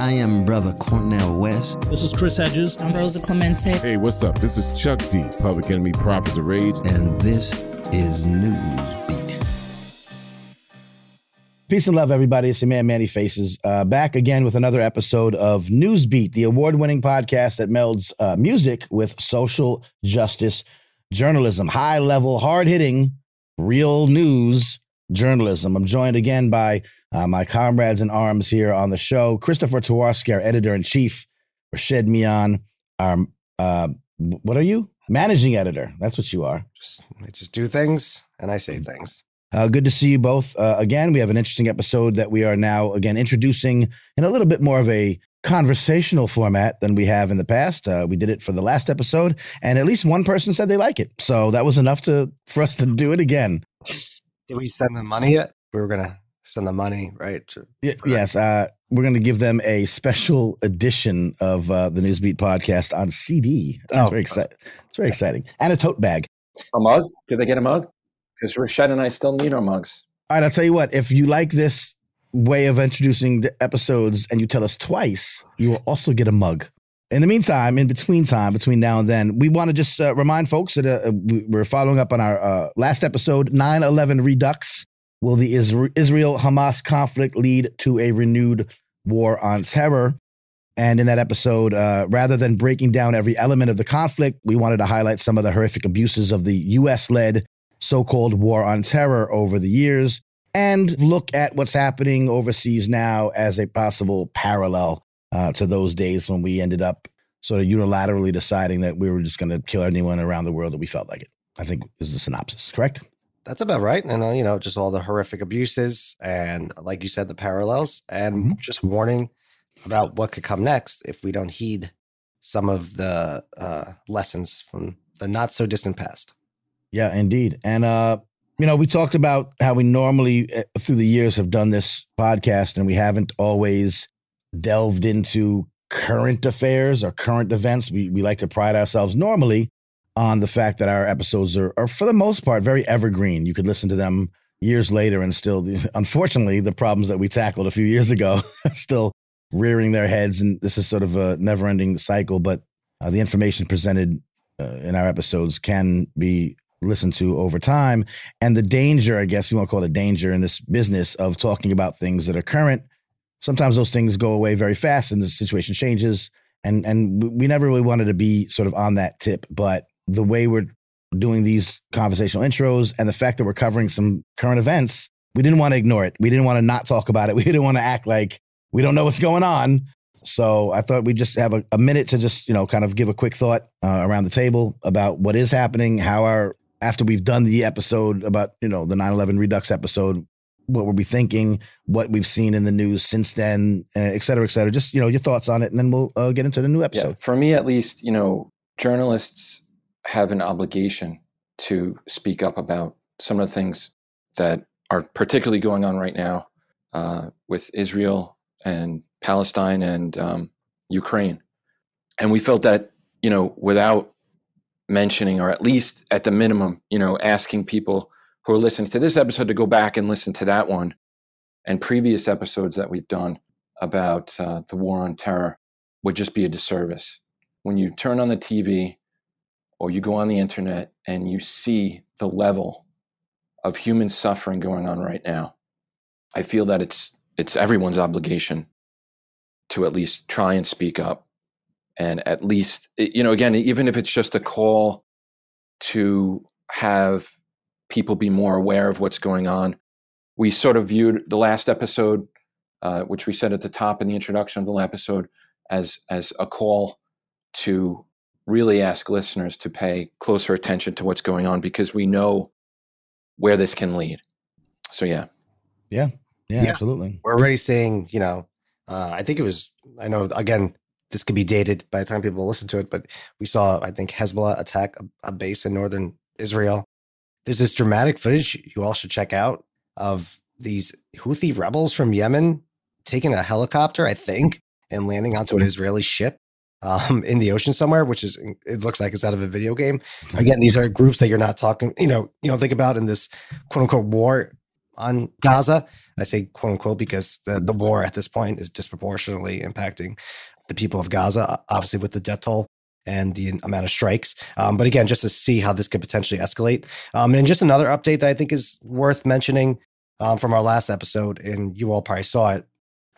I 0.00 0.12
am 0.12 0.46
Brother 0.46 0.72
Cornel 0.72 1.38
West. 1.38 1.78
This 1.82 2.02
is 2.02 2.14
Chris 2.14 2.38
Hedges. 2.38 2.74
I'm 2.80 2.94
Rosa 2.94 3.20
Clemente. 3.20 3.72
Hey, 3.72 3.98
what's 3.98 4.22
up? 4.22 4.40
This 4.40 4.56
is 4.56 4.72
Chuck 4.72 4.98
D, 5.10 5.26
Public 5.40 5.70
Enemy 5.70 5.92
Prophets 5.92 6.38
of 6.38 6.46
Rage. 6.46 6.74
And 6.86 7.20
this 7.20 7.52
is 7.92 8.24
Newsbeat. 8.24 9.44
Peace 11.68 11.86
and 11.86 11.94
love, 11.94 12.10
everybody. 12.10 12.48
It's 12.48 12.62
your 12.62 12.70
man, 12.70 12.86
Manny 12.86 13.06
Faces, 13.06 13.58
uh, 13.62 13.84
back 13.84 14.16
again 14.16 14.42
with 14.42 14.54
another 14.54 14.80
episode 14.80 15.34
of 15.34 15.66
Newsbeat, 15.66 16.32
the 16.32 16.44
award 16.44 16.76
winning 16.76 17.02
podcast 17.02 17.58
that 17.58 17.68
melds 17.68 18.14
uh, 18.18 18.36
music 18.38 18.86
with 18.90 19.20
social 19.20 19.84
justice 20.02 20.64
journalism, 21.12 21.68
high 21.68 21.98
level, 21.98 22.38
hard 22.38 22.68
hitting, 22.68 23.12
real 23.58 24.06
news 24.06 24.78
journalism. 25.12 25.76
I'm 25.76 25.86
joined 25.86 26.16
again 26.16 26.50
by 26.50 26.82
uh, 27.12 27.26
my 27.26 27.44
comrades 27.44 28.00
in 28.00 28.10
arms 28.10 28.48
here 28.48 28.72
on 28.72 28.90
the 28.90 28.96
show 28.96 29.38
Christopher 29.38 29.80
Twarowski, 29.80 30.34
our 30.34 30.40
editor 30.40 30.74
in 30.74 30.82
chief, 30.82 31.26
Rashed 31.74 32.06
Mian, 32.06 32.64
our, 32.98 33.18
uh, 33.58 33.88
what 34.18 34.56
are 34.56 34.62
you? 34.62 34.90
Managing 35.08 35.56
editor. 35.56 35.92
That's 35.98 36.16
what 36.16 36.32
you 36.32 36.44
are. 36.44 36.64
Just, 36.76 37.02
I 37.22 37.30
just 37.30 37.52
do 37.52 37.66
things 37.66 38.22
and 38.38 38.50
I 38.50 38.58
say 38.58 38.78
things. 38.78 39.22
Uh, 39.52 39.66
good 39.66 39.84
to 39.84 39.90
see 39.90 40.10
you 40.10 40.18
both 40.18 40.56
uh, 40.56 40.76
again. 40.78 41.12
We 41.12 41.18
have 41.18 41.30
an 41.30 41.36
interesting 41.36 41.66
episode 41.66 42.14
that 42.14 42.30
we 42.30 42.44
are 42.44 42.54
now 42.54 42.92
again 42.92 43.16
introducing 43.16 43.88
in 44.16 44.24
a 44.24 44.28
little 44.28 44.46
bit 44.46 44.62
more 44.62 44.78
of 44.78 44.88
a 44.88 45.18
conversational 45.42 46.28
format 46.28 46.80
than 46.80 46.94
we 46.94 47.06
have 47.06 47.30
in 47.30 47.36
the 47.36 47.44
past. 47.44 47.88
Uh, 47.88 48.06
we 48.08 48.14
did 48.14 48.30
it 48.30 48.42
for 48.42 48.52
the 48.52 48.62
last 48.62 48.88
episode, 48.88 49.36
and 49.62 49.78
at 49.78 49.86
least 49.86 50.04
one 50.04 50.22
person 50.22 50.52
said 50.52 50.68
they 50.68 50.76
like 50.76 51.00
it, 51.00 51.12
so 51.18 51.50
that 51.50 51.64
was 51.64 51.78
enough 51.78 52.02
to 52.02 52.30
for 52.46 52.62
us 52.62 52.76
to 52.76 52.86
do 52.86 53.12
it 53.12 53.18
again. 53.18 53.64
Did 54.50 54.56
we 54.56 54.66
send 54.66 54.96
them 54.96 55.06
money 55.06 55.34
yet? 55.34 55.52
We 55.72 55.80
were 55.80 55.86
gonna 55.86 56.18
send 56.42 56.66
the 56.66 56.72
money, 56.72 57.12
right? 57.20 57.46
To, 57.46 57.68
y- 57.84 57.94
yes, 58.04 58.34
uh, 58.34 58.66
we're 58.90 59.04
going 59.04 59.14
to 59.14 59.20
give 59.20 59.38
them 59.38 59.60
a 59.62 59.84
special 59.84 60.58
edition 60.60 61.34
of 61.40 61.70
uh, 61.70 61.88
the 61.90 62.00
Newsbeat 62.00 62.34
podcast 62.34 62.92
on 62.92 63.12
CD. 63.12 63.80
That's 63.88 64.08
oh, 64.08 64.10
very 64.10 64.22
exciting. 64.22 64.56
It's 64.88 64.96
very 64.96 65.08
exciting, 65.08 65.44
and 65.60 65.72
a 65.72 65.76
tote 65.76 66.00
bag. 66.00 66.26
A 66.74 66.80
mug? 66.80 67.04
Did 67.28 67.38
they 67.38 67.46
get 67.46 67.58
a 67.58 67.60
mug? 67.60 67.86
Because 68.34 68.56
Rashed 68.56 68.90
and 68.90 69.00
I 69.00 69.06
still 69.06 69.36
need 69.36 69.54
our 69.54 69.60
mugs. 69.60 70.02
All 70.28 70.36
right, 70.36 70.42
I'll 70.42 70.50
tell 70.50 70.64
you 70.64 70.72
what. 70.72 70.92
If 70.92 71.12
you 71.12 71.26
like 71.26 71.52
this 71.52 71.94
way 72.32 72.66
of 72.66 72.80
introducing 72.80 73.42
the 73.42 73.54
episodes, 73.62 74.26
and 74.32 74.40
you 74.40 74.48
tell 74.48 74.64
us 74.64 74.76
twice, 74.76 75.44
you 75.58 75.70
will 75.70 75.82
also 75.86 76.12
get 76.12 76.26
a 76.26 76.32
mug. 76.32 76.66
In 77.10 77.22
the 77.22 77.26
meantime, 77.26 77.76
in 77.76 77.88
between 77.88 78.24
time, 78.24 78.52
between 78.52 78.78
now 78.78 79.00
and 79.00 79.08
then, 79.08 79.40
we 79.40 79.48
want 79.48 79.68
to 79.68 79.74
just 79.74 80.00
uh, 80.00 80.14
remind 80.14 80.48
folks 80.48 80.74
that 80.74 80.86
uh, 80.86 81.10
we're 81.48 81.64
following 81.64 81.98
up 81.98 82.12
on 82.12 82.20
our 82.20 82.40
uh, 82.40 82.68
last 82.76 83.02
episode, 83.02 83.52
9 83.52 83.82
11 83.82 84.20
Redux. 84.20 84.86
Will 85.20 85.34
the 85.34 85.54
Israel 85.54 86.38
Hamas 86.38 86.82
conflict 86.82 87.36
lead 87.36 87.72
to 87.78 87.98
a 87.98 88.12
renewed 88.12 88.72
war 89.04 89.42
on 89.44 89.64
terror? 89.64 90.14
And 90.76 91.00
in 91.00 91.06
that 91.06 91.18
episode, 91.18 91.74
uh, 91.74 92.06
rather 92.08 92.36
than 92.36 92.54
breaking 92.54 92.92
down 92.92 93.16
every 93.16 93.36
element 93.36 93.70
of 93.70 93.76
the 93.76 93.84
conflict, 93.84 94.38
we 94.44 94.54
wanted 94.54 94.76
to 94.78 94.86
highlight 94.86 95.18
some 95.18 95.36
of 95.36 95.42
the 95.42 95.52
horrific 95.52 95.84
abuses 95.84 96.30
of 96.30 96.44
the 96.44 96.54
US 96.54 97.10
led 97.10 97.44
so 97.80 98.04
called 98.04 98.34
war 98.34 98.62
on 98.62 98.82
terror 98.82 99.30
over 99.32 99.58
the 99.58 99.68
years 99.68 100.22
and 100.54 100.98
look 101.00 101.34
at 101.34 101.56
what's 101.56 101.72
happening 101.72 102.28
overseas 102.28 102.88
now 102.88 103.30
as 103.30 103.58
a 103.58 103.66
possible 103.66 104.30
parallel 104.32 105.04
uh, 105.32 105.52
to 105.52 105.66
those 105.66 105.94
days 105.94 106.28
when 106.28 106.42
we 106.42 106.60
ended 106.60 106.82
up 106.82 107.08
sort 107.42 107.60
of 107.60 107.66
unilaterally 107.66 108.32
deciding 108.32 108.82
that 108.82 108.98
we 108.98 109.10
were 109.10 109.22
just 109.22 109.38
going 109.38 109.50
to 109.50 109.60
kill 109.60 109.82
anyone 109.82 110.20
around 110.20 110.44
the 110.44 110.52
world 110.52 110.72
that 110.72 110.78
we 110.78 110.86
felt 110.86 111.08
like 111.08 111.22
it. 111.22 111.30
I 111.58 111.64
think 111.64 111.82
is 111.98 112.12
the 112.12 112.18
synopsis, 112.18 112.72
correct? 112.72 113.02
That's 113.44 113.60
about 113.60 113.80
right. 113.80 114.04
And, 114.04 114.22
uh, 114.22 114.30
you 114.30 114.44
know, 114.44 114.58
just 114.58 114.76
all 114.76 114.90
the 114.90 115.02
horrific 115.02 115.40
abuses 115.40 116.16
and, 116.20 116.72
like 116.80 117.02
you 117.02 117.08
said, 117.08 117.28
the 117.28 117.34
parallels 117.34 118.02
and 118.08 118.36
mm-hmm. 118.36 118.52
just 118.60 118.84
warning 118.84 119.30
about 119.84 120.16
what 120.16 120.32
could 120.32 120.44
come 120.44 120.62
next 120.62 121.02
if 121.06 121.24
we 121.24 121.32
don't 121.32 121.50
heed 121.50 121.92
some 122.40 122.68
of 122.68 122.96
the 122.96 123.44
uh, 123.56 123.92
lessons 124.08 124.62
from 124.70 124.98
the 125.18 125.28
not 125.28 125.52
so 125.52 125.66
distant 125.66 125.96
past. 125.96 126.34
Yeah, 126.92 127.14
indeed. 127.14 127.58
And, 127.64 127.84
uh, 127.84 128.18
you 128.58 128.66
know, 128.66 128.76
we 128.76 128.86
talked 128.86 129.14
about 129.14 129.54
how 129.60 129.74
we 129.74 129.84
normally 129.84 130.52
uh, 130.54 130.64
through 130.78 130.96
the 130.96 131.06
years 131.06 131.36
have 131.36 131.50
done 131.50 131.70
this 131.70 132.06
podcast 132.18 132.76
and 132.76 132.86
we 132.86 132.94
haven't 132.94 133.32
always 133.38 134.08
delved 134.58 135.04
into 135.04 135.66
current 135.90 136.44
affairs 136.44 137.04
or 137.04 137.12
current 137.12 137.52
events. 137.52 137.90
We, 137.90 138.10
we 138.10 138.22
like 138.22 138.38
to 138.38 138.48
pride 138.48 138.76
ourselves 138.76 139.16
normally 139.16 139.70
on 140.16 140.40
the 140.40 140.46
fact 140.46 140.78
that 140.78 140.88
our 140.88 141.06
episodes 141.06 141.56
are, 141.56 141.72
are, 141.76 141.88
for 141.88 142.04
the 142.04 142.12
most 142.12 142.44
part, 142.44 142.62
very 142.62 142.86
evergreen. 142.86 143.46
You 143.46 143.54
could 143.54 143.66
listen 143.66 143.88
to 143.88 143.96
them 143.96 144.30
years 144.60 144.92
later 144.92 145.22
and 145.22 145.34
still, 145.34 145.66
unfortunately, 145.94 146.60
the 146.60 146.72
problems 146.72 147.08
that 147.08 147.18
we 147.18 147.28
tackled 147.28 147.66
a 147.66 147.70
few 147.70 147.84
years 147.84 148.10
ago 148.10 148.40
still 148.72 149.12
rearing 149.52 149.92
their 149.92 150.08
heads. 150.08 150.40
And 150.40 150.60
this 150.60 150.78
is 150.78 150.86
sort 150.86 151.02
of 151.02 151.16
a 151.16 151.36
never 151.38 151.66
ending 151.66 151.98
cycle. 151.98 152.38
But 152.38 152.62
uh, 153.00 153.10
the 153.10 153.20
information 153.20 153.66
presented 153.66 154.22
uh, 154.60 154.76
in 154.82 154.94
our 154.94 155.06
episodes 155.06 155.58
can 155.58 156.06
be 156.16 156.56
listened 156.82 157.14
to 157.14 157.38
over 157.38 157.58
time. 157.58 158.04
And 158.40 158.56
the 158.56 158.62
danger, 158.62 159.18
I 159.18 159.24
guess 159.24 159.50
you 159.50 159.56
want 159.56 159.68
to 159.68 159.70
call 159.70 159.82
it 159.82 159.86
a 159.86 159.92
danger 159.92 160.32
in 160.32 160.40
this 160.40 160.60
business 160.60 161.14
of 161.16 161.36
talking 161.36 161.72
about 161.72 161.98
things 161.98 162.26
that 162.26 162.36
are 162.36 162.42
current. 162.42 162.82
Sometimes 163.40 163.76
those 163.76 163.90
things 163.90 164.16
go 164.16 164.32
away 164.32 164.54
very 164.54 164.74
fast 164.74 165.12
and 165.12 165.22
the 165.22 165.28
situation 165.28 165.74
changes. 165.74 166.30
And 166.62 166.84
and 166.84 167.22
we 167.22 167.46
never 167.46 167.66
really 167.66 167.80
wanted 167.80 168.06
to 168.06 168.14
be 168.14 168.46
sort 168.48 168.66
of 168.66 168.74
on 168.74 168.94
that 168.94 169.18
tip, 169.18 169.46
but 169.50 169.86
the 170.06 170.22
way 170.22 170.46
we're 170.46 170.66
doing 171.18 171.42
these 171.42 171.80
conversational 171.92 172.44
intros 172.44 172.94
and 172.98 173.08
the 173.08 173.12
fact 173.12 173.38
that 173.38 173.44
we're 173.44 173.54
covering 173.54 173.88
some 173.88 174.24
current 174.36 174.58
events, 174.58 175.08
we 175.34 175.42
didn't 175.42 175.58
want 175.58 175.72
to 175.72 175.78
ignore 175.78 176.04
it. 176.04 176.14
We 176.20 176.30
didn't 176.30 176.44
want 176.44 176.58
to 176.58 176.62
not 176.62 176.86
talk 176.86 177.08
about 177.08 177.30
it. 177.30 177.36
We 177.40 177.44
didn't 177.44 177.64
want 177.64 177.76
to 177.76 177.82
act 177.82 178.06
like 178.06 178.40
we 178.72 178.82
don't 178.82 178.94
know 178.94 179.04
what's 179.04 179.18
going 179.18 179.42
on. 179.42 179.82
So 180.22 180.70
I 180.72 180.82
thought 180.82 181.04
we'd 181.04 181.16
just 181.16 181.38
have 181.38 181.54
a, 181.54 181.64
a 181.72 181.78
minute 181.78 182.08
to 182.08 182.18
just, 182.18 182.46
you 182.46 182.54
know, 182.54 182.66
kind 182.66 182.84
of 182.84 182.94
give 182.94 183.08
a 183.08 183.14
quick 183.14 183.34
thought 183.34 183.62
uh, 183.82 184.02
around 184.04 184.24
the 184.24 184.30
table 184.30 184.78
about 184.82 185.18
what 185.18 185.34
is 185.34 185.50
happening, 185.50 185.96
how 185.96 186.24
our, 186.24 186.56
after 186.82 187.04
we've 187.04 187.24
done 187.24 187.44
the 187.44 187.64
episode 187.64 188.22
about, 188.22 188.50
you 188.60 188.68
know, 188.68 188.84
the 188.84 188.96
9 188.96 189.12
11 189.12 189.38
Redux 189.38 189.70
episode, 189.70 190.26
what 190.72 190.86
were 190.86 190.92
we 190.92 191.04
thinking, 191.04 191.60
what 191.86 192.10
we've 192.10 192.26
seen 192.26 192.54
in 192.54 192.64
the 192.64 192.72
news 192.72 193.02
since 193.02 193.32
then, 193.34 193.84
uh, 193.96 194.00
et 194.00 194.22
cetera, 194.22 194.44
et 194.44 194.50
cetera. 194.50 194.70
Just, 194.70 194.94
you 194.94 195.00
know, 195.00 195.08
your 195.08 195.20
thoughts 195.20 195.48
on 195.48 195.62
it. 195.62 195.70
And 195.70 195.78
then 195.78 195.90
we'll 195.90 196.12
uh, 196.16 196.32
get 196.32 196.46
into 196.46 196.62
the 196.62 196.68
new 196.68 196.82
episode. 196.82 197.08
Yeah, 197.08 197.14
for 197.14 197.36
me, 197.36 197.54
at 197.54 197.66
least, 197.66 198.02
you 198.02 198.12
know, 198.12 198.52
journalists 198.78 199.62
have 200.06 200.32
an 200.32 200.40
obligation 200.40 201.20
to 201.58 201.98
speak 202.08 202.42
up 202.42 202.56
about 202.56 202.96
some 203.18 203.38
of 203.38 203.48
the 203.48 203.52
things 203.52 203.90
that 204.36 204.64
are 204.90 205.02
particularly 205.14 205.60
going 205.60 205.84
on 205.84 205.96
right 205.98 206.16
now 206.16 206.48
uh, 206.94 207.28
with 207.48 207.70
Israel 207.74 208.38
and 208.64 209.02
Palestine 209.22 209.82
and 209.82 210.16
um, 210.18 210.50
Ukraine. 210.88 211.42
And 212.18 212.30
we 212.30 212.38
felt 212.38 212.62
that, 212.62 212.90
you 213.22 213.30
know, 213.30 213.54
without 213.58 214.14
mentioning, 214.88 215.40
or 215.40 215.50
at 215.50 215.62
least 215.62 216.04
at 216.10 216.24
the 216.24 216.30
minimum, 216.30 216.80
you 216.90 216.98
know, 216.98 217.18
asking 217.18 217.64
people 217.64 218.10
who 218.44 218.54
are 218.54 218.58
listening 218.58 218.90
to 218.90 218.98
this 218.98 219.16
episode 219.16 219.48
to 219.48 219.54
go 219.54 219.66
back 219.66 219.96
and 219.96 220.08
listen 220.08 220.32
to 220.34 220.44
that 220.46 220.68
one 220.68 220.94
and 221.66 221.80
previous 221.80 222.28
episodes 222.28 222.76
that 222.76 222.90
we've 222.90 223.08
done 223.08 223.38
about 223.80 224.38
uh, 224.40 224.62
the 224.68 224.76
war 224.76 225.02
on 225.02 225.16
terror 225.16 225.58
would 226.02 226.16
just 226.16 226.34
be 226.34 226.44
a 226.44 226.48
disservice. 226.48 227.20
When 227.62 227.76
you 227.76 227.90
turn 227.94 228.20
on 228.20 228.28
the 228.28 228.36
TV 228.36 228.96
or 229.78 229.90
you 229.90 230.00
go 230.00 230.14
on 230.14 230.28
the 230.28 230.38
internet 230.38 230.92
and 231.06 231.30
you 231.30 231.40
see 231.40 232.02
the 232.18 232.28
level 232.28 232.86
of 233.64 233.76
human 233.76 234.08
suffering 234.08 234.60
going 234.60 234.88
on 234.88 234.98
right 234.98 235.22
now, 235.24 235.54
I 236.34 236.42
feel 236.42 236.64
that 236.66 236.80
it's 236.80 237.16
it's 237.36 237.56
everyone's 237.56 237.98
obligation 237.98 238.66
to 239.70 239.86
at 239.86 239.92
least 239.92 240.28
try 240.28 240.54
and 240.54 240.66
speak 240.66 240.98
up 240.98 241.26
and 241.98 242.26
at 242.26 242.44
least 242.44 242.88
you 242.96 243.22
know 243.22 243.32
again 243.32 243.54
even 243.54 243.88
if 243.88 243.96
it's 243.96 244.12
just 244.12 244.34
a 244.34 244.40
call 244.40 245.04
to 245.80 246.44
have 246.70 247.30
people 247.90 248.16
be 248.16 248.30
more 248.30 248.56
aware 248.56 248.88
of 248.88 249.00
what's 249.00 249.18
going 249.18 249.46
on 249.46 249.76
we 250.36 250.50
sort 250.50 250.76
of 250.76 250.88
viewed 250.88 251.22
the 251.28 251.36
last 251.36 251.68
episode 251.68 252.26
uh, 252.82 253.02
which 253.02 253.26
we 253.26 253.32
said 253.32 253.52
at 253.52 253.60
the 253.60 253.68
top 253.68 254.00
in 254.00 254.08
the 254.08 254.14
introduction 254.14 254.60
of 254.60 254.66
the 254.66 254.74
episode 254.74 255.28
as 255.70 255.98
as 256.08 256.32
a 256.38 256.46
call 256.46 256.98
to 257.52 258.04
really 258.46 258.82
ask 258.82 259.08
listeners 259.08 259.56
to 259.56 259.70
pay 259.70 260.10
closer 260.18 260.54
attention 260.54 260.94
to 260.94 261.04
what's 261.04 261.20
going 261.20 261.46
on 261.46 261.60
because 261.60 261.94
we 261.94 262.06
know 262.06 262.50
where 263.36 263.56
this 263.56 263.74
can 263.74 263.96
lead. 263.96 264.20
So 264.90 265.04
yeah. 265.04 265.26
Yeah. 265.90 266.08
Yeah, 266.48 266.64
yeah. 266.64 266.70
absolutely. 266.70 267.20
We're 267.22 267.34
already 267.34 267.56
seeing, 267.56 268.08
you 268.10 268.18
know, 268.18 268.48
uh, 268.88 269.10
I 269.12 269.22
think 269.22 269.38
it 269.38 269.42
was, 269.42 269.70
I 270.00 270.08
know, 270.08 270.24
again, 270.34 270.74
this 271.10 271.22
could 271.22 271.36
be 271.36 271.44
dated 271.44 271.84
by 271.90 272.00
the 272.00 272.04
time 272.04 272.22
people 272.22 272.46
listen 272.46 272.68
to 272.68 272.78
it, 272.78 272.90
but 272.90 273.06
we 273.38 273.46
saw, 273.46 273.80
I 273.82 273.92
think, 273.92 274.10
Hezbollah 274.10 274.58
attack 274.58 274.96
a, 274.98 275.28
a 275.28 275.32
base 275.32 275.64
in 275.64 275.74
northern 275.74 276.14
Israel. 276.38 276.84
There's 277.44 277.58
this 277.58 277.72
dramatic 277.72 278.18
footage 278.18 278.60
you 278.76 278.82
all 278.84 278.94
should 278.94 279.10
check 279.10 279.32
out 279.32 279.64
of 279.96 280.40
these 280.58 280.94
Houthi 281.16 281.56
rebels 281.56 281.92
from 281.92 282.12
Yemen 282.12 282.62
taking 283.04 283.34
a 283.34 283.42
helicopter, 283.42 284.06
I 284.06 284.14
think, 284.14 284.60
and 284.90 285.06
landing 285.06 285.36
onto 285.36 285.56
an 285.56 285.62
Israeli 285.62 286.02
ship 286.02 286.36
um, 286.82 287.24
in 287.24 287.38
the 287.38 287.52
ocean 287.52 287.72
somewhere, 287.72 288.04
which 288.04 288.24
is 288.24 288.38
it 288.66 288.80
looks 288.80 289.00
like 289.00 289.12
it's 289.12 289.24
out 289.24 289.34
of 289.34 289.42
a 289.42 289.46
video 289.46 289.74
game. 289.74 290.00
Again, 290.36 290.60
these 290.60 290.76
are 290.76 290.88
groups 290.88 291.18
that 291.18 291.28
you're 291.28 291.38
not 291.38 291.56
talking, 291.56 291.92
you 291.98 292.06
know, 292.06 292.30
you 292.42 292.50
don't 292.50 292.58
think 292.58 292.72
about 292.72 292.96
in 292.96 293.06
this 293.06 293.28
quote 293.68 293.82
unquote 293.82 294.06
war 294.06 294.52
on 294.96 295.30
Gaza. 295.40 295.86
I 296.18 296.24
say 296.24 296.46
quote 296.52 296.72
unquote 296.72 296.98
because 296.98 297.40
the, 297.46 297.60
the 297.60 297.72
war 297.72 298.04
at 298.04 298.14
this 298.14 298.28
point 298.28 298.60
is 298.60 298.70
disproportionately 298.70 299.60
impacting 299.60 300.18
the 300.68 300.74
people 300.74 301.00
of 301.00 301.10
Gaza, 301.10 301.60
obviously 301.68 301.98
with 301.98 302.12
the 302.12 302.20
death 302.20 302.40
toll 302.40 302.66
and 303.06 303.34
the 303.34 303.60
amount 303.62 303.84
of 303.84 303.90
strikes. 303.90 304.34
Um, 304.56 304.76
but 304.76 304.86
again, 304.86 305.06
just 305.06 305.22
to 305.22 305.28
see 305.28 305.60
how 305.60 305.72
this 305.72 305.88
could 305.88 306.00
potentially 306.00 306.40
escalate. 306.40 306.84
Um, 307.14 307.34
and 307.34 307.46
just 307.46 307.62
another 307.62 307.86
update 307.86 308.20
that 308.20 308.30
I 308.30 308.34
think 308.34 308.52
is 308.52 308.78
worth 308.82 309.24
mentioning 309.24 309.78
um, 310.20 310.38
from 310.38 310.52
our 310.52 310.62
last 310.62 310.90
episode, 310.90 311.40
and 311.40 311.76
you 311.76 311.92
all 311.92 312.02
probably 312.02 312.24
saw 312.24 312.50
it. 312.50 312.66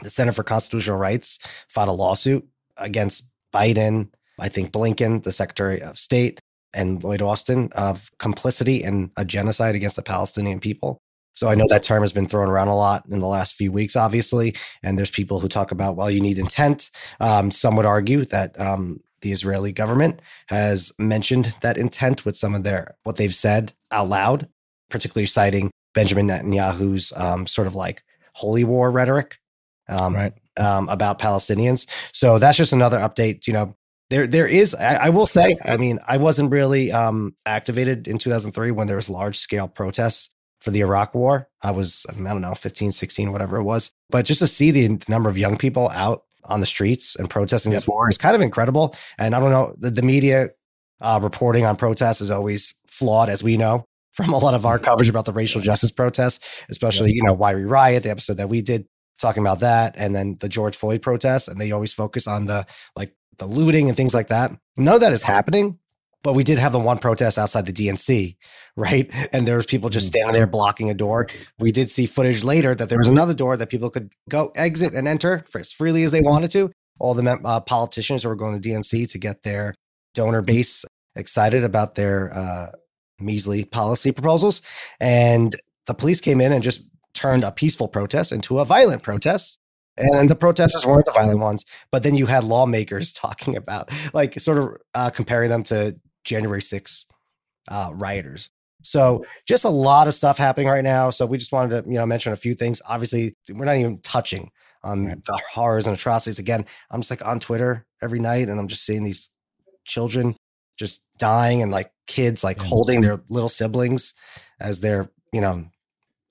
The 0.02 0.10
Center 0.10 0.32
for 0.32 0.42
Constitutional 0.42 0.98
Rights 0.98 1.38
filed 1.68 1.88
a 1.88 1.92
lawsuit 1.92 2.46
against 2.76 3.30
Biden, 3.54 4.10
I 4.38 4.48
think 4.48 4.72
Blinken, 4.72 5.22
the 5.22 5.32
Secretary 5.32 5.80
of 5.80 5.98
State, 5.98 6.40
and 6.74 7.02
Lloyd 7.04 7.22
Austin 7.22 7.68
of 7.72 8.10
complicity 8.18 8.82
in 8.82 9.10
a 9.16 9.24
genocide 9.24 9.74
against 9.74 9.96
the 9.96 10.02
Palestinian 10.02 10.58
people. 10.58 10.98
So 11.34 11.48
I 11.48 11.54
know 11.54 11.64
that 11.68 11.82
term 11.82 12.02
has 12.02 12.12
been 12.12 12.28
thrown 12.28 12.48
around 12.48 12.68
a 12.68 12.76
lot 12.76 13.06
in 13.08 13.20
the 13.20 13.26
last 13.26 13.54
few 13.54 13.72
weeks, 13.72 13.96
obviously. 13.96 14.54
And 14.82 14.98
there's 14.98 15.10
people 15.10 15.40
who 15.40 15.48
talk 15.48 15.70
about, 15.70 15.96
well, 15.96 16.10
you 16.10 16.20
need 16.20 16.38
intent. 16.38 16.90
Um, 17.20 17.50
some 17.50 17.76
would 17.76 17.86
argue 17.86 18.24
that 18.26 18.58
um, 18.60 19.00
the 19.22 19.32
Israeli 19.32 19.72
government 19.72 20.20
has 20.48 20.92
mentioned 20.98 21.56
that 21.62 21.78
intent 21.78 22.24
with 22.24 22.36
some 22.36 22.54
of 22.54 22.64
their 22.64 22.96
what 23.04 23.16
they've 23.16 23.34
said 23.34 23.72
out 23.90 24.08
loud, 24.08 24.48
particularly 24.90 25.26
citing 25.26 25.70
Benjamin 25.94 26.28
Netanyahu's 26.28 27.12
um, 27.16 27.46
sort 27.46 27.66
of 27.66 27.74
like 27.74 28.02
holy 28.34 28.64
war 28.64 28.90
rhetoric 28.90 29.38
um, 29.88 30.14
right. 30.14 30.32
um, 30.58 30.88
about 30.88 31.18
Palestinians. 31.18 31.86
So 32.12 32.38
that's 32.38 32.58
just 32.58 32.72
another 32.72 32.98
update. 32.98 33.46
You 33.46 33.52
know, 33.52 33.76
there 34.10 34.26
there 34.26 34.46
is. 34.46 34.74
I, 34.74 34.94
I 34.94 35.08
will 35.08 35.26
say. 35.26 35.56
I 35.64 35.76
mean, 35.76 35.98
I 36.06 36.16
wasn't 36.18 36.50
really 36.50 36.92
um, 36.92 37.34
activated 37.46 38.08
in 38.08 38.18
2003 38.18 38.70
when 38.70 38.86
there 38.86 38.96
was 38.96 39.08
large 39.08 39.38
scale 39.38 39.68
protests 39.68 40.30
for 40.60 40.70
the 40.70 40.80
Iraq 40.80 41.14
war. 41.14 41.48
I 41.62 41.72
was 41.72 42.06
I 42.08 42.12
don't 42.14 42.40
know 42.40 42.54
15, 42.54 42.92
16, 42.92 43.32
whatever 43.32 43.56
it 43.56 43.64
was. 43.64 43.92
But 44.10 44.26
just 44.26 44.40
to 44.40 44.46
see 44.46 44.70
the 44.70 45.02
number 45.08 45.28
of 45.28 45.38
young 45.38 45.56
people 45.56 45.88
out 45.90 46.24
on 46.44 46.60
the 46.60 46.66
streets 46.66 47.16
and 47.16 47.30
protesting 47.30 47.72
this 47.72 47.86
war 47.86 48.08
is 48.08 48.18
kind 48.18 48.34
of 48.34 48.40
incredible. 48.40 48.94
And 49.18 49.34
I 49.34 49.40
don't 49.40 49.50
know, 49.50 49.74
the, 49.78 49.90
the 49.90 50.02
media 50.02 50.50
uh, 51.00 51.20
reporting 51.22 51.64
on 51.64 51.76
protests 51.76 52.20
is 52.20 52.30
always 52.30 52.74
flawed, 52.88 53.28
as 53.28 53.42
we 53.42 53.56
know 53.56 53.84
from 54.12 54.32
a 54.32 54.38
lot 54.38 54.54
of 54.54 54.66
our 54.66 54.76
mm-hmm. 54.76 54.84
coverage 54.84 55.08
about 55.08 55.24
the 55.24 55.32
racial 55.32 55.60
justice 55.60 55.90
protests, 55.90 56.64
especially, 56.68 57.12
you 57.12 57.22
know, 57.24 57.32
Why 57.32 57.54
We 57.54 57.64
Riot, 57.64 58.02
the 58.02 58.10
episode 58.10 58.36
that 58.36 58.48
we 58.48 58.62
did 58.62 58.86
talking 59.20 59.42
about 59.42 59.60
that, 59.60 59.94
and 59.96 60.14
then 60.14 60.36
the 60.40 60.48
George 60.48 60.76
Floyd 60.76 61.02
protests. 61.02 61.48
And 61.48 61.60
they 61.60 61.72
always 61.72 61.92
focus 61.92 62.26
on 62.26 62.46
the 62.46 62.66
like 62.96 63.14
the 63.38 63.46
looting 63.46 63.88
and 63.88 63.96
things 63.96 64.14
like 64.14 64.28
that. 64.28 64.52
None 64.76 64.96
of 64.96 65.00
that 65.00 65.12
is 65.12 65.22
happening. 65.22 65.78
But 66.22 66.34
we 66.34 66.44
did 66.44 66.58
have 66.58 66.72
the 66.72 66.78
one 66.78 66.98
protest 66.98 67.36
outside 67.36 67.66
the 67.66 67.72
DNC, 67.72 68.36
right? 68.76 69.10
And 69.32 69.46
there 69.46 69.56
was 69.56 69.66
people 69.66 69.90
just 69.90 70.06
mm-hmm. 70.06 70.18
standing 70.18 70.34
there 70.34 70.46
blocking 70.46 70.88
a 70.88 70.94
door. 70.94 71.28
We 71.58 71.72
did 71.72 71.90
see 71.90 72.06
footage 72.06 72.44
later 72.44 72.74
that 72.74 72.88
there 72.88 72.98
was 72.98 73.08
another 73.08 73.34
door 73.34 73.56
that 73.56 73.70
people 73.70 73.90
could 73.90 74.12
go 74.28 74.52
exit 74.54 74.94
and 74.94 75.08
enter 75.08 75.44
for 75.48 75.60
as 75.60 75.72
freely 75.72 76.02
as 76.04 76.12
they 76.12 76.20
wanted 76.20 76.50
to. 76.52 76.70
All 77.00 77.14
the 77.14 77.28
uh, 77.44 77.60
politicians 77.60 78.22
who 78.22 78.28
were 78.28 78.36
going 78.36 78.60
to 78.60 78.68
DNC 78.68 79.10
to 79.10 79.18
get 79.18 79.42
their 79.42 79.74
donor 80.14 80.42
base 80.42 80.84
excited 81.16 81.64
about 81.64 81.94
their 81.96 82.32
uh, 82.32 82.66
measly 83.18 83.64
policy 83.64 84.12
proposals. 84.12 84.62
And 85.00 85.56
the 85.86 85.94
police 85.94 86.20
came 86.20 86.40
in 86.40 86.52
and 86.52 86.62
just 86.62 86.82
turned 87.14 87.44
a 87.44 87.50
peaceful 87.50 87.88
protest 87.88 88.32
into 88.32 88.58
a 88.58 88.64
violent 88.64 89.02
protest. 89.02 89.58
And 89.96 90.30
the 90.30 90.36
protesters 90.36 90.86
weren't 90.86 91.04
the 91.04 91.12
violent 91.12 91.40
ones, 91.40 91.66
but 91.90 92.02
then 92.02 92.14
you 92.14 92.26
had 92.26 92.44
lawmakers 92.44 93.12
talking 93.12 93.56
about, 93.56 93.90
like, 94.14 94.38
sort 94.40 94.58
of 94.58 94.76
uh, 94.94 95.10
comparing 95.10 95.50
them 95.50 95.64
to 95.64 95.96
January 96.24 96.60
6th 96.60 97.06
uh, 97.68 97.90
rioters. 97.94 98.50
So 98.82 99.24
just 99.46 99.64
a 99.64 99.70
lot 99.70 100.08
of 100.08 100.14
stuff 100.14 100.38
happening 100.38 100.68
right 100.68 100.84
now. 100.84 101.10
So 101.10 101.24
we 101.26 101.38
just 101.38 101.52
wanted 101.52 101.84
to, 101.84 101.90
you 101.90 101.96
know, 101.96 102.06
mention 102.06 102.32
a 102.32 102.36
few 102.36 102.54
things. 102.54 102.82
Obviously, 102.86 103.36
we're 103.50 103.64
not 103.64 103.76
even 103.76 104.00
touching 104.00 104.50
on 104.82 105.06
right. 105.06 105.24
the 105.24 105.40
horrors 105.52 105.86
and 105.86 105.96
atrocities. 105.96 106.38
Again, 106.38 106.66
I'm 106.90 107.00
just 107.00 107.10
like 107.10 107.24
on 107.24 107.38
Twitter 107.38 107.86
every 108.02 108.18
night 108.18 108.48
and 108.48 108.58
I'm 108.58 108.68
just 108.68 108.84
seeing 108.84 109.04
these 109.04 109.30
children 109.84 110.36
just 110.76 111.02
dying 111.18 111.62
and 111.62 111.70
like 111.70 111.92
kids 112.06 112.42
like 112.42 112.58
holding 112.58 113.00
their 113.00 113.22
little 113.28 113.48
siblings 113.48 114.14
as 114.60 114.80
they're, 114.80 115.10
you 115.32 115.40
know, 115.40 115.64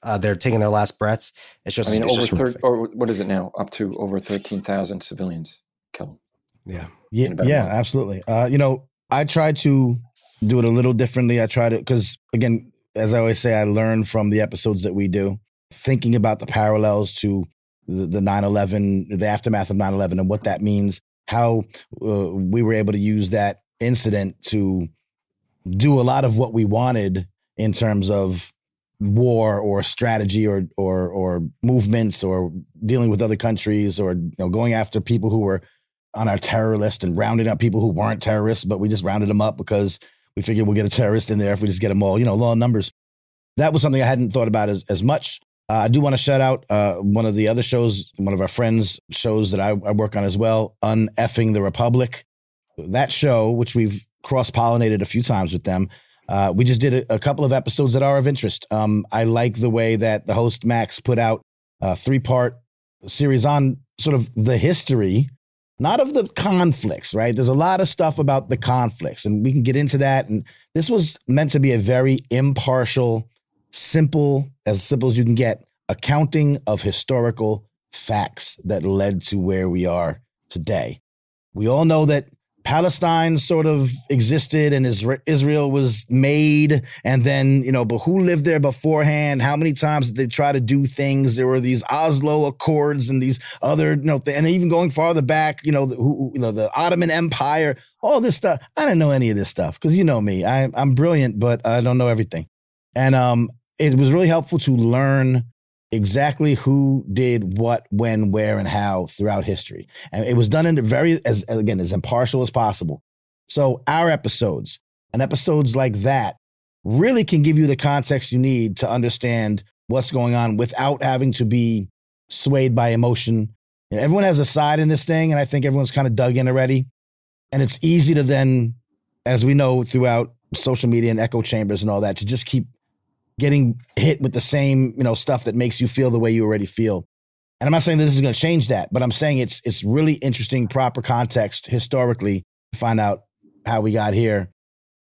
uh, 0.03 0.17
they're 0.17 0.35
taking 0.35 0.59
their 0.59 0.69
last 0.69 0.99
breaths. 0.99 1.31
It's 1.63 1.75
just, 1.75 1.89
I 1.89 1.94
mean, 1.94 2.03
over 2.03 2.25
thir- 2.25 2.59
or 2.63 2.87
what 2.89 3.09
is 3.09 3.19
it 3.19 3.27
now? 3.27 3.51
Up 3.57 3.69
to 3.71 3.94
over 3.95 4.19
13,000 4.19 5.01
civilians 5.01 5.59
killed. 5.94 6.17
Yeah. 6.65 6.87
Yeah. 7.11 7.33
Yeah, 7.44 7.65
absolutely. 7.71 8.23
Uh, 8.27 8.47
you 8.51 8.57
know, 8.57 8.87
I 9.11 9.25
try 9.25 9.51
to 9.51 9.97
do 10.45 10.59
it 10.59 10.65
a 10.65 10.69
little 10.69 10.93
differently. 10.93 11.41
I 11.41 11.45
try 11.47 11.69
to, 11.69 11.77
because 11.77 12.17
again, 12.33 12.71
as 12.95 13.13
I 13.13 13.19
always 13.19 13.39
say, 13.39 13.53
I 13.53 13.63
learn 13.65 14.05
from 14.05 14.29
the 14.29 14.41
episodes 14.41 14.83
that 14.83 14.93
we 14.93 15.07
do, 15.07 15.39
thinking 15.71 16.15
about 16.15 16.39
the 16.39 16.45
parallels 16.45 17.13
to 17.15 17.45
the 17.87 18.21
9 18.21 18.43
11, 18.43 19.07
the 19.09 19.27
aftermath 19.27 19.69
of 19.69 19.75
9 19.77 19.93
11, 19.93 20.19
and 20.19 20.29
what 20.29 20.45
that 20.45 20.61
means, 20.61 21.01
how 21.27 21.63
uh, 22.01 22.29
we 22.29 22.61
were 22.61 22.73
able 22.73 22.93
to 22.93 22.99
use 22.99 23.29
that 23.29 23.61
incident 23.79 24.41
to 24.43 24.87
do 25.69 25.99
a 25.99 26.01
lot 26.01 26.25
of 26.25 26.37
what 26.37 26.53
we 26.53 26.65
wanted 26.65 27.27
in 27.57 27.73
terms 27.73 28.09
of 28.09 28.51
war 28.99 29.59
or 29.59 29.81
strategy 29.81 30.45
or 30.45 30.63
or 30.77 31.09
or 31.09 31.41
movements 31.63 32.23
or 32.23 32.51
dealing 32.85 33.09
with 33.09 33.21
other 33.21 33.35
countries 33.35 33.99
or 33.99 34.13
you 34.13 34.31
know 34.37 34.49
going 34.49 34.73
after 34.73 35.01
people 35.01 35.31
who 35.31 35.39
were 35.39 35.61
on 36.13 36.27
our 36.27 36.37
terror 36.37 36.77
list 36.77 37.03
and 37.03 37.17
rounding 37.17 37.47
up 37.47 37.59
people 37.59 37.81
who 37.81 37.87
weren't 37.87 38.21
terrorists, 38.21 38.65
but 38.65 38.79
we 38.79 38.89
just 38.89 39.03
rounded 39.03 39.29
them 39.29 39.41
up 39.41 39.57
because 39.57 39.99
we 40.35 40.41
figured 40.41 40.67
we'll 40.67 40.75
get 40.75 40.85
a 40.85 40.89
terrorist 40.89 41.29
in 41.29 41.39
there 41.39 41.53
if 41.53 41.61
we 41.61 41.67
just 41.67 41.81
get 41.81 41.89
them 41.89 42.03
all, 42.03 42.19
you 42.19 42.25
know, 42.25 42.35
low 42.35 42.53
numbers. 42.53 42.91
That 43.57 43.73
was 43.73 43.81
something 43.81 44.01
I 44.01 44.05
hadn't 44.05 44.31
thought 44.31 44.47
about 44.47 44.69
as, 44.69 44.83
as 44.89 45.03
much. 45.03 45.39
Uh, 45.69 45.75
I 45.75 45.87
do 45.87 46.01
want 46.01 46.13
to 46.13 46.17
shout 46.17 46.41
out 46.41 46.65
uh, 46.69 46.95
one 46.95 47.25
of 47.25 47.35
the 47.35 47.47
other 47.47 47.63
shows, 47.63 48.11
one 48.17 48.33
of 48.33 48.41
our 48.41 48.47
friends' 48.47 48.99
shows 49.09 49.51
that 49.51 49.59
I, 49.59 49.69
I 49.69 49.91
work 49.91 50.15
on 50.15 50.23
as 50.23 50.37
well, 50.37 50.75
Uneffing 50.83 51.53
the 51.53 51.61
Republic. 51.61 52.25
That 52.77 53.11
show, 53.11 53.51
which 53.51 53.75
we've 53.75 54.05
cross 54.23 54.51
pollinated 54.51 55.01
a 55.01 55.05
few 55.05 55.23
times 55.23 55.53
with 55.53 55.63
them, 55.63 55.89
uh, 56.27 56.51
we 56.55 56.63
just 56.63 56.81
did 56.81 56.93
a, 56.93 57.15
a, 57.15 57.19
couple 57.19 57.43
of 57.43 57.51
episodes 57.51 57.93
that 57.93 58.03
are 58.03 58.17
of 58.17 58.27
interest. 58.27 58.65
Um, 58.71 59.05
I 59.11 59.25
like 59.25 59.59
the 59.59 59.69
way 59.69 59.95
that 59.97 60.27
the 60.27 60.33
host 60.33 60.65
Max 60.65 60.99
put 60.99 61.19
out 61.19 61.41
a 61.81 61.95
three 61.95 62.19
part 62.19 62.57
series 63.07 63.45
on 63.45 63.77
sort 63.99 64.15
of 64.15 64.33
the 64.35 64.57
history 64.57 65.29
not 65.81 66.00
of 66.00 66.13
the 66.13 66.28
conflicts, 66.36 67.12
right? 67.12 67.36
There's 67.36 67.48
a 67.48 67.56
lot 67.56 67.81
of 67.81 67.88
stuff 67.88 68.19
about 68.19 68.50
the 68.50 68.56
conflicts, 68.56 69.25
and 69.25 69.44
we 69.44 69.51
can 69.51 69.63
get 69.63 69.75
into 69.75 69.98
that. 69.98 70.30
And 70.30 70.45
this 70.75 70.92
was 70.92 71.18
meant 71.28 71.50
to 71.51 71.60
be 71.60 71.72
a 71.72 71.80
very 71.80 72.19
impartial, 72.30 73.28
simple, 73.72 74.48
as 74.68 74.83
simple 74.83 75.10
as 75.10 75.18
you 75.18 75.24
can 75.24 75.33
get, 75.33 75.68
accounting 75.89 76.60
of 76.68 76.83
historical 76.83 77.66
facts 77.92 78.60
that 78.63 78.83
led 78.83 79.24
to 79.24 79.39
where 79.39 79.68
we 79.68 79.88
are 79.88 80.22
today. 80.51 81.01
We 81.56 81.68
all 81.68 81.85
know 81.85 82.06
that 82.06 82.28
Palestine 82.63 83.37
sort 83.37 83.65
of 83.65 83.91
existed 84.09 84.73
and 84.73 84.85
Israel 84.85 85.71
was 85.71 86.06
made. 86.09 86.83
And 87.03 87.23
then, 87.23 87.63
you 87.63 87.71
know, 87.71 87.85
but 87.85 87.99
who 87.99 88.19
lived 88.19 88.45
there 88.45 88.59
beforehand? 88.59 89.41
How 89.41 89.56
many 89.56 89.73
times 89.73 90.11
did 90.11 90.15
they 90.18 90.27
try 90.27 90.51
to 90.51 90.59
do 90.59 90.85
things? 90.85 91.35
There 91.35 91.47
were 91.47 91.59
these 91.59 91.83
Oslo 91.89 92.45
Accords 92.45 93.09
and 93.09 93.21
these 93.21 93.39
other, 93.61 93.91
you 93.91 94.03
know, 94.03 94.21
and 94.27 94.47
even 94.47 94.69
going 94.69 94.91
farther 94.91 95.21
back, 95.21 95.61
you 95.63 95.71
know, 95.71 95.85
the, 95.85 95.95
who, 95.95 96.31
you 96.33 96.41
know, 96.41 96.51
the 96.51 96.71
Ottoman 96.73 97.11
Empire, 97.11 97.77
all 98.01 98.21
this 98.21 98.35
stuff. 98.35 98.61
I 98.77 98.85
didn't 98.85 98.99
know 98.99 99.11
any 99.11 99.30
of 99.30 99.37
this 99.37 99.49
stuff 99.49 99.80
because 99.80 99.97
you 99.97 100.03
know 100.03 100.21
me, 100.21 100.45
I, 100.45 100.69
I'm 100.73 100.95
brilliant, 100.95 101.39
but 101.39 101.65
I 101.65 101.81
don't 101.81 101.97
know 101.97 102.07
everything. 102.07 102.47
And 102.95 103.15
um, 103.15 103.49
it 103.77 103.97
was 103.97 104.11
really 104.11 104.27
helpful 104.27 104.59
to 104.59 104.75
learn 104.75 105.45
exactly 105.92 106.56
who 106.56 107.06
did 107.12 107.57
what, 107.57 107.86
when, 107.90 108.31
where, 108.31 108.57
and 108.57 108.68
how 108.68 109.07
throughout 109.07 109.44
history. 109.44 109.88
And 110.12 110.26
it 110.26 110.36
was 110.36 110.50
done 110.50 110.66
in 110.66 110.78
a 110.78 110.81
very, 110.81 111.24
as 111.26 111.44
again, 111.48 111.80
as 111.80 111.92
impartial 111.92 112.42
as 112.42 112.50
possible. 112.50 113.02
So 113.50 113.83
our 113.88 114.10
episodes 114.10 114.80
and 115.12 115.21
episodes 115.21 115.76
like 115.76 115.98
that 116.04 116.38
really 116.83 117.24
can 117.24 117.42
give 117.42 117.57
you 117.57 117.68
the 117.68 117.76
context 117.76 118.31
you 118.31 118.40
need 118.40 118.78
to 118.78 118.90
understand 118.90 119.64
what's 119.88 120.12
going 120.12 120.33
on 120.33 120.57
without 120.57 121.04
having 121.04 121.33
to 121.33 121.45
be 121.45 121.90
swayed 122.30 122.74
by 122.74 122.90
emotion. 122.90 123.54
Everyone 123.92 124.24
has 124.24 124.40
a 124.40 124.45
side 124.45 124.80
in 124.80 124.88
this 124.88 125.04
thing, 125.04 125.31
and 125.31 125.40
I 125.40 125.44
think 125.44 125.66
everyone's 125.66 125.92
kind 125.92 126.07
of 126.07 126.16
dug 126.16 126.38
in 126.38 126.48
already. 126.48 126.88
And 127.52 127.62
it's 127.62 127.78
easy 127.81 128.14
to 128.14 128.24
then, 128.24 128.76
as 129.26 129.44
we 129.44 129.54
know 129.54 129.83
throughout 129.83 130.33
social 130.54 130.90
media 130.90 131.12
and 131.12 131.19
echo 131.19 131.42
chambers 131.42 131.81
and 131.81 131.92
all 131.92 132.02
that, 132.02 132.18
to 132.18 132.26
just 132.26 132.45
keep 132.45 132.68
getting 133.40 133.80
hit 133.95 134.21
with 134.21 134.33
the 134.33 134.42
same, 134.42 134.94
you 134.97 135.04
know, 135.04 135.16
stuff 135.16 135.45
that 135.45 135.56
makes 135.56 135.81
you 135.81 135.88
feel 135.88 136.09
the 136.11 136.19
way 136.19 136.31
you 136.31 136.45
already 136.45 136.66
feel. 136.66 137.07
And 137.59 137.68
I'm 137.68 137.71
not 137.71 137.83
saying 137.83 138.00
that 138.00 138.06
this 138.06 138.16
is 138.16 138.21
going 138.21 138.33
to 138.33 138.40
change 138.40 138.69
that, 138.69 138.92
but 138.92 139.04
I'm 139.04 139.11
saying 139.11 139.38
it's 139.38 139.61
it's 139.64 139.83
really 139.83 140.14
interesting, 140.14 140.68
proper 140.68 141.02
context 141.02 141.68
historically 141.68 142.44
to 142.73 142.80
find 142.80 143.00
out 143.00 143.21
how 143.66 143.81
we 143.81 143.92
got 143.92 144.14
here. 144.14 144.52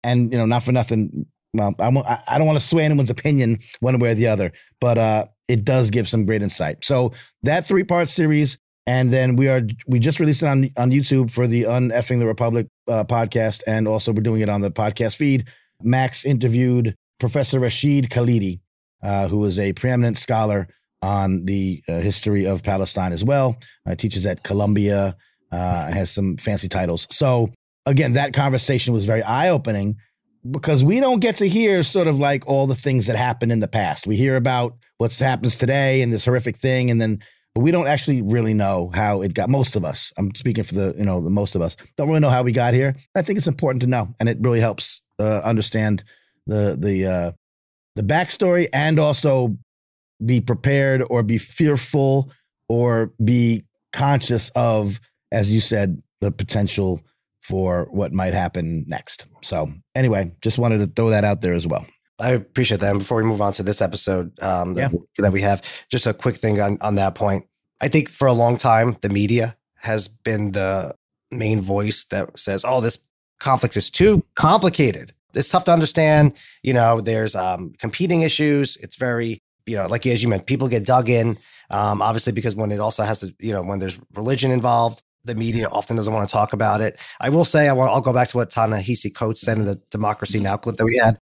And 0.04 0.30
you 0.30 0.38
know, 0.38 0.46
not 0.46 0.62
for 0.62 0.72
nothing. 0.72 1.26
Well, 1.54 1.74
I, 1.78 2.18
I 2.26 2.38
don't 2.38 2.46
want 2.46 2.58
to 2.58 2.64
sway 2.64 2.84
anyone's 2.84 3.10
opinion 3.10 3.58
one 3.80 3.98
way 3.98 4.10
or 4.10 4.14
the 4.14 4.26
other, 4.26 4.52
but 4.80 4.98
uh, 4.98 5.26
it 5.48 5.64
does 5.64 5.90
give 5.90 6.08
some 6.08 6.24
great 6.24 6.42
insight. 6.42 6.84
So 6.84 7.12
that 7.42 7.68
three 7.68 7.84
part 7.84 8.08
series, 8.08 8.58
and 8.86 9.12
then 9.12 9.36
we 9.36 9.48
are 9.48 9.62
we 9.86 9.98
just 9.98 10.20
released 10.20 10.42
it 10.42 10.46
on 10.46 10.70
on 10.76 10.90
YouTube 10.90 11.30
for 11.30 11.46
the 11.46 11.64
Uneffing 11.64 12.18
the 12.18 12.26
Republic 12.26 12.68
uh, 12.86 13.04
podcast, 13.04 13.62
and 13.66 13.88
also 13.88 14.12
we're 14.12 14.22
doing 14.22 14.42
it 14.42 14.50
on 14.50 14.60
the 14.60 14.70
podcast 14.70 15.16
feed. 15.16 15.48
Max 15.82 16.24
interviewed 16.24 16.96
Professor 17.22 17.58
Rashid 17.60 18.10
Khalidi 18.10 18.60
uh, 19.02 19.28
who 19.28 19.44
is 19.44 19.58
a 19.58 19.72
preeminent 19.72 20.16
scholar 20.16 20.68
on 21.02 21.44
the 21.44 21.82
uh, 21.88 21.98
history 21.98 22.46
of 22.46 22.62
Palestine 22.62 23.12
as 23.12 23.24
well. 23.24 23.56
Uh, 23.84 23.94
teaches 23.94 24.24
at 24.24 24.44
Columbia, 24.44 25.16
uh, 25.50 25.90
has 25.90 26.10
some 26.10 26.36
fancy 26.36 26.68
titles. 26.68 27.08
So, 27.10 27.50
again, 27.84 28.12
that 28.12 28.32
conversation 28.32 28.94
was 28.94 29.04
very 29.04 29.22
eye 29.22 29.48
opening 29.48 29.96
because 30.48 30.84
we 30.84 31.00
don't 31.00 31.20
get 31.20 31.36
to 31.38 31.48
hear 31.48 31.82
sort 31.82 32.06
of 32.06 32.18
like 32.18 32.46
all 32.46 32.66
the 32.66 32.74
things 32.74 33.06
that 33.08 33.16
happened 33.16 33.50
in 33.52 33.60
the 33.60 33.68
past. 33.68 34.06
We 34.06 34.16
hear 34.16 34.36
about 34.36 34.76
what 34.98 35.12
happens 35.18 35.56
today 35.56 36.02
and 36.02 36.12
this 36.12 36.24
horrific 36.24 36.56
thing, 36.56 36.90
and 36.90 37.00
then 37.00 37.18
but 37.54 37.60
we 37.60 37.70
don't 37.70 37.86
actually 37.86 38.22
really 38.22 38.54
know 38.54 38.90
how 38.94 39.20
it 39.20 39.34
got. 39.34 39.50
Most 39.50 39.76
of 39.76 39.84
us, 39.84 40.12
I'm 40.16 40.34
speaking 40.34 40.64
for 40.64 40.74
the 40.74 40.94
you 40.96 41.04
know 41.04 41.20
the 41.20 41.30
most 41.30 41.54
of 41.54 41.62
us, 41.62 41.76
don't 41.96 42.08
really 42.08 42.20
know 42.20 42.30
how 42.30 42.42
we 42.42 42.52
got 42.52 42.72
here. 42.72 42.94
I 43.14 43.22
think 43.22 43.36
it's 43.36 43.48
important 43.48 43.82
to 43.82 43.88
know, 43.88 44.14
and 44.20 44.28
it 44.28 44.38
really 44.40 44.60
helps 44.60 45.00
uh, 45.18 45.40
understand 45.44 46.04
the 46.46 46.76
the 46.78 47.06
uh, 47.06 47.32
the 47.96 48.02
backstory 48.02 48.68
and 48.72 48.98
also 48.98 49.56
be 50.24 50.40
prepared 50.40 51.02
or 51.10 51.22
be 51.22 51.38
fearful 51.38 52.30
or 52.68 53.12
be 53.22 53.64
conscious 53.92 54.50
of, 54.54 55.00
as 55.30 55.52
you 55.54 55.60
said, 55.60 56.02
the 56.20 56.30
potential 56.30 57.00
for 57.42 57.86
what 57.90 58.12
might 58.12 58.32
happen 58.32 58.84
next. 58.86 59.26
So, 59.42 59.72
anyway, 59.94 60.32
just 60.40 60.58
wanted 60.58 60.78
to 60.78 60.86
throw 60.86 61.10
that 61.10 61.24
out 61.24 61.42
there 61.42 61.54
as 61.54 61.66
well. 61.66 61.84
I 62.20 62.30
appreciate 62.30 62.80
that. 62.80 62.90
And 62.90 63.00
before 63.00 63.16
we 63.16 63.24
move 63.24 63.42
on 63.42 63.52
to 63.54 63.64
this 63.64 63.82
episode 63.82 64.40
um, 64.40 64.74
that, 64.74 64.92
Yeah. 64.92 64.98
that 65.18 65.32
we 65.32 65.42
have, 65.42 65.60
just 65.90 66.06
a 66.06 66.14
quick 66.14 66.36
thing 66.36 66.60
on, 66.60 66.78
on 66.80 66.94
that 66.94 67.16
point. 67.16 67.46
I 67.80 67.88
think 67.88 68.08
for 68.08 68.28
a 68.28 68.32
long 68.32 68.58
time, 68.58 68.96
the 69.02 69.08
media 69.08 69.56
has 69.78 70.06
been 70.06 70.52
the 70.52 70.94
main 71.32 71.60
voice 71.60 72.04
that 72.04 72.38
says, 72.38 72.64
oh, 72.64 72.80
this 72.80 72.98
conflict 73.40 73.76
is 73.76 73.90
too 73.90 74.22
complicated. 74.36 75.12
It's 75.34 75.48
tough 75.48 75.64
to 75.64 75.72
understand. 75.72 76.36
You 76.62 76.74
know, 76.74 77.00
there's 77.00 77.34
um, 77.34 77.72
competing 77.78 78.22
issues. 78.22 78.76
It's 78.76 78.96
very, 78.96 79.40
you 79.66 79.76
know, 79.76 79.86
like 79.86 80.06
as 80.06 80.22
you 80.22 80.28
meant, 80.28 80.46
people 80.46 80.68
get 80.68 80.84
dug 80.84 81.08
in. 81.08 81.38
Um, 81.70 82.02
obviously, 82.02 82.32
because 82.32 82.54
when 82.54 82.70
it 82.70 82.80
also 82.80 83.02
has 83.02 83.20
to, 83.20 83.34
you 83.38 83.52
know, 83.52 83.62
when 83.62 83.78
there's 83.78 83.98
religion 84.14 84.50
involved, 84.50 85.02
the 85.24 85.34
media 85.34 85.68
often 85.68 85.96
doesn't 85.96 86.12
want 86.12 86.28
to 86.28 86.32
talk 86.32 86.52
about 86.52 86.80
it. 86.80 87.00
I 87.20 87.28
will 87.28 87.44
say, 87.44 87.68
I 87.68 87.72
will, 87.72 87.82
I'll 87.82 88.00
go 88.00 88.12
back 88.12 88.28
to 88.28 88.36
what 88.36 88.50
Ta-Nehisi 88.50 89.14
Coates 89.14 89.40
said 89.40 89.56
in 89.56 89.64
the 89.64 89.80
Democracy 89.90 90.40
Now 90.40 90.56
clip 90.56 90.76
that 90.76 90.84
we 90.84 90.98
had. 91.02 91.18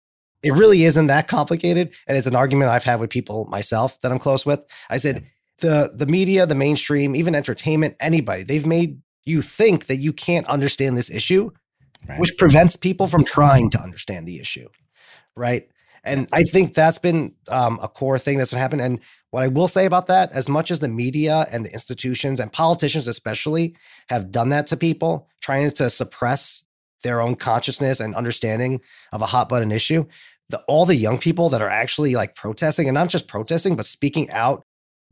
It 0.44 0.52
really 0.52 0.84
isn't 0.84 1.08
that 1.08 1.28
complicated, 1.28 1.96
and 2.08 2.16
it's 2.16 2.28
an 2.28 2.36
argument 2.36 2.70
I've 2.70 2.84
had 2.84 3.00
with 3.00 3.10
people 3.10 3.46
myself 3.46 4.00
that 4.02 4.12
I'm 4.12 4.20
close 4.20 4.46
with. 4.46 4.62
I 4.90 4.98
said 4.98 5.26
the 5.60 5.92
the 5.94 6.06
media, 6.06 6.46
the 6.46 6.56
mainstream, 6.56 7.16
even 7.16 7.34
entertainment, 7.34 7.96
anybody, 8.00 8.44
they've 8.44 8.66
made 8.66 9.02
you 9.26 9.42
think 9.42 9.88
that 9.88 9.98
you 9.98 10.14
can't 10.14 10.48
understand 10.48 10.96
this 10.96 11.10
issue, 11.10 11.50
Right. 12.08 12.20
which 12.20 12.38
prevents 12.38 12.76
people 12.76 13.08
from 13.08 13.24
trying 13.24 13.70
to 13.72 13.82
understand 13.82 14.28
the 14.28 14.40
issue, 14.40 14.70
right? 15.36 15.70
And 16.04 16.28
I 16.32 16.44
think 16.44 16.74
that's 16.74 17.00
been 17.00 17.34
um, 17.50 17.80
a 17.82 17.88
core 17.88 18.18
thing 18.18 18.38
that's 18.38 18.52
been 18.52 18.60
happening. 18.60 18.86
And 18.86 19.00
what 19.32 19.44
I 19.44 19.48
will 19.48 19.68
say 19.68 19.86
about 19.86 20.08
that, 20.08 20.32
as 20.32 20.48
much 20.48 20.72
as 20.72 20.80
the 20.80 20.88
media 20.88 21.46
and 21.52 21.66
the 21.66 21.74
institutions 21.74 22.40
and 22.40 22.52
politicians 22.52 23.08
especially 23.08 23.76
have 24.10 24.32
done 24.32 24.50
that 24.50 24.68
to 24.68 24.78
people, 24.78 25.28
trying 25.42 25.70
to 25.72 25.90
suppress 25.90 26.64
their 27.04 27.20
own 27.20 27.36
consciousness 27.36 28.00
and 28.00 28.16
understanding 28.16 28.80
of 29.12 29.22
a 29.22 29.28
hot 29.28 29.50
button 29.50 29.72
issue, 29.72 30.06
the, 30.50 30.60
all 30.68 30.86
the 30.86 30.96
young 30.96 31.18
people 31.18 31.50
that 31.50 31.62
are 31.62 31.70
actually 31.70 32.16
like 32.16 32.36
protesting 32.36 32.88
and 32.88 32.96
not 32.96 33.10
just 33.10 33.28
protesting, 33.28 33.76
but 33.76 33.86
speaking 33.86 34.30
out 34.32 34.64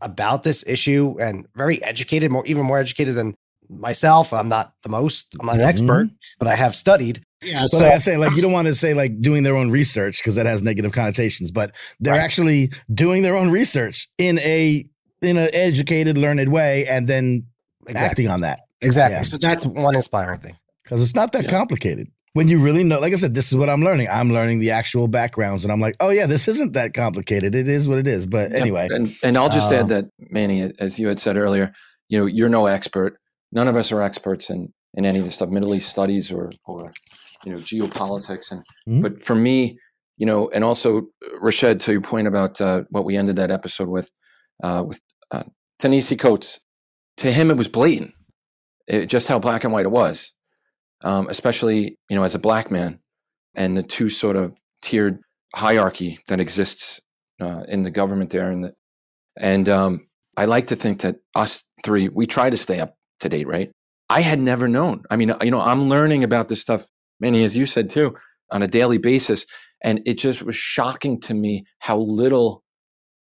about 0.01 0.43
this 0.43 0.65
issue 0.65 1.15
and 1.19 1.47
very 1.55 1.83
educated, 1.83 2.31
more 2.31 2.45
even 2.45 2.65
more 2.65 2.79
educated 2.79 3.15
than 3.15 3.35
myself. 3.69 4.33
I'm 4.33 4.47
not 4.49 4.73
the 4.83 4.89
most, 4.89 5.35
I'm 5.39 5.45
not 5.47 5.55
an 5.55 5.61
expert, 5.61 6.07
but 6.39 6.47
I 6.47 6.55
have 6.55 6.75
studied. 6.75 7.23
Yeah. 7.43 7.65
So 7.67 7.79
like 7.79 7.93
I 7.93 7.97
say, 7.99 8.17
like 8.17 8.35
you 8.35 8.41
don't 8.41 8.51
want 8.53 8.67
to 8.67 8.75
say 8.75 8.93
like 8.93 9.19
doing 9.21 9.43
their 9.43 9.55
own 9.55 9.69
research 9.71 10.19
because 10.19 10.35
that 10.35 10.45
has 10.45 10.63
negative 10.63 10.91
connotations, 10.93 11.51
but 11.51 11.71
they're 11.99 12.13
Right. 12.13 12.21
actually 12.21 12.71
doing 12.93 13.21
their 13.23 13.35
own 13.35 13.51
research 13.51 14.07
in 14.17 14.39
a 14.39 14.85
in 15.21 15.37
an 15.37 15.49
educated, 15.53 16.17
learned 16.17 16.49
way, 16.51 16.85
and 16.87 17.07
then 17.07 17.45
exactly. 17.87 18.09
acting 18.09 18.27
on 18.29 18.41
that 18.41 18.59
Exactly. 18.81 19.15
Yeah. 19.17 19.21
So 19.23 19.37
that's 19.37 19.65
one 19.65 19.95
inspiring 19.95 20.39
thing. 20.39 20.57
because 20.83 21.01
it's 21.01 21.15
not 21.15 21.31
that 21.33 21.45
Yeah. 21.45 21.49
complicated. 21.51 22.07
When 22.33 22.47
you 22.49 22.59
really 22.59 22.83
know, 22.83 22.99
like 22.99 23.13
I 23.13 23.15
said, 23.15 23.33
this 23.33 23.49
is 23.51 23.55
what 23.57 23.69
I'm 23.69 23.79
learning. 23.81 24.07
I'm 24.11 24.29
learning 24.31 24.59
the 24.59 24.71
actual 24.71 25.07
backgrounds, 25.07 25.63
and 25.63 25.71
I'm 25.71 25.79
like, 25.79 25.95
oh 26.01 26.09
yeah, 26.09 26.25
this 26.27 26.47
isn't 26.49 26.73
that 26.73 26.93
complicated. 26.93 27.55
It 27.55 27.67
is 27.69 27.87
what 27.87 27.97
it 27.97 28.07
is. 28.07 28.25
But 28.27 28.53
anyway, 28.53 28.87
And 28.91 29.07
and 29.23 29.37
I'll 29.37 29.49
just 29.49 29.71
Uh, 29.71 29.75
add 29.75 29.89
that 29.89 30.05
Manny, 30.31 30.69
as 30.79 30.99
you 30.99 31.07
had 31.07 31.19
said 31.19 31.37
earlier, 31.37 31.71
you 32.09 32.19
know, 32.19 32.25
you're 32.25 32.49
no 32.49 32.65
expert. 32.67 33.17
None 33.55 33.67
of 33.69 33.77
us 33.77 33.91
are 33.91 34.01
experts 34.01 34.49
in 34.49 34.71
in 34.97 35.05
any 35.05 35.19
of 35.19 35.25
this 35.25 35.35
stuff, 35.35 35.49
Middle 35.49 35.73
East 35.73 35.89
studies 35.89 36.31
or 36.31 36.49
or 36.65 36.93
you 37.45 37.53
know 37.53 37.57
geopolitics. 37.57 38.51
And 38.51 38.61
Mhm. 38.87 39.01
but 39.01 39.21
for 39.21 39.35
me, 39.35 39.75
you 40.17 40.25
know, 40.25 40.49
and 40.49 40.63
also 40.63 40.99
uh, 40.99 41.39
Rashed, 41.41 41.79
to 41.79 41.91
your 41.93 42.01
point 42.01 42.27
about 42.27 42.61
uh, 42.61 42.83
what 42.89 43.05
we 43.05 43.17
ended 43.17 43.35
that 43.37 43.51
episode 43.51 43.89
with, 43.89 44.11
uh, 44.63 44.83
with 44.87 44.99
uh, 45.31 45.43
Ta-Nehisi 45.79 46.17
Coates, 46.17 46.59
to 47.17 47.31
him 47.31 47.49
it 47.51 47.57
was 47.57 47.67
blatant, 47.67 48.13
it, 48.87 49.07
just 49.07 49.27
how 49.27 49.39
black 49.39 49.63
and 49.63 49.73
white 49.73 49.85
it 49.85 49.91
was, 49.91 50.31
um, 51.03 51.27
especially 51.29 51.97
you 52.09 52.15
know 52.15 52.23
as 52.23 52.35
a 52.35 52.39
black 52.39 52.71
man, 52.71 52.99
and 53.55 53.75
the 53.77 53.83
two 53.83 54.09
sort 54.09 54.35
of 54.35 54.57
tiered 54.81 55.19
hierarchy 55.55 56.19
that 56.27 56.39
exists 56.39 56.99
uh, 57.41 57.63
in 57.67 57.83
the 57.83 57.91
government 57.91 58.29
there, 58.29 58.51
and 58.51 58.63
the, 58.65 58.73
and 59.37 59.67
um, 59.69 60.07
I 60.37 60.45
like 60.45 60.67
to 60.67 60.75
think 60.75 61.01
that 61.01 61.17
us 61.35 61.63
three 61.83 62.09
we 62.09 62.25
try 62.25 62.49
to 62.49 62.57
stay 62.57 62.79
up 62.79 62.95
to 63.19 63.29
date, 63.29 63.47
right? 63.47 63.71
I 64.09 64.21
had 64.21 64.39
never 64.39 64.67
known. 64.67 65.03
I 65.09 65.15
mean, 65.15 65.33
you 65.41 65.51
know, 65.51 65.61
I'm 65.61 65.89
learning 65.89 66.23
about 66.23 66.47
this 66.47 66.61
stuff, 66.61 66.87
Manny 67.19 67.43
as 67.43 67.55
you 67.55 67.65
said 67.65 67.89
too, 67.89 68.15
on 68.51 68.61
a 68.61 68.67
daily 68.67 68.97
basis, 68.97 69.45
and 69.83 70.01
it 70.05 70.15
just 70.15 70.43
was 70.43 70.55
shocking 70.55 71.19
to 71.21 71.33
me 71.33 71.65
how 71.79 71.97
little 71.97 72.63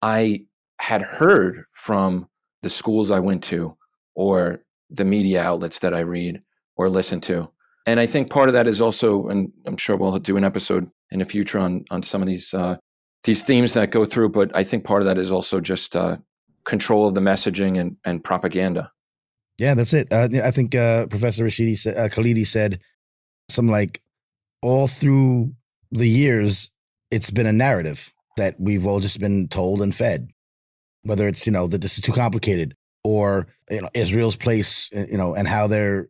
I 0.01 0.45
had 0.79 1.01
heard 1.01 1.63
from 1.73 2.27
the 2.63 2.69
schools 2.69 3.11
I 3.11 3.19
went 3.19 3.43
to 3.45 3.77
or 4.15 4.63
the 4.89 5.05
media 5.05 5.41
outlets 5.43 5.79
that 5.79 5.93
I 5.93 5.99
read 5.99 6.41
or 6.75 6.89
listen 6.89 7.21
to. 7.21 7.49
And 7.85 7.99
I 7.99 8.05
think 8.05 8.29
part 8.29 8.49
of 8.49 8.53
that 8.53 8.67
is 8.67 8.81
also, 8.81 9.27
and 9.27 9.51
I'm 9.65 9.77
sure 9.77 9.95
we'll 9.95 10.17
do 10.19 10.37
an 10.37 10.43
episode 10.43 10.89
in 11.11 11.19
the 11.19 11.25
future 11.25 11.59
on 11.59 11.83
on 11.91 12.03
some 12.03 12.21
of 12.21 12.27
these 12.27 12.53
uh, 12.53 12.77
these 13.23 13.43
themes 13.43 13.73
that 13.73 13.91
go 13.91 14.05
through. 14.05 14.29
But 14.29 14.55
I 14.55 14.63
think 14.63 14.83
part 14.83 15.01
of 15.01 15.05
that 15.05 15.17
is 15.17 15.31
also 15.31 15.59
just 15.59 15.95
uh, 15.95 16.17
control 16.65 17.07
of 17.07 17.15
the 17.15 17.21
messaging 17.21 17.79
and 17.79 17.97
and 18.05 18.23
propaganda. 18.23 18.91
Yeah, 19.61 19.75
that's 19.75 19.93
it. 19.93 20.11
Uh, 20.11 20.27
I 20.43 20.49
think 20.49 20.73
uh, 20.73 21.05
Professor 21.05 21.45
Rashidi 21.45 21.77
sa- 21.77 21.91
uh, 21.91 22.09
Khalidi 22.09 22.47
said 22.47 22.79
some 23.47 23.67
like, 23.67 24.01
all 24.63 24.87
through 24.87 25.53
the 25.91 26.07
years, 26.07 26.71
it's 27.11 27.29
been 27.29 27.45
a 27.45 27.53
narrative 27.53 28.11
that 28.37 28.59
we've 28.59 28.87
all 28.87 28.99
just 28.99 29.19
been 29.19 29.47
told 29.47 29.83
and 29.83 29.93
fed, 29.93 30.29
whether 31.03 31.27
it's 31.27 31.45
you 31.45 31.51
know 31.51 31.67
that 31.67 31.79
this 31.81 31.95
is 31.95 32.01
too 32.01 32.11
complicated 32.11 32.75
or 33.03 33.45
you 33.69 33.83
know 33.83 33.89
Israel's 33.93 34.35
place, 34.35 34.89
uh, 34.95 35.05
you 35.07 35.17
know, 35.17 35.35
and 35.35 35.47
how 35.47 35.67
they're 35.67 36.09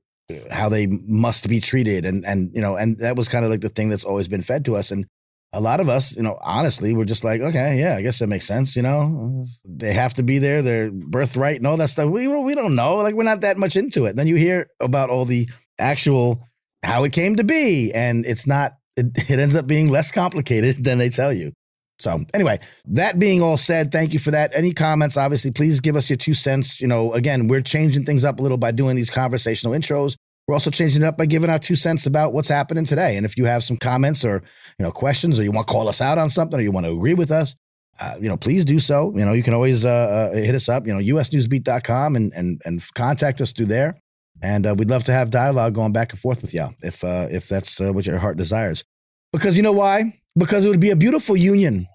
how 0.49 0.69
they 0.69 0.87
must 0.87 1.49
be 1.49 1.59
treated, 1.59 2.05
and 2.05 2.25
and 2.25 2.51
you 2.55 2.61
know, 2.61 2.77
and 2.77 2.99
that 2.99 3.17
was 3.17 3.27
kind 3.27 3.43
of 3.43 3.51
like 3.51 3.59
the 3.59 3.67
thing 3.67 3.89
that's 3.89 4.05
always 4.05 4.29
been 4.29 4.43
fed 4.43 4.63
to 4.63 4.77
us, 4.77 4.91
and 4.91 5.07
a 5.53 5.59
lot 5.59 5.81
of 5.81 5.89
us, 5.89 6.15
you 6.15 6.23
know, 6.23 6.37
honestly, 6.41 6.93
we're 6.93 7.05
just 7.05 7.23
like, 7.23 7.41
okay, 7.41 7.79
yeah, 7.79 7.95
I 7.97 8.01
guess 8.01 8.19
that 8.19 8.27
makes 8.27 8.45
sense. 8.45 8.75
You 8.75 8.83
know, 8.83 9.45
they 9.65 9.93
have 9.93 10.13
to 10.15 10.23
be 10.23 10.39
there, 10.39 10.61
their 10.61 10.91
birthright, 10.91 11.57
and 11.57 11.67
all 11.67 11.77
that 11.77 11.89
stuff. 11.89 12.09
We 12.09 12.27
we 12.27 12.55
don't 12.55 12.75
know, 12.75 12.95
like 12.97 13.15
we're 13.15 13.23
not 13.23 13.41
that 13.41 13.57
much 13.57 13.75
into 13.75 14.05
it. 14.05 14.15
Then 14.15 14.27
you 14.27 14.35
hear 14.35 14.67
about 14.79 15.09
all 15.09 15.25
the 15.25 15.49
actual 15.77 16.47
how 16.83 17.03
it 17.03 17.13
came 17.13 17.35
to 17.35 17.43
be, 17.43 17.91
and 17.93 18.25
it's 18.25 18.47
not. 18.47 18.73
It, 18.97 19.07
it 19.29 19.39
ends 19.39 19.55
up 19.55 19.67
being 19.67 19.89
less 19.89 20.11
complicated 20.11 20.83
than 20.83 20.97
they 20.97 21.09
tell 21.09 21.33
you. 21.33 21.51
So 21.99 22.25
anyway, 22.33 22.59
that 22.85 23.19
being 23.19 23.41
all 23.41 23.57
said, 23.57 23.91
thank 23.91 24.11
you 24.13 24.19
for 24.19 24.31
that. 24.31 24.51
Any 24.55 24.73
comments? 24.73 25.17
Obviously, 25.17 25.51
please 25.51 25.79
give 25.79 25.95
us 25.95 26.09
your 26.09 26.17
two 26.17 26.33
cents. 26.33 26.81
You 26.81 26.87
know, 26.87 27.13
again, 27.13 27.47
we're 27.47 27.61
changing 27.61 28.05
things 28.05 28.25
up 28.25 28.39
a 28.39 28.41
little 28.41 28.57
by 28.57 28.71
doing 28.71 28.95
these 28.95 29.09
conversational 29.09 29.73
intros. 29.73 30.15
We're 30.47 30.55
also 30.55 30.69
changing 30.71 31.03
it 31.03 31.05
up 31.05 31.17
by 31.17 31.25
giving 31.27 31.49
our 31.49 31.59
two 31.59 31.75
cents 31.75 32.05
about 32.05 32.33
what's 32.33 32.47
happening 32.47 32.83
today. 32.83 33.15
And 33.15 33.25
if 33.25 33.37
you 33.37 33.45
have 33.45 33.63
some 33.63 33.77
comments 33.77 34.25
or 34.25 34.43
you 34.79 34.85
know 34.85 34.91
questions, 34.91 35.39
or 35.39 35.43
you 35.43 35.51
want 35.51 35.67
to 35.67 35.71
call 35.71 35.87
us 35.87 36.01
out 36.01 36.17
on 36.17 36.29
something, 36.29 36.59
or 36.59 36.63
you 36.63 36.71
want 36.71 36.85
to 36.85 36.91
agree 36.91 37.13
with 37.13 37.31
us, 37.31 37.55
uh, 37.99 38.15
you 38.19 38.27
know, 38.27 38.37
please 38.37 38.65
do 38.65 38.79
so. 38.79 39.13
You 39.15 39.25
know, 39.25 39.33
you 39.33 39.43
can 39.43 39.53
always 39.53 39.85
uh, 39.85 40.31
uh, 40.33 40.35
hit 40.35 40.55
us 40.55 40.67
up. 40.67 40.87
You 40.87 40.93
know, 40.93 40.99
usnewsbeat.com 40.99 42.15
and 42.15 42.33
and 42.33 42.61
and 42.65 42.83
contact 42.95 43.41
us 43.41 43.51
through 43.51 43.67
there. 43.67 43.99
And 44.41 44.65
uh, 44.65 44.73
we'd 44.75 44.89
love 44.89 45.03
to 45.03 45.11
have 45.11 45.29
dialogue 45.29 45.75
going 45.75 45.91
back 45.91 46.11
and 46.11 46.19
forth 46.19 46.41
with 46.41 46.53
y'all 46.53 46.73
if 46.81 47.03
uh, 47.03 47.27
if 47.29 47.47
that's 47.47 47.79
uh, 47.79 47.93
what 47.93 48.05
your 48.05 48.17
heart 48.17 48.37
desires. 48.37 48.83
Because 49.31 49.55
you 49.55 49.63
know 49.63 49.71
why? 49.71 50.19
Because 50.35 50.65
it 50.65 50.69
would 50.69 50.79
be 50.79 50.89
a 50.89 50.95
beautiful 50.95 51.37
union 51.37 51.87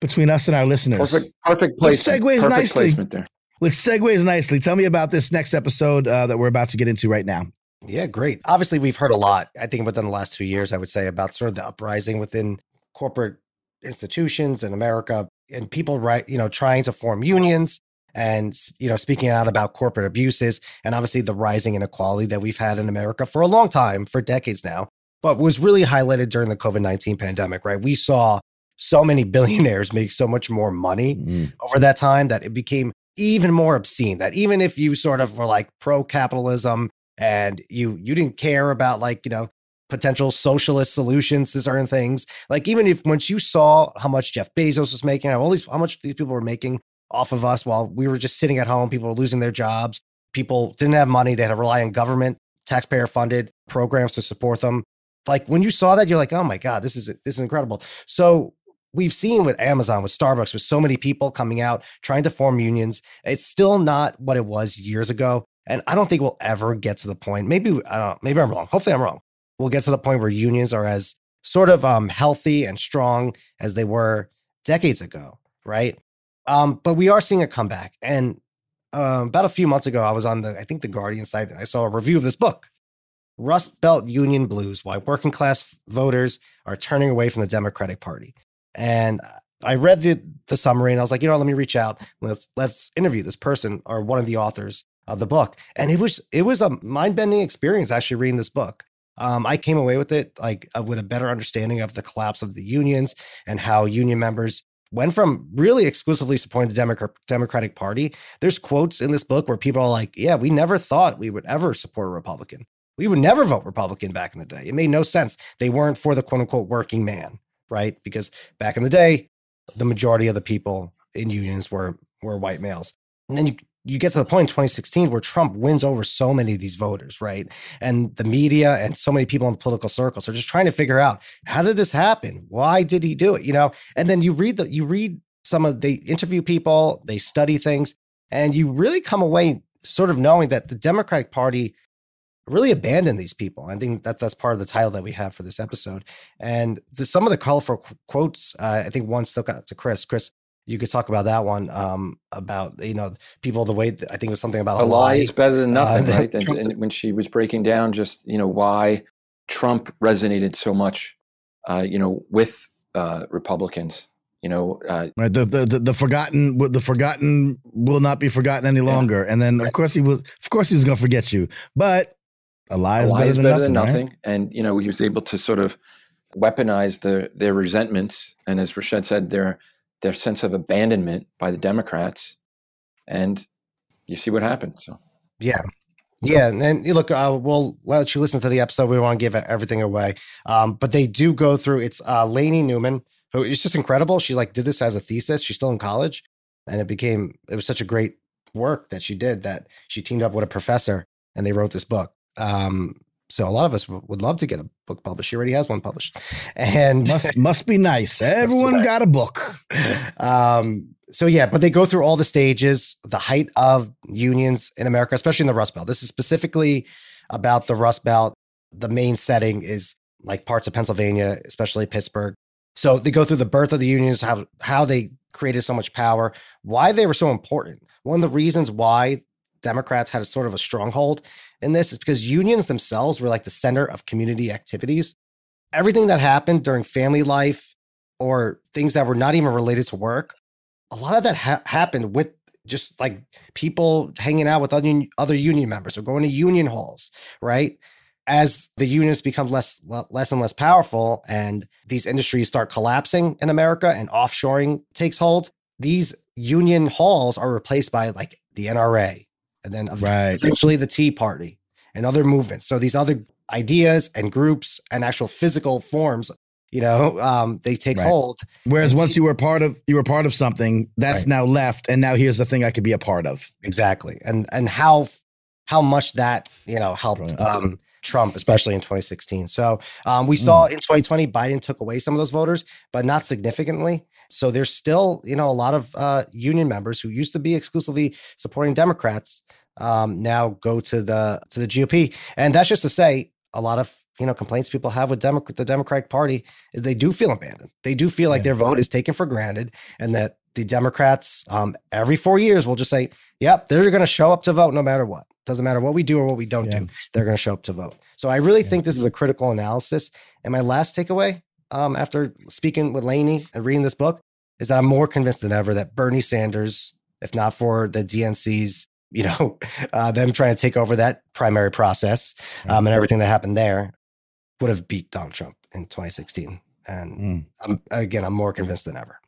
between 0.00 0.30
us 0.30 0.48
and 0.48 0.54
our 0.54 0.66
listeners. 0.66 0.98
Perfect, 0.98 1.34
perfect 1.42 1.72
Which 1.80 2.04
placement. 2.04 2.22
segues 2.22 2.36
perfect 2.36 2.50
nicely. 2.50 2.84
placement 2.84 3.10
there. 3.10 3.26
Which 3.58 3.72
segues 3.72 4.24
nicely. 4.24 4.58
Tell 4.58 4.76
me 4.76 4.84
about 4.84 5.10
this 5.10 5.32
next 5.32 5.54
episode 5.54 6.06
uh, 6.08 6.26
that 6.26 6.38
we're 6.38 6.48
about 6.48 6.70
to 6.70 6.76
get 6.76 6.88
into 6.88 7.08
right 7.08 7.24
now. 7.24 7.46
Yeah, 7.86 8.06
great. 8.06 8.40
Obviously, 8.44 8.78
we've 8.78 8.96
heard 8.96 9.10
a 9.10 9.16
lot, 9.16 9.48
I 9.60 9.66
think, 9.66 9.86
within 9.86 10.04
the 10.04 10.10
last 10.10 10.34
two 10.34 10.44
years, 10.44 10.72
I 10.72 10.76
would 10.76 10.88
say, 10.90 11.06
about 11.06 11.34
sort 11.34 11.48
of 11.48 11.54
the 11.56 11.66
uprising 11.66 12.18
within 12.18 12.60
corporate 12.94 13.36
institutions 13.82 14.62
in 14.62 14.72
America 14.72 15.28
and 15.52 15.70
people, 15.70 15.98
right, 15.98 16.28
you 16.28 16.38
know, 16.38 16.48
trying 16.48 16.84
to 16.84 16.92
form 16.92 17.24
unions 17.24 17.80
and, 18.14 18.54
you 18.78 18.88
know, 18.88 18.96
speaking 18.96 19.28
out 19.28 19.48
about 19.48 19.72
corporate 19.72 20.06
abuses 20.06 20.60
and 20.84 20.94
obviously 20.94 21.20
the 21.22 21.34
rising 21.34 21.74
inequality 21.74 22.26
that 22.26 22.40
we've 22.40 22.58
had 22.58 22.78
in 22.78 22.88
America 22.88 23.26
for 23.26 23.42
a 23.42 23.46
long 23.46 23.68
time, 23.68 24.06
for 24.06 24.20
decades 24.20 24.64
now, 24.64 24.88
but 25.22 25.38
was 25.38 25.58
really 25.58 25.82
highlighted 25.82 26.28
during 26.28 26.48
the 26.48 26.56
COVID 26.56 26.80
19 26.82 27.16
pandemic, 27.16 27.64
right? 27.64 27.80
We 27.80 27.94
saw 27.94 28.38
so 28.76 29.02
many 29.02 29.24
billionaires 29.36 29.92
make 29.92 30.12
so 30.12 30.28
much 30.28 30.48
more 30.48 30.70
money 30.70 31.16
Mm. 31.16 31.52
over 31.64 31.78
that 31.80 31.96
time 31.96 32.28
that 32.28 32.44
it 32.44 32.54
became 32.54 32.92
even 33.16 33.52
more 33.52 33.76
obscene 33.76 34.18
that 34.18 34.32
even 34.34 34.60
if 34.62 34.78
you 34.78 34.94
sort 34.94 35.20
of 35.20 35.36
were 35.36 35.44
like 35.44 35.68
pro 35.80 36.02
capitalism 36.02 36.88
and 37.18 37.62
you 37.68 37.98
you 38.02 38.14
didn't 38.14 38.36
care 38.36 38.70
about 38.70 39.00
like 39.00 39.24
you 39.24 39.30
know 39.30 39.48
potential 39.88 40.30
socialist 40.30 40.94
solutions 40.94 41.52
to 41.52 41.60
certain 41.60 41.86
things 41.86 42.26
like 42.48 42.66
even 42.66 42.86
if 42.86 43.04
once 43.04 43.28
you 43.28 43.38
saw 43.38 43.92
how 43.98 44.08
much 44.08 44.32
jeff 44.32 44.48
bezos 44.54 44.92
was 44.92 45.04
making 45.04 45.30
all 45.30 45.50
these 45.50 45.66
how 45.66 45.76
much 45.76 46.00
these 46.00 46.14
people 46.14 46.32
were 46.32 46.40
making 46.40 46.80
off 47.10 47.32
of 47.32 47.44
us 47.44 47.66
while 47.66 47.86
we 47.88 48.08
were 48.08 48.16
just 48.16 48.38
sitting 48.38 48.58
at 48.58 48.66
home 48.66 48.88
people 48.88 49.08
were 49.08 49.14
losing 49.14 49.40
their 49.40 49.50
jobs 49.50 50.00
people 50.32 50.74
didn't 50.78 50.94
have 50.94 51.08
money 51.08 51.34
they 51.34 51.42
had 51.42 51.50
to 51.50 51.54
rely 51.54 51.82
on 51.82 51.90
government 51.90 52.38
taxpayer 52.64 53.06
funded 53.06 53.50
programs 53.68 54.12
to 54.12 54.22
support 54.22 54.62
them 54.62 54.82
like 55.28 55.46
when 55.46 55.62
you 55.62 55.70
saw 55.70 55.94
that 55.94 56.08
you're 56.08 56.18
like 56.18 56.32
oh 56.32 56.44
my 56.44 56.56
god 56.56 56.82
this 56.82 56.96
is 56.96 57.06
this 57.06 57.34
is 57.34 57.40
incredible 57.40 57.82
so 58.06 58.54
we've 58.94 59.12
seen 59.12 59.44
with 59.44 59.58
Amazon, 59.60 60.02
with 60.02 60.12
Starbucks, 60.12 60.52
with 60.52 60.62
so 60.62 60.80
many 60.80 60.96
people 60.96 61.30
coming 61.30 61.60
out 61.60 61.82
trying 62.02 62.22
to 62.24 62.30
form 62.30 62.60
unions. 62.60 63.02
It's 63.24 63.44
still 63.44 63.78
not 63.78 64.20
what 64.20 64.36
it 64.36 64.44
was 64.44 64.78
years 64.78 65.10
ago. 65.10 65.46
And 65.66 65.82
I 65.86 65.94
don't 65.94 66.08
think 66.08 66.20
we'll 66.20 66.36
ever 66.40 66.74
get 66.74 66.96
to 66.98 67.08
the 67.08 67.14
point. 67.14 67.46
Maybe 67.46 67.80
I 67.88 67.98
don't 67.98 68.22
maybe 68.22 68.40
I'm 68.40 68.50
wrong. 68.50 68.68
Hopefully 68.70 68.94
I'm 68.94 69.02
wrong. 69.02 69.20
We'll 69.58 69.68
get 69.68 69.84
to 69.84 69.90
the 69.90 69.98
point 69.98 70.20
where 70.20 70.28
unions 70.28 70.72
are 70.72 70.84
as 70.84 71.14
sort 71.42 71.68
of 71.68 71.84
um, 71.84 72.08
healthy 72.08 72.64
and 72.64 72.78
strong 72.78 73.36
as 73.60 73.74
they 73.74 73.84
were 73.84 74.30
decades 74.64 75.00
ago, 75.00 75.38
right? 75.64 75.98
Um, 76.46 76.80
but 76.82 76.94
we 76.94 77.08
are 77.08 77.20
seeing 77.20 77.42
a 77.42 77.46
comeback. 77.46 77.94
And 78.02 78.40
um, 78.92 79.28
about 79.28 79.44
a 79.44 79.50
few 79.50 79.68
months 79.68 79.86
ago, 79.86 80.02
I 80.02 80.10
was 80.10 80.26
on 80.26 80.42
the 80.42 80.58
I 80.58 80.64
think 80.64 80.82
the 80.82 80.88
Guardian 80.88 81.24
site 81.24 81.50
and 81.50 81.58
I 81.58 81.64
saw 81.64 81.84
a 81.84 81.88
review 81.88 82.16
of 82.16 82.22
this 82.22 82.36
book. 82.36 82.68
Rust 83.38 83.80
Belt 83.80 84.08
Union 84.08 84.46
Blues: 84.46 84.84
Why 84.84 84.98
Working 84.98 85.30
Class 85.30 85.74
Voters 85.88 86.38
Are 86.66 86.76
Turning 86.76 87.10
Away 87.10 87.28
from 87.28 87.40
the 87.40 87.48
Democratic 87.48 88.00
Party. 88.00 88.34
And 88.74 89.20
I 89.62 89.76
read 89.76 90.00
the 90.00 90.22
the 90.48 90.56
summary 90.56 90.92
and 90.92 91.00
I 91.00 91.02
was 91.02 91.10
like, 91.10 91.22
you 91.22 91.28
know, 91.28 91.36
let 91.36 91.46
me 91.46 91.54
reach 91.54 91.76
out. 91.76 92.00
Let's 92.20 92.48
let's 92.56 92.90
interview 92.96 93.22
this 93.22 93.36
person 93.36 93.82
or 93.86 94.02
one 94.02 94.18
of 94.18 94.26
the 94.26 94.36
authors 94.36 94.84
of 95.12 95.18
the 95.18 95.26
book. 95.26 95.56
And 95.76 95.90
it 95.90 95.98
was 95.98 96.20
it 96.32 96.42
was 96.42 96.60
a 96.60 96.70
mind 96.82 97.16
bending 97.16 97.40
experience 97.40 97.90
actually 97.90 98.16
reading 98.16 98.36
this 98.36 98.50
book. 98.50 98.84
Um, 99.18 99.46
I 99.46 99.56
came 99.56 99.76
away 99.76 99.98
with 99.98 100.10
it 100.10 100.38
like 100.40 100.68
uh, 100.76 100.82
with 100.82 100.98
a 100.98 101.02
better 101.02 101.30
understanding 101.30 101.80
of 101.80 101.94
the 101.94 102.02
collapse 102.02 102.42
of 102.42 102.54
the 102.54 102.64
unions 102.64 103.14
and 103.46 103.60
how 103.60 103.84
union 103.84 104.18
members 104.18 104.64
went 104.90 105.14
from 105.14 105.48
really 105.54 105.86
exclusively 105.86 106.36
supporting 106.36 106.68
the 106.68 106.74
Democrat, 106.74 107.10
Democratic 107.26 107.76
Party. 107.76 108.14
There's 108.40 108.58
quotes 108.58 109.00
in 109.00 109.10
this 109.10 109.24
book 109.24 109.48
where 109.48 109.56
people 109.56 109.82
are 109.82 109.90
like, 109.90 110.16
"Yeah, 110.16 110.36
we 110.36 110.50
never 110.50 110.78
thought 110.78 111.18
we 111.18 111.30
would 111.30 111.46
ever 111.46 111.74
support 111.74 112.08
a 112.08 112.10
Republican. 112.10 112.64
We 112.98 113.06
would 113.08 113.18
never 113.18 113.44
vote 113.44 113.64
Republican 113.64 114.12
back 114.12 114.34
in 114.34 114.40
the 114.40 114.46
day. 114.46 114.64
It 114.66 114.74
made 114.74 114.90
no 114.90 115.02
sense. 115.02 115.36
They 115.58 115.70
weren't 115.70 115.98
for 115.98 116.14
the 116.14 116.22
quote 116.22 116.40
unquote 116.40 116.68
working 116.68 117.04
man." 117.04 117.38
right? 117.72 117.96
Because 118.04 118.30
back 118.60 118.76
in 118.76 118.82
the 118.84 118.90
day, 118.90 119.30
the 119.74 119.86
majority 119.86 120.28
of 120.28 120.34
the 120.34 120.40
people 120.42 120.92
in 121.14 121.30
unions 121.30 121.70
were 121.70 121.98
were 122.22 122.38
white 122.38 122.60
males. 122.60 122.92
And 123.28 123.38
then 123.38 123.46
you 123.46 123.54
you 123.84 123.98
get 123.98 124.12
to 124.12 124.18
the 124.18 124.24
point 124.24 124.42
in 124.42 124.46
2016 124.48 125.10
where 125.10 125.20
Trump 125.20 125.56
wins 125.56 125.82
over 125.82 126.04
so 126.04 126.32
many 126.32 126.54
of 126.54 126.60
these 126.60 126.76
voters, 126.76 127.20
right? 127.20 127.48
And 127.80 128.14
the 128.16 128.24
media 128.24 128.76
and 128.76 128.96
so 128.96 129.10
many 129.10 129.26
people 129.26 129.48
in 129.48 129.52
the 129.52 129.58
political 129.58 129.88
circles 129.88 130.28
are 130.28 130.32
just 130.32 130.48
trying 130.48 130.66
to 130.66 130.72
figure 130.72 130.98
out 130.98 131.20
how 131.46 131.62
did 131.62 131.76
this 131.76 131.92
happen? 131.92 132.46
Why 132.48 132.82
did 132.82 133.02
he 133.02 133.14
do 133.14 133.34
it? 133.34 133.42
You 133.42 133.52
know, 133.52 133.72
and 133.96 134.08
then 134.08 134.22
you 134.22 134.32
read 134.32 134.56
the 134.56 134.70
you 134.70 134.84
read 134.84 135.20
some 135.44 135.64
of 135.64 135.80
they 135.80 135.94
interview 135.94 136.42
people, 136.42 137.02
they 137.06 137.18
study 137.18 137.58
things, 137.58 137.94
and 138.30 138.54
you 138.54 138.70
really 138.70 139.00
come 139.00 139.22
away 139.22 139.62
sort 139.84 140.10
of 140.10 140.18
knowing 140.18 140.48
that 140.50 140.68
the 140.68 140.76
Democratic 140.76 141.32
Party 141.32 141.74
really 142.46 142.70
abandoned 142.70 143.18
these 143.18 143.32
people. 143.32 143.66
I 143.66 143.76
think 143.76 144.02
that 144.02 144.18
that's 144.18 144.34
part 144.34 144.54
of 144.54 144.60
the 144.60 144.66
title 144.66 144.90
that 144.92 145.02
we 145.02 145.12
have 145.12 145.34
for 145.34 145.42
this 145.42 145.60
episode. 145.60 146.04
And 146.40 146.80
the, 146.92 147.06
some 147.06 147.24
of 147.24 147.30
the 147.30 147.36
colorful 147.36 147.78
qu- 147.78 147.96
quotes, 148.08 148.56
uh, 148.58 148.82
I 148.84 148.90
think 148.90 149.08
one 149.08 149.24
stuck 149.24 149.48
out 149.48 149.66
to 149.68 149.74
Chris. 149.74 150.04
Chris, 150.04 150.32
you 150.66 150.78
could 150.78 150.90
talk 150.90 151.08
about 151.08 151.24
that 151.24 151.44
one 151.44 151.70
um, 151.70 152.18
about 152.30 152.82
you 152.84 152.94
know 152.94 153.14
people 153.42 153.64
the 153.64 153.72
way 153.72 153.90
that, 153.90 154.10
I 154.10 154.16
think 154.16 154.24
it 154.24 154.30
was 154.30 154.40
something 154.40 154.60
about 154.60 154.80
a 154.80 154.84
lie 154.84 155.14
is 155.14 155.30
better 155.30 155.54
than 155.56 155.72
Uh, 155.72 155.74
nothing, 155.74 156.04
that 156.06 156.18
right? 156.18 156.34
And, 156.34 156.48
and 156.48 156.76
when 156.78 156.90
she 156.90 157.12
was 157.12 157.28
breaking 157.28 157.62
down 157.62 157.92
just 157.92 158.26
you 158.26 158.38
know 158.38 158.48
why 158.48 159.02
Trump 159.48 159.94
resonated 160.00 160.54
so 160.56 160.72
much, 160.74 161.16
uh, 161.68 161.84
you 161.86 161.98
know, 161.98 162.24
with 162.30 162.68
uh, 162.94 163.26
Republicans, 163.30 164.08
you 164.42 164.48
know, 164.48 164.80
uh, 164.88 165.08
Right, 165.16 165.32
the, 165.32 165.44
the 165.44 165.66
the 165.66 165.78
the 165.78 165.92
forgotten 165.94 166.56
the 166.58 166.80
forgotten 166.80 167.58
will 167.64 168.00
not 168.00 168.18
be 168.18 168.28
forgotten 168.28 168.66
any 168.66 168.80
longer, 168.80 169.24
and 169.24 169.42
then 169.42 169.60
of 169.60 169.64
Right. 169.64 169.72
course 169.72 169.94
he 169.94 170.00
was 170.00 170.20
of 170.20 170.50
course 170.50 170.70
he 170.70 170.74
was 170.74 170.84
going 170.84 170.96
to 170.96 171.02
forget 171.02 171.32
you, 171.32 171.48
but 171.76 172.14
a 172.70 172.78
lie 172.78 173.02
a 173.02 173.06
is 173.06 173.12
better, 173.12 173.26
is 173.30 173.36
than, 173.36 173.44
better 173.44 173.60
nothing, 173.60 173.74
than 173.74 173.74
right? 173.74 173.86
nothing. 173.86 174.16
And 174.24 174.54
you 174.54 174.62
know, 174.62 174.78
he 174.78 174.86
was 174.86 175.00
able 175.02 175.22
to 175.22 175.36
sort 175.38 175.58
of 175.58 175.76
weaponize 176.36 177.00
their 177.00 177.28
their 177.34 177.52
resentments, 177.52 178.36
and 178.46 178.58
as 178.58 178.72
Rashed 178.72 179.04
said, 179.04 179.30
their 179.30 179.58
their 180.02 180.12
sense 180.12 180.42
of 180.42 180.52
abandonment 180.52 181.26
by 181.38 181.50
the 181.50 181.56
Democrats, 181.56 182.36
and 183.06 183.44
you 184.08 184.16
see 184.16 184.30
what 184.30 184.42
happened. 184.42 184.74
So 184.78 184.98
Yeah, 185.38 185.60
Yeah, 186.22 186.48
and 186.48 186.60
then 186.60 186.84
you 186.84 186.94
look, 186.94 187.10
uh, 187.10 187.36
we'll 187.40 187.78
let 187.84 188.14
you 188.14 188.20
listen 188.20 188.40
to 188.40 188.48
the 188.48 188.60
episode. 188.60 188.88
We 188.88 188.98
want 188.98 189.18
to 189.18 189.24
give 189.24 189.34
everything 189.34 189.82
away, 189.82 190.14
um, 190.46 190.74
but 190.74 190.92
they 190.92 191.06
do 191.06 191.32
go 191.32 191.56
through. 191.56 191.80
It's 191.80 192.00
uh, 192.06 192.26
Lainey 192.26 192.62
Newman, 192.62 193.02
who 193.32 193.42
is 193.42 193.62
just 193.62 193.74
incredible. 193.74 194.18
She 194.18 194.34
like 194.34 194.52
did 194.52 194.64
this 194.64 194.82
as 194.82 194.94
a 194.94 195.00
thesis. 195.00 195.42
She's 195.42 195.56
still 195.56 195.70
in 195.70 195.78
college, 195.78 196.22
and 196.66 196.80
it 196.80 196.86
became 196.86 197.34
it 197.48 197.56
was 197.56 197.66
such 197.66 197.80
a 197.80 197.86
great 197.86 198.16
work 198.54 198.90
that 198.90 199.02
she 199.02 199.14
did 199.14 199.42
that 199.42 199.66
she 199.88 200.02
teamed 200.02 200.22
up 200.22 200.32
with 200.32 200.44
a 200.44 200.48
professor 200.48 201.06
and 201.34 201.46
they 201.46 201.52
wrote 201.52 201.72
this 201.72 201.84
book. 201.84 202.12
Um, 202.36 202.96
so 203.32 203.48
a 203.48 203.50
lot 203.50 203.64
of 203.64 203.72
us 203.72 203.84
w- 203.84 204.04
would 204.08 204.20
love 204.20 204.36
to 204.36 204.46
get 204.46 204.60
a 204.60 204.68
book 204.86 205.02
published. 205.02 205.30
She 205.30 205.36
already 205.36 205.52
has 205.52 205.66
one 205.66 205.80
published, 205.80 206.18
and 206.54 207.08
Must 207.08 207.34
must 207.34 207.66
be 207.66 207.78
nice. 207.78 208.20
Everyone 208.44 208.74
nice. 208.74 208.84
got 208.84 209.00
a 209.00 209.06
book. 209.06 209.54
um, 210.18 210.94
so 211.10 211.24
yeah, 211.26 211.46
but 211.46 211.62
they 211.62 211.70
go 211.70 211.86
through 211.86 212.02
all 212.02 212.18
the 212.18 212.26
stages, 212.26 212.96
the 213.04 213.16
height 213.18 213.48
of 213.56 213.90
unions 214.06 214.70
in 214.76 214.86
America, 214.86 215.14
especially 215.14 215.44
in 215.44 215.46
the 215.46 215.54
Rust 215.54 215.74
Belt. 215.74 215.86
This 215.86 216.02
is 216.02 216.08
specifically 216.10 216.86
about 217.30 217.66
the 217.68 217.74
Rust 217.74 218.04
Belt. 218.04 218.34
The 218.70 218.90
main 218.90 219.16
setting 219.16 219.62
is 219.62 219.94
like 220.22 220.44
parts 220.44 220.66
of 220.66 220.74
Pennsylvania, 220.74 221.38
especially 221.46 221.86
Pittsburgh. 221.86 222.34
So 222.76 222.98
they 222.98 223.10
go 223.10 223.24
through 223.24 223.38
the 223.38 223.46
birth 223.46 223.72
of 223.72 223.80
the 223.80 223.86
unions, 223.86 224.20
how 224.20 224.46
how 224.60 224.84
they 224.84 225.10
created 225.32 225.62
so 225.62 225.72
much 225.72 225.94
power, 225.94 226.34
why 226.62 226.92
they 226.92 227.06
were 227.06 227.14
so 227.14 227.30
important. 227.30 227.82
One 228.02 228.16
of 228.22 228.30
the 228.30 228.34
reasons 228.34 228.70
why 228.70 229.22
Democrats 229.62 230.10
had 230.10 230.20
a 230.20 230.26
sort 230.26 230.46
of 230.46 230.52
a 230.52 230.58
stronghold 230.58 231.22
in 231.62 231.72
this 231.72 231.92
is 231.92 231.98
because 231.98 232.28
unions 232.28 232.66
themselves 232.66 233.20
were 233.20 233.28
like 233.28 233.44
the 233.44 233.50
center 233.50 233.84
of 233.84 234.06
community 234.06 234.50
activities. 234.50 235.14
Everything 235.72 236.08
that 236.08 236.20
happened 236.20 236.64
during 236.64 236.82
family 236.82 237.22
life 237.22 237.74
or 238.18 238.60
things 238.74 238.94
that 238.94 239.06
were 239.06 239.14
not 239.14 239.34
even 239.34 239.52
related 239.52 239.86
to 239.86 239.96
work, 239.96 240.34
a 240.90 240.96
lot 240.96 241.16
of 241.16 241.22
that 241.22 241.36
ha- 241.36 241.62
happened 241.66 242.14
with 242.14 242.32
just 242.66 243.00
like 243.00 243.22
people 243.54 244.12
hanging 244.18 244.46
out 244.46 244.60
with 244.60 244.72
other, 244.72 245.02
other 245.18 245.34
union 245.34 245.68
members 245.68 245.96
or 245.96 246.02
going 246.02 246.22
to 246.22 246.28
union 246.28 246.66
halls, 246.66 247.10
right? 247.40 247.78
As 248.26 248.70
the 248.76 248.86
unions 248.86 249.20
become 249.20 249.48
less 249.48 249.80
less 249.84 250.30
and 250.30 250.40
less 250.40 250.52
powerful, 250.52 251.24
and 251.28 251.66
these 251.84 252.06
industries 252.06 252.46
start 252.46 252.70
collapsing 252.70 253.36
in 253.42 253.50
America, 253.50 253.88
and 253.88 254.08
offshoring 254.10 254.82
takes 254.94 255.18
hold, 255.18 255.50
these 255.80 256.14
union 256.36 256.86
halls 256.86 257.36
are 257.36 257.52
replaced 257.52 257.90
by 257.90 258.10
like 258.10 258.40
the 258.54 258.66
NRA, 258.66 259.26
and 259.64 259.72
then 259.74 259.86
Right. 259.98 260.32
eventually 260.34 260.76
the 260.76 260.86
Tea 260.86 261.10
Party 261.10 261.58
and 261.94 262.04
other 262.06 262.24
movements. 262.24 262.66
So 262.66 262.78
these 262.78 262.94
other 262.94 263.24
ideas 263.52 264.10
and 264.14 264.32
groups 264.32 264.80
and 264.90 265.04
actual 265.04 265.28
physical 265.28 265.80
forms, 265.80 266.30
you 266.70 266.80
know, 266.80 267.18
um, 267.30 267.60
they 267.64 267.74
take 267.76 267.98
Right. 267.98 268.06
hold. 268.06 268.40
Whereas 268.64 268.94
once 268.94 269.16
you 269.16 269.24
were 269.24 269.34
part 269.34 269.62
of 269.62 269.80
you 269.86 269.96
were 269.96 270.02
part 270.02 270.26
of 270.26 270.34
something 270.34 270.88
that's 270.96 271.22
Right. 271.22 271.28
now 271.28 271.44
left, 271.44 271.88
and 271.88 272.00
now 272.00 272.14
here's 272.14 272.38
the 272.38 272.46
thing 272.46 272.64
I 272.64 272.70
could 272.70 272.84
be 272.84 272.92
a 272.92 272.98
part 272.98 273.26
of. 273.26 273.50
Exactly. 273.62 274.18
And 274.24 274.46
and 274.52 274.68
how 274.68 275.08
how 275.66 275.80
much 275.82 276.14
that, 276.14 276.48
you 276.66 276.78
know, 276.78 276.94
helped 276.94 277.38
um 277.40 277.78
Trump, 278.02 278.34
especially 278.34 278.74
in 278.74 278.80
2016. 278.80 279.46
So 279.46 279.78
um, 280.06 280.26
we 280.26 280.34
saw 280.36 280.64
in 280.66 280.80
2020 280.80 281.28
Biden 281.28 281.60
took 281.60 281.78
away 281.80 282.00
some 282.00 282.14
of 282.14 282.18
those 282.18 282.32
voters, 282.32 282.64
but 282.92 283.04
not 283.04 283.22
significantly. 283.22 284.04
So 284.32 284.50
there's 284.50 284.74
still, 284.74 285.20
you 285.24 285.36
know, 285.36 285.48
a 285.48 285.52
lot 285.52 285.74
of 285.74 285.94
uh, 285.94 286.24
union 286.32 286.68
members 286.68 287.00
who 287.00 287.08
used 287.08 287.32
to 287.34 287.38
be 287.38 287.54
exclusively 287.54 288.14
supporting 288.36 288.74
Democrats 288.74 289.42
um, 289.78 290.22
now 290.22 290.50
go 290.60 290.80
to 290.80 291.02
the 291.02 291.40
to 291.50 291.60
the 291.60 291.66
GOP, 291.66 292.14
and 292.36 292.54
that's 292.54 292.68
just 292.68 292.82
to 292.82 292.88
say 292.88 293.30
a 293.54 293.60
lot 293.60 293.78
of 293.78 293.94
you 294.20 294.26
know 294.26 294.34
complaints 294.34 294.68
people 294.68 294.90
have 294.90 295.08
with 295.10 295.20
Democrat 295.20 295.56
the 295.56 295.64
Democratic 295.64 296.10
Party 296.10 296.44
is 296.74 296.82
they 296.82 296.94
do 296.94 297.12
feel 297.12 297.30
abandoned. 297.30 297.70
They 297.82 297.94
do 297.94 298.10
feel 298.10 298.28
like 298.30 298.40
Yeah. 298.40 298.52
their 298.52 298.54
vote 298.54 298.78
is 298.78 298.88
taken 298.88 299.14
for 299.14 299.24
granted, 299.26 299.70
and 299.98 300.14
that 300.14 300.36
the 300.54 300.64
Democrats 300.64 301.44
um, 301.48 301.74
every 301.90 302.16
four 302.16 302.38
years 302.38 302.66
will 302.66 302.76
just 302.76 302.90
say, 302.90 303.08
"Yep, 303.40 303.68
they're 303.68 303.90
going 303.90 304.00
to 304.00 304.06
show 304.06 304.32
up 304.32 304.42
to 304.42 304.52
vote 304.52 304.74
no 304.74 304.82
matter 304.82 305.06
what. 305.06 305.24
Doesn't 305.46 305.64
matter 305.64 305.80
what 305.80 305.94
we 305.94 306.02
do 306.02 306.18
or 306.18 306.26
what 306.26 306.36
we 306.36 306.44
don't 306.46 306.66
Yeah. 306.70 306.80
do. 306.80 306.88
They're 307.12 307.24
going 307.24 307.36
to 307.36 307.40
show 307.42 307.54
up 307.54 307.62
to 307.64 307.72
vote." 307.72 307.94
So 308.16 308.28
I 308.28 308.36
really 308.36 308.60
Yeah. 308.62 308.68
think 308.68 308.84
this 308.84 308.96
is 308.98 309.04
a 309.06 309.10
critical 309.10 309.50
analysis. 309.50 310.10
And 310.44 310.52
my 310.52 310.60
last 310.60 310.94
takeaway 310.94 311.42
um, 311.72 311.96
after 311.96 312.34
speaking 312.48 312.92
with 312.92 313.02
Lainey 313.02 313.46
and 313.52 313.64
reading 313.64 313.82
this 313.82 313.94
book 313.94 314.20
is 314.60 314.68
that 314.68 314.78
I'm 314.78 314.84
more 314.84 315.08
convinced 315.08 315.40
than 315.40 315.50
ever 315.50 315.74
that 315.74 315.96
Bernie 315.96 316.20
Sanders, 316.20 316.94
if 317.20 317.34
not 317.34 317.54
for 317.54 317.88
the 317.88 318.04
DNC's, 318.04 318.86
you 319.10 319.24
know, 319.24 319.58
uh, 319.92 320.12
them 320.12 320.32
trying 320.32 320.54
to 320.54 320.60
take 320.60 320.76
over 320.76 320.94
that 320.96 321.22
primary 321.32 321.70
process 321.70 322.34
um, 322.68 322.86
and 322.86 322.94
everything 322.94 323.18
that 323.18 323.26
happened 323.26 323.56
there, 323.56 323.92
would 324.60 324.70
have 324.70 324.86
beat 324.86 325.10
Donald 325.10 325.32
Trump 325.32 325.56
in 325.74 325.86
2016. 325.86 326.60
And 326.86 327.18
Mm. 327.18 327.44
I'm, 327.64 327.80
again, 327.90 328.24
I'm 328.24 328.32
more 328.32 328.52
convinced 328.52 328.84
than 328.84 328.96
ever. 328.96 329.18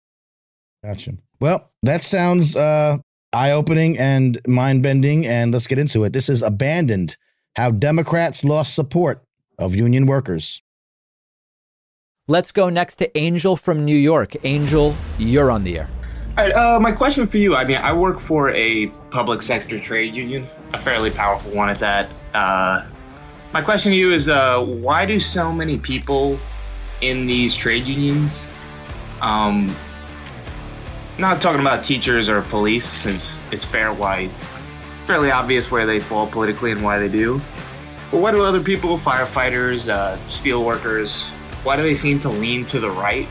Gotcha. 0.85 1.15
Well, 1.41 1.71
that 1.83 2.03
sounds 2.03 2.57
uh, 2.57 2.99
eye 3.33 3.53
opening 3.53 3.99
and 3.99 4.41
mind 4.47 4.83
bending. 4.83 5.25
And 5.25 5.53
let's 5.53 5.67
get 5.67 5.79
into 5.79 6.05
it. 6.05 6.13
This 6.13 6.29
is 6.29 6.43
Abandoned 6.43 7.17
How 7.57 7.71
Democrats 7.71 8.45
Lost 8.45 8.75
Support 8.75 9.25
of 9.59 9.75
Union 9.75 10.07
Workers. 10.07 10.63
Let's 12.27 12.53
go 12.53 12.71
next 12.71 12.97
to 12.97 13.19
Angel 13.19 13.55
from 13.55 13.85
New 13.85 13.95
York. 13.95 14.35
Angel, 14.45 14.97
you're 15.19 15.51
on 15.51 15.63
the 15.63 15.81
air. 15.81 15.91
All 16.39 16.45
right, 16.45 16.55
uh, 16.55 16.81
my 16.81 16.91
question 16.91 17.27
for 17.27 17.37
you 17.37 17.55
I 17.55 17.67
mean, 17.67 17.77
I 17.77 17.93
work 17.93 18.19
for 18.19 18.51
a 18.53 18.87
public 19.11 19.43
sector 19.43 19.79
trade 19.79 20.15
union, 20.15 20.47
a 20.73 20.79
fairly 20.79 21.11
powerful 21.11 21.53
one 21.53 21.69
at 21.69 21.79
that. 21.81 22.09
Uh, 22.33 22.87
my 23.53 23.61
question 23.61 23.93
to 23.93 23.99
you 23.99 24.11
is 24.11 24.31
uh, 24.31 24.65
why 24.65 25.05
do 25.05 25.21
so 25.21 25.53
many 25.53 25.77
people 25.77 26.39
in 27.03 27.27
these 27.27 27.55
trade 27.55 27.85
unions, 27.85 28.49
um, 29.21 29.71
not 31.19 31.43
talking 31.43 31.61
about 31.61 31.85
teachers 31.85 32.31
or 32.31 32.41
police, 32.41 32.87
since 32.87 33.39
it's 33.53 33.67
fair 33.67 33.93
why, 33.93 34.29
fairly 35.07 35.31
obvious 35.31 35.71
where 35.71 35.85
they 35.85 36.01
fall 36.01 36.27
politically 36.27 36.71
and 36.71 36.83
why 36.83 36.99
they 36.99 37.11
do, 37.11 37.39
but 38.11 38.17
why 38.17 38.31
do 38.31 38.43
other 38.43 38.63
people, 38.63 38.97
firefighters, 38.97 39.91
uh, 39.91 40.17
steel 40.29 40.65
workers, 40.65 41.29
why 41.64 41.77
do 41.77 41.83
they 41.83 41.96
seem 41.96 42.20
to 42.20 42.29
lean 42.29 42.64
to 42.66 42.79
the 42.79 42.90
right? 42.90 43.27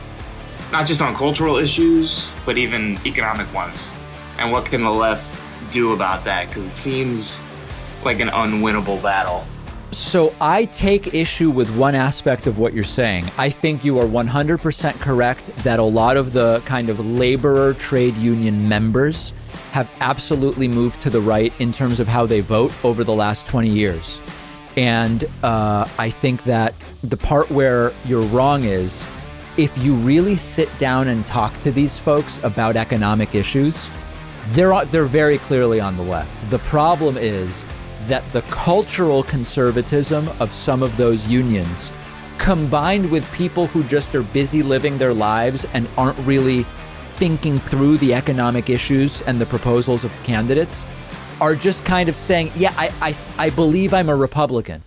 not 0.74 0.88
just 0.88 1.00
on 1.00 1.14
cultural 1.14 1.56
issues, 1.56 2.28
but 2.44 2.58
even 2.58 2.98
economic 3.06 3.52
ones. 3.54 3.92
And 4.38 4.50
what 4.50 4.64
can 4.66 4.82
the 4.82 4.90
left 4.90 5.32
do 5.72 5.92
about 5.92 6.24
that? 6.24 6.48
Because 6.48 6.68
it 6.68 6.74
seems 6.74 7.44
like 8.04 8.18
an 8.18 8.26
unwinnable 8.28 9.00
battle. 9.00 9.44
So 9.92 10.34
I 10.40 10.64
take 10.64 11.14
issue 11.14 11.50
with 11.50 11.70
one 11.76 11.94
aspect 11.94 12.48
of 12.48 12.58
what 12.58 12.74
you're 12.74 12.82
saying. 12.82 13.30
I 13.38 13.50
think 13.50 13.84
you 13.84 14.00
are 14.00 14.04
100% 14.04 14.98
correct 14.98 15.46
that 15.58 15.78
a 15.78 15.84
lot 15.84 16.16
of 16.16 16.32
the 16.32 16.60
kind 16.64 16.88
of 16.88 16.98
laborer 16.98 17.74
trade 17.74 18.16
union 18.16 18.68
members 18.68 19.32
have 19.70 19.88
absolutely 20.00 20.66
moved 20.66 21.00
to 21.02 21.10
the 21.10 21.20
right 21.20 21.52
in 21.60 21.72
terms 21.72 22.00
of 22.00 22.08
how 22.08 22.26
they 22.26 22.40
vote 22.40 22.72
over 22.84 23.04
the 23.04 23.14
last 23.14 23.46
20 23.46 23.70
years. 23.70 24.20
And 24.76 25.22
uh, 25.44 25.86
I 25.98 26.10
think 26.10 26.42
that 26.44 26.74
the 27.10 27.16
part 27.16 27.50
where 27.50 27.92
you're 28.06 28.22
wrong 28.22 28.64
is 28.64 29.06
if 29.58 29.76
you 29.78 29.94
really 29.94 30.36
sit 30.36 30.70
down 30.78 31.08
and 31.08 31.26
talk 31.26 31.52
to 31.62 31.70
these 31.70 31.98
folks 31.98 32.42
about 32.42 32.76
economic 32.76 33.34
issues, 33.34 33.90
they're 34.48 34.84
they're 34.86 35.04
very 35.04 35.38
clearly 35.38 35.80
on 35.80 35.96
the 35.96 36.02
left. 36.02 36.30
The 36.50 36.58
problem 36.60 37.16
is 37.16 37.66
that 38.08 38.24
the 38.32 38.42
cultural 38.42 39.22
conservatism 39.22 40.28
of 40.40 40.52
some 40.52 40.82
of 40.82 40.96
those 40.96 41.26
unions 41.28 41.92
combined 42.38 43.10
with 43.10 43.30
people 43.32 43.66
who 43.68 43.84
just 43.84 44.14
are 44.14 44.22
busy 44.22 44.62
living 44.62 44.98
their 44.98 45.14
lives 45.14 45.64
and 45.72 45.88
aren't 45.96 46.18
really 46.26 46.64
thinking 47.16 47.58
through 47.58 47.96
the 47.98 48.12
economic 48.12 48.68
issues 48.68 49.22
and 49.22 49.40
the 49.40 49.46
proposals 49.46 50.04
of 50.04 50.12
candidates 50.24 50.84
are 51.40 51.54
just 51.54 51.84
kind 51.84 52.08
of 52.08 52.16
saying, 52.16 52.50
"Yeah, 52.56 52.72
I 52.78 52.90
I, 53.00 53.16
I 53.38 53.50
believe 53.50 53.92
I'm 53.92 54.08
a 54.08 54.16
Republican." 54.16 54.82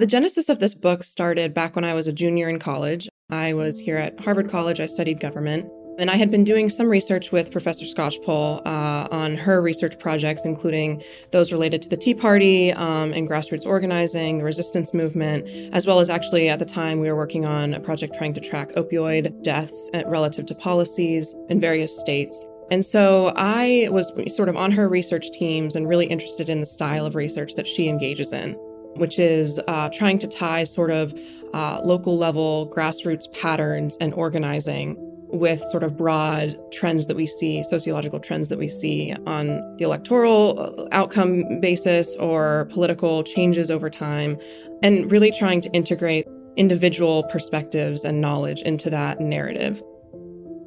The 0.00 0.06
genesis 0.06 0.48
of 0.48 0.60
this 0.60 0.72
book 0.72 1.04
started 1.04 1.52
back 1.52 1.76
when 1.76 1.84
I 1.84 1.92
was 1.92 2.08
a 2.08 2.12
junior 2.14 2.48
in 2.48 2.58
college. 2.58 3.06
I 3.28 3.52
was 3.52 3.78
here 3.78 3.98
at 3.98 4.18
Harvard 4.18 4.48
College, 4.48 4.80
I 4.80 4.86
studied 4.86 5.20
government, 5.20 5.70
and 5.98 6.10
I 6.10 6.16
had 6.16 6.30
been 6.30 6.42
doing 6.42 6.70
some 6.70 6.88
research 6.88 7.32
with 7.32 7.52
Professor 7.52 7.84
Skocpol 7.84 8.66
uh, 8.66 9.08
on 9.10 9.36
her 9.36 9.60
research 9.60 9.98
projects, 9.98 10.46
including 10.46 11.02
those 11.32 11.52
related 11.52 11.82
to 11.82 11.90
the 11.90 11.98
Tea 11.98 12.14
Party 12.14 12.72
um, 12.72 13.12
and 13.12 13.28
grassroots 13.28 13.66
organizing, 13.66 14.38
the 14.38 14.44
resistance 14.44 14.94
movement, 14.94 15.46
as 15.74 15.86
well 15.86 16.00
as 16.00 16.08
actually 16.08 16.48
at 16.48 16.60
the 16.60 16.64
time 16.64 16.98
we 17.00 17.08
were 17.08 17.16
working 17.16 17.44
on 17.44 17.74
a 17.74 17.80
project 17.80 18.14
trying 18.16 18.32
to 18.32 18.40
track 18.40 18.72
opioid 18.76 19.42
deaths 19.42 19.90
uh, 19.92 20.02
relative 20.06 20.46
to 20.46 20.54
policies 20.54 21.34
in 21.50 21.60
various 21.60 21.94
states. 22.00 22.42
And 22.70 22.86
so 22.86 23.34
I 23.36 23.88
was 23.90 24.10
sort 24.34 24.48
of 24.48 24.56
on 24.56 24.70
her 24.70 24.88
research 24.88 25.30
teams 25.30 25.76
and 25.76 25.86
really 25.86 26.06
interested 26.06 26.48
in 26.48 26.60
the 26.60 26.66
style 26.66 27.04
of 27.04 27.14
research 27.14 27.54
that 27.56 27.66
she 27.66 27.86
engages 27.86 28.32
in 28.32 28.56
which 28.96 29.18
is 29.18 29.60
uh, 29.68 29.88
trying 29.90 30.18
to 30.18 30.26
tie 30.26 30.64
sort 30.64 30.90
of 30.90 31.14
uh, 31.52 31.80
local 31.82 32.16
level 32.16 32.70
grassroots 32.74 33.30
patterns 33.40 33.96
and 34.00 34.14
organizing 34.14 34.96
with 35.32 35.60
sort 35.70 35.82
of 35.82 35.96
broad 35.96 36.56
trends 36.72 37.06
that 37.06 37.16
we 37.16 37.26
see, 37.26 37.62
sociological 37.62 38.18
trends 38.18 38.48
that 38.48 38.58
we 38.58 38.68
see 38.68 39.14
on 39.26 39.76
the 39.76 39.84
electoral 39.84 40.58
uh, 40.58 40.88
outcome 40.92 41.60
basis 41.60 42.16
or 42.16 42.68
political 42.72 43.22
changes 43.22 43.70
over 43.70 43.88
time, 43.88 44.38
and 44.82 45.10
really 45.10 45.30
trying 45.30 45.60
to 45.60 45.70
integrate 45.70 46.26
individual 46.56 47.22
perspectives 47.24 48.04
and 48.04 48.20
knowledge 48.20 48.60
into 48.62 48.90
that 48.90 49.20
narrative. 49.20 49.82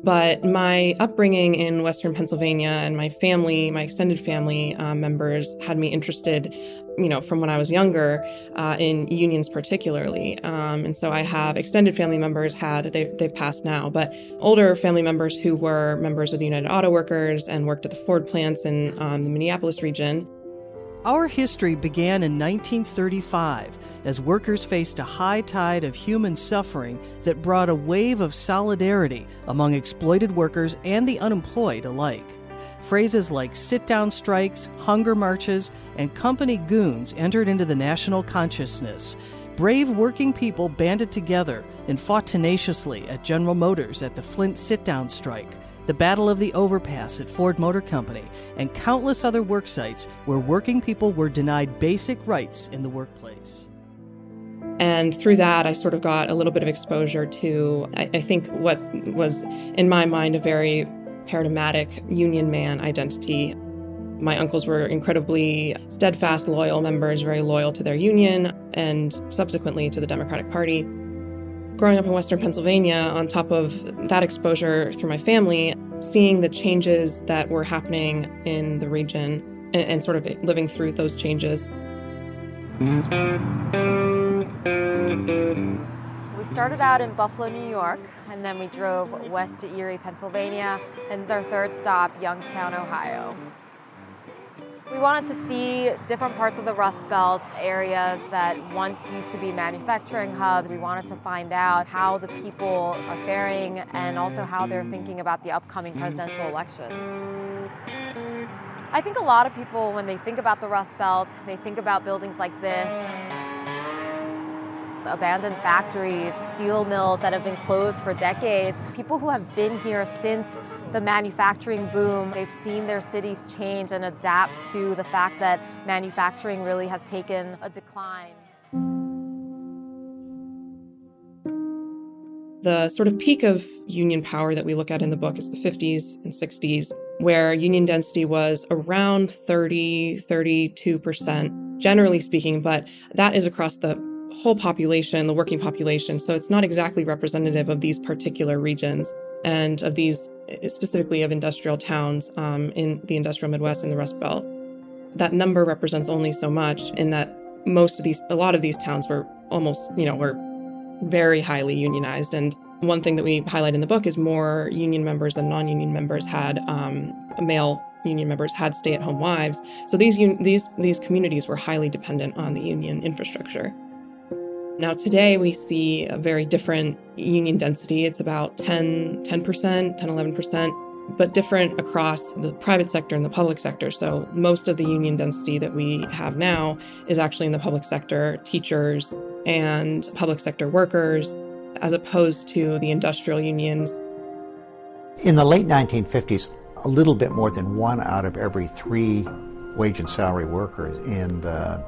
But 0.03 0.43
my 0.43 0.95
upbringing 0.99 1.55
in 1.55 1.81
Western 1.81 2.13
Pennsylvania 2.13 2.69
and 2.69 2.97
my 2.97 3.07
family, 3.07 3.71
my 3.71 3.81
extended 3.81 4.19
family 4.19 4.75
uh, 4.75 4.93
members, 4.93 5.55
had 5.65 5.77
me 5.77 5.87
interested, 5.87 6.53
you 6.97 7.07
know, 7.07 7.21
from 7.21 7.39
when 7.39 7.49
I 7.49 7.57
was 7.57 7.71
younger 7.71 8.21
uh, 8.55 8.75
in 8.79 9.07
unions, 9.07 9.47
particularly. 9.47 10.37
Um, 10.43 10.83
and 10.83 10.95
so 10.95 11.11
I 11.13 11.21
have 11.21 11.55
extended 11.55 11.95
family 11.95 12.17
members 12.17 12.53
had 12.53 12.91
they, 12.91 13.05
they've 13.17 13.33
passed 13.33 13.63
now, 13.63 13.89
but 13.89 14.13
older 14.39 14.75
family 14.75 15.01
members 15.01 15.39
who 15.39 15.55
were 15.55 15.95
members 16.01 16.33
of 16.33 16.39
the 16.39 16.45
United 16.45 16.69
Auto 16.69 16.89
Workers 16.89 17.47
and 17.47 17.65
worked 17.65 17.85
at 17.85 17.91
the 17.91 17.97
Ford 17.97 18.27
plants 18.27 18.65
in 18.65 19.01
um, 19.01 19.23
the 19.23 19.29
Minneapolis 19.29 19.81
region. 19.81 20.27
Our 21.05 21.27
history 21.27 21.75
began 21.75 22.23
in 22.23 22.39
1935 22.39 23.77
as 24.05 24.21
workers 24.21 24.63
faced 24.63 24.99
a 24.99 25.03
high 25.03 25.41
tide 25.41 25.83
of 25.83 25.95
human 25.95 26.33
suffering 26.33 26.97
that 27.25 27.41
brought 27.41 27.67
a 27.67 27.75
wave 27.75 28.21
of 28.21 28.33
solidarity 28.33 29.27
among 29.47 29.73
exploited 29.73 30.33
workers 30.33 30.77
and 30.85 31.05
the 31.05 31.19
unemployed 31.19 31.83
alike. 31.83 32.25
Phrases 32.83 33.29
like 33.29 33.53
sit 33.53 33.85
down 33.85 34.11
strikes, 34.11 34.69
hunger 34.77 35.13
marches, 35.13 35.71
and 35.97 36.13
company 36.15 36.55
goons 36.55 37.13
entered 37.17 37.49
into 37.49 37.65
the 37.65 37.75
national 37.75 38.23
consciousness. 38.23 39.17
Brave 39.57 39.89
working 39.89 40.31
people 40.31 40.69
banded 40.69 41.11
together 41.11 41.65
and 41.89 41.99
fought 41.99 42.27
tenaciously 42.27 43.05
at 43.09 43.25
General 43.25 43.55
Motors 43.55 44.01
at 44.01 44.15
the 44.15 44.23
Flint 44.23 44.57
sit 44.57 44.85
down 44.85 45.09
strike 45.09 45.51
the 45.85 45.93
Battle 45.93 46.29
of 46.29 46.39
the 46.39 46.53
Overpass 46.53 47.19
at 47.19 47.29
Ford 47.29 47.59
Motor 47.59 47.81
Company, 47.81 48.23
and 48.57 48.73
countless 48.73 49.23
other 49.23 49.43
work 49.43 49.67
sites 49.67 50.07
where 50.25 50.39
working 50.39 50.81
people 50.81 51.11
were 51.11 51.29
denied 51.29 51.79
basic 51.79 52.19
rights 52.25 52.69
in 52.71 52.83
the 52.83 52.89
workplace. 52.89 53.65
And 54.79 55.13
through 55.13 55.35
that, 55.37 55.65
I 55.65 55.73
sort 55.73 55.93
of 55.93 56.01
got 56.01 56.29
a 56.29 56.33
little 56.33 56.51
bit 56.51 56.63
of 56.63 56.69
exposure 56.69 57.25
to, 57.25 57.87
I, 57.95 58.09
I 58.13 58.21
think, 58.21 58.47
what 58.47 58.79
was 59.05 59.43
in 59.43 59.87
my 59.87 60.05
mind 60.05 60.35
a 60.35 60.39
very 60.39 60.87
paradigmatic 61.25 62.03
union 62.09 62.49
man 62.49 62.81
identity. 62.81 63.53
My 64.19 64.37
uncles 64.37 64.65
were 64.65 64.85
incredibly 64.85 65.75
steadfast, 65.89 66.47
loyal 66.47 66.81
members, 66.81 67.21
very 67.21 67.41
loyal 67.41 67.71
to 67.73 67.83
their 67.83 67.95
union 67.95 68.53
and 68.73 69.13
subsequently 69.29 69.89
to 69.89 69.99
the 69.99 70.07
Democratic 70.07 70.49
Party 70.49 70.83
growing 71.77 71.97
up 71.97 72.05
in 72.05 72.11
Western 72.11 72.39
Pennsylvania, 72.39 72.95
on 72.95 73.27
top 73.27 73.51
of 73.51 74.07
that 74.09 74.23
exposure 74.23 74.93
through 74.93 75.09
my 75.09 75.17
family, 75.17 75.73
seeing 76.01 76.41
the 76.41 76.49
changes 76.49 77.21
that 77.21 77.49
were 77.49 77.63
happening 77.63 78.29
in 78.45 78.79
the 78.79 78.89
region 78.89 79.41
and, 79.73 79.83
and 79.83 80.03
sort 80.03 80.17
of 80.17 80.25
living 80.43 80.67
through 80.67 80.91
those 80.91 81.15
changes. 81.15 81.67
We 86.37 86.45
started 86.51 86.81
out 86.81 87.01
in 87.01 87.13
Buffalo, 87.13 87.49
New 87.49 87.69
York, 87.69 87.99
and 88.29 88.43
then 88.43 88.59
we 88.59 88.67
drove 88.67 89.11
west 89.29 89.59
to 89.61 89.75
Erie, 89.75 89.97
Pennsylvania, 89.97 90.79
and 91.09 91.29
our 91.31 91.43
third 91.43 91.71
stop, 91.81 92.11
Youngstown, 92.21 92.73
Ohio. 92.73 93.35
We 94.91 94.99
wanted 94.99 95.33
to 95.33 95.47
see 95.47 95.91
different 96.07 96.35
parts 96.35 96.59
of 96.59 96.65
the 96.65 96.73
Rust 96.73 97.07
Belt, 97.09 97.41
areas 97.57 98.19
that 98.31 98.57
once 98.73 98.99
used 99.13 99.31
to 99.31 99.37
be 99.37 99.51
manufacturing 99.51 100.35
hubs. 100.35 100.69
We 100.69 100.77
wanted 100.77 101.07
to 101.07 101.15
find 101.17 101.53
out 101.53 101.87
how 101.87 102.17
the 102.17 102.27
people 102.27 102.95
are 103.07 103.25
faring 103.25 103.79
and 103.79 104.19
also 104.19 104.43
how 104.43 104.67
they're 104.67 104.85
thinking 104.85 105.19
about 105.19 105.43
the 105.43 105.51
upcoming 105.51 105.93
presidential 105.93 106.47
elections. 106.47 106.93
I 108.91 109.01
think 109.01 109.17
a 109.17 109.23
lot 109.23 109.47
of 109.47 109.55
people, 109.55 109.93
when 109.93 110.05
they 110.05 110.17
think 110.17 110.37
about 110.37 110.59
the 110.59 110.67
Rust 110.67 110.95
Belt, 110.97 111.27
they 111.45 111.55
think 111.55 111.77
about 111.77 112.03
buildings 112.03 112.37
like 112.37 112.59
this, 112.61 112.87
abandoned 115.05 115.55
factories, 115.57 116.33
steel 116.55 116.85
mills 116.85 117.21
that 117.21 117.33
have 117.33 117.43
been 117.43 117.57
closed 117.65 117.97
for 117.97 118.13
decades, 118.13 118.77
people 118.95 119.17
who 119.17 119.29
have 119.29 119.55
been 119.55 119.79
here 119.79 120.05
since 120.21 120.45
the 120.93 121.01
manufacturing 121.01 121.85
boom. 121.87 122.31
They've 122.31 122.55
seen 122.63 122.85
their 122.85 123.01
cities 123.11 123.43
change 123.57 123.91
and 123.91 124.05
adapt 124.05 124.53
to 124.71 124.93
the 124.93 125.03
fact 125.03 125.39
that 125.39 125.59
manufacturing 125.87 126.63
really 126.63 126.87
has 126.87 127.01
taken 127.09 127.57
a 127.63 127.69
decline. 127.69 128.33
The 132.61 132.89
sort 132.89 133.09
of 133.09 133.19
peak 133.19 133.43
of 133.43 133.67
union 133.87 134.21
power 134.21 134.55
that 134.55 134.63
we 134.63 134.75
look 134.75 134.89
at 134.89 135.01
in 135.01 135.09
the 135.09 135.17
book 135.17 135.37
is 135.37 135.49
the 135.49 135.57
50s 135.57 136.15
and 136.23 136.31
60s, 136.31 136.93
where 137.17 137.53
union 137.53 137.85
density 137.85 138.23
was 138.23 138.65
around 138.69 139.31
30, 139.31 140.21
32%, 140.21 141.77
generally 141.79 142.19
speaking, 142.19 142.61
but 142.61 142.87
that 143.15 143.35
is 143.35 143.45
across 143.45 143.77
the 143.77 144.01
whole 144.35 144.55
population, 144.55 145.27
the 145.27 145.33
working 145.33 145.59
population. 145.59 146.19
So 146.19 146.35
it's 146.35 146.49
not 146.49 146.63
exactly 146.63 147.03
representative 147.03 147.67
of 147.67 147.81
these 147.81 147.99
particular 147.99 148.59
regions 148.59 149.13
and 149.43 149.81
of 149.81 149.95
these 149.95 150.29
specifically 150.67 151.23
of 151.23 151.31
industrial 151.31 151.77
towns 151.77 152.31
um, 152.37 152.71
in 152.71 153.01
the 153.05 153.15
industrial 153.15 153.49
Midwest 153.51 153.83
and 153.83 153.91
the 153.91 153.97
Rust 153.97 154.19
Belt. 154.19 154.45
That 155.15 155.33
number 155.33 155.63
represents 155.65 156.09
only 156.09 156.31
so 156.33 156.49
much 156.49 156.91
in 156.91 157.09
that 157.11 157.37
most 157.65 157.99
of 157.99 158.03
these, 158.03 158.21
a 158.29 158.35
lot 158.35 158.55
of 158.55 158.61
these 158.61 158.77
towns 158.77 159.07
were 159.07 159.25
almost, 159.49 159.89
you 159.95 160.05
know, 160.05 160.15
were 160.15 160.35
very 161.03 161.41
highly 161.41 161.75
unionized. 161.75 162.33
And 162.33 162.55
one 162.81 163.01
thing 163.01 163.15
that 163.15 163.23
we 163.23 163.39
highlight 163.41 163.75
in 163.75 163.81
the 163.81 163.87
book 163.87 164.05
is 164.05 164.17
more 164.17 164.69
union 164.71 165.03
members 165.03 165.35
than 165.35 165.49
non-union 165.49 165.93
members 165.93 166.25
had 166.25 166.59
um, 166.67 167.13
male 167.41 167.81
union 168.05 168.27
members 168.27 168.53
had 168.53 168.75
stay-at-home 168.75 169.19
wives. 169.19 169.61
So 169.87 169.95
these 169.95 170.19
un- 170.19 170.41
these 170.41 170.67
these 170.77 170.99
communities 170.99 171.47
were 171.47 171.55
highly 171.55 171.89
dependent 171.89 172.35
on 172.37 172.53
the 172.53 172.61
union 172.61 173.01
infrastructure. 173.01 173.73
Now 174.83 174.93
today 174.93 175.37
we 175.37 175.53
see 175.53 176.07
a 176.07 176.17
very 176.17 176.43
different 176.43 176.99
union 177.15 177.57
density. 177.57 178.03
It's 178.03 178.19
about 178.19 178.57
10 178.57 179.23
10%, 179.23 179.97
10 179.97 179.97
11%, 179.97 181.17
but 181.17 181.33
different 181.33 181.79
across 181.79 182.33
the 182.33 182.51
private 182.55 182.91
sector 182.91 183.15
and 183.15 183.23
the 183.23 183.29
public 183.29 183.59
sector. 183.59 183.91
So 183.91 184.27
most 184.33 184.67
of 184.67 184.75
the 184.75 184.83
union 184.83 185.15
density 185.15 185.57
that 185.57 185.73
we 185.73 186.05
have 186.11 186.35
now 186.35 186.77
is 187.07 187.17
actually 187.17 187.45
in 187.45 187.53
the 187.53 187.59
public 187.59 187.85
sector, 187.85 188.41
teachers 188.43 189.13
and 189.45 190.09
public 190.15 190.41
sector 190.41 190.67
workers 190.67 191.33
as 191.77 191.93
opposed 191.93 192.49
to 192.49 192.77
the 192.79 192.91
industrial 192.91 193.39
unions. 193.39 193.97
In 195.19 195.37
the 195.37 195.45
late 195.45 195.65
1950s, 195.65 196.49
a 196.83 196.89
little 196.89 197.15
bit 197.15 197.31
more 197.31 197.51
than 197.51 197.77
one 197.77 198.01
out 198.01 198.25
of 198.25 198.35
every 198.35 198.67
three 198.67 199.25
wage 199.77 199.99
and 199.99 200.09
salary 200.09 200.43
workers 200.43 200.97
in 201.07 201.39
the 201.39 201.81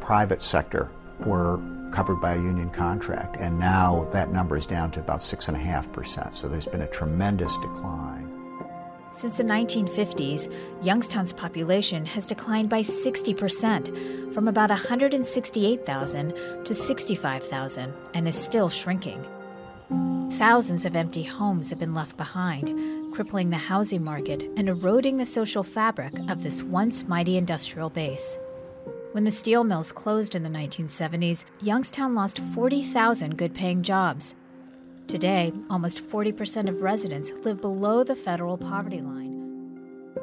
private 0.00 0.42
sector 0.42 0.90
were 1.26 1.60
covered 1.92 2.20
by 2.20 2.34
a 2.34 2.38
union 2.38 2.70
contract, 2.70 3.36
and 3.38 3.58
now 3.58 4.08
that 4.12 4.30
number 4.30 4.56
is 4.56 4.66
down 4.66 4.90
to 4.92 5.00
about 5.00 5.20
6.5%. 5.20 6.36
So 6.36 6.48
there's 6.48 6.66
been 6.66 6.82
a 6.82 6.86
tremendous 6.86 7.56
decline. 7.58 8.28
Since 9.12 9.38
the 9.38 9.44
1950s, 9.44 10.52
Youngstown's 10.84 11.32
population 11.32 12.06
has 12.06 12.26
declined 12.26 12.70
by 12.70 12.82
60%, 12.82 14.32
from 14.32 14.46
about 14.46 14.70
168,000 14.70 16.64
to 16.64 16.74
65,000, 16.74 17.92
and 18.14 18.28
is 18.28 18.36
still 18.36 18.68
shrinking. 18.68 19.26
Thousands 20.34 20.84
of 20.84 20.94
empty 20.94 21.24
homes 21.24 21.70
have 21.70 21.80
been 21.80 21.92
left 21.92 22.16
behind, 22.16 23.12
crippling 23.12 23.50
the 23.50 23.56
housing 23.56 24.04
market 24.04 24.48
and 24.56 24.68
eroding 24.68 25.16
the 25.16 25.26
social 25.26 25.64
fabric 25.64 26.16
of 26.30 26.44
this 26.44 26.62
once 26.62 27.08
mighty 27.08 27.36
industrial 27.36 27.90
base. 27.90 28.38
When 29.12 29.24
the 29.24 29.32
steel 29.32 29.64
mills 29.64 29.90
closed 29.90 30.36
in 30.36 30.44
the 30.44 30.48
1970s, 30.48 31.44
Youngstown 31.60 32.14
lost 32.14 32.38
40,000 32.38 33.36
good 33.36 33.52
paying 33.52 33.82
jobs. 33.82 34.36
Today, 35.08 35.52
almost 35.68 35.98
40% 36.08 36.68
of 36.68 36.80
residents 36.80 37.32
live 37.44 37.60
below 37.60 38.04
the 38.04 38.14
federal 38.14 38.56
poverty 38.56 39.00
line. 39.00 40.14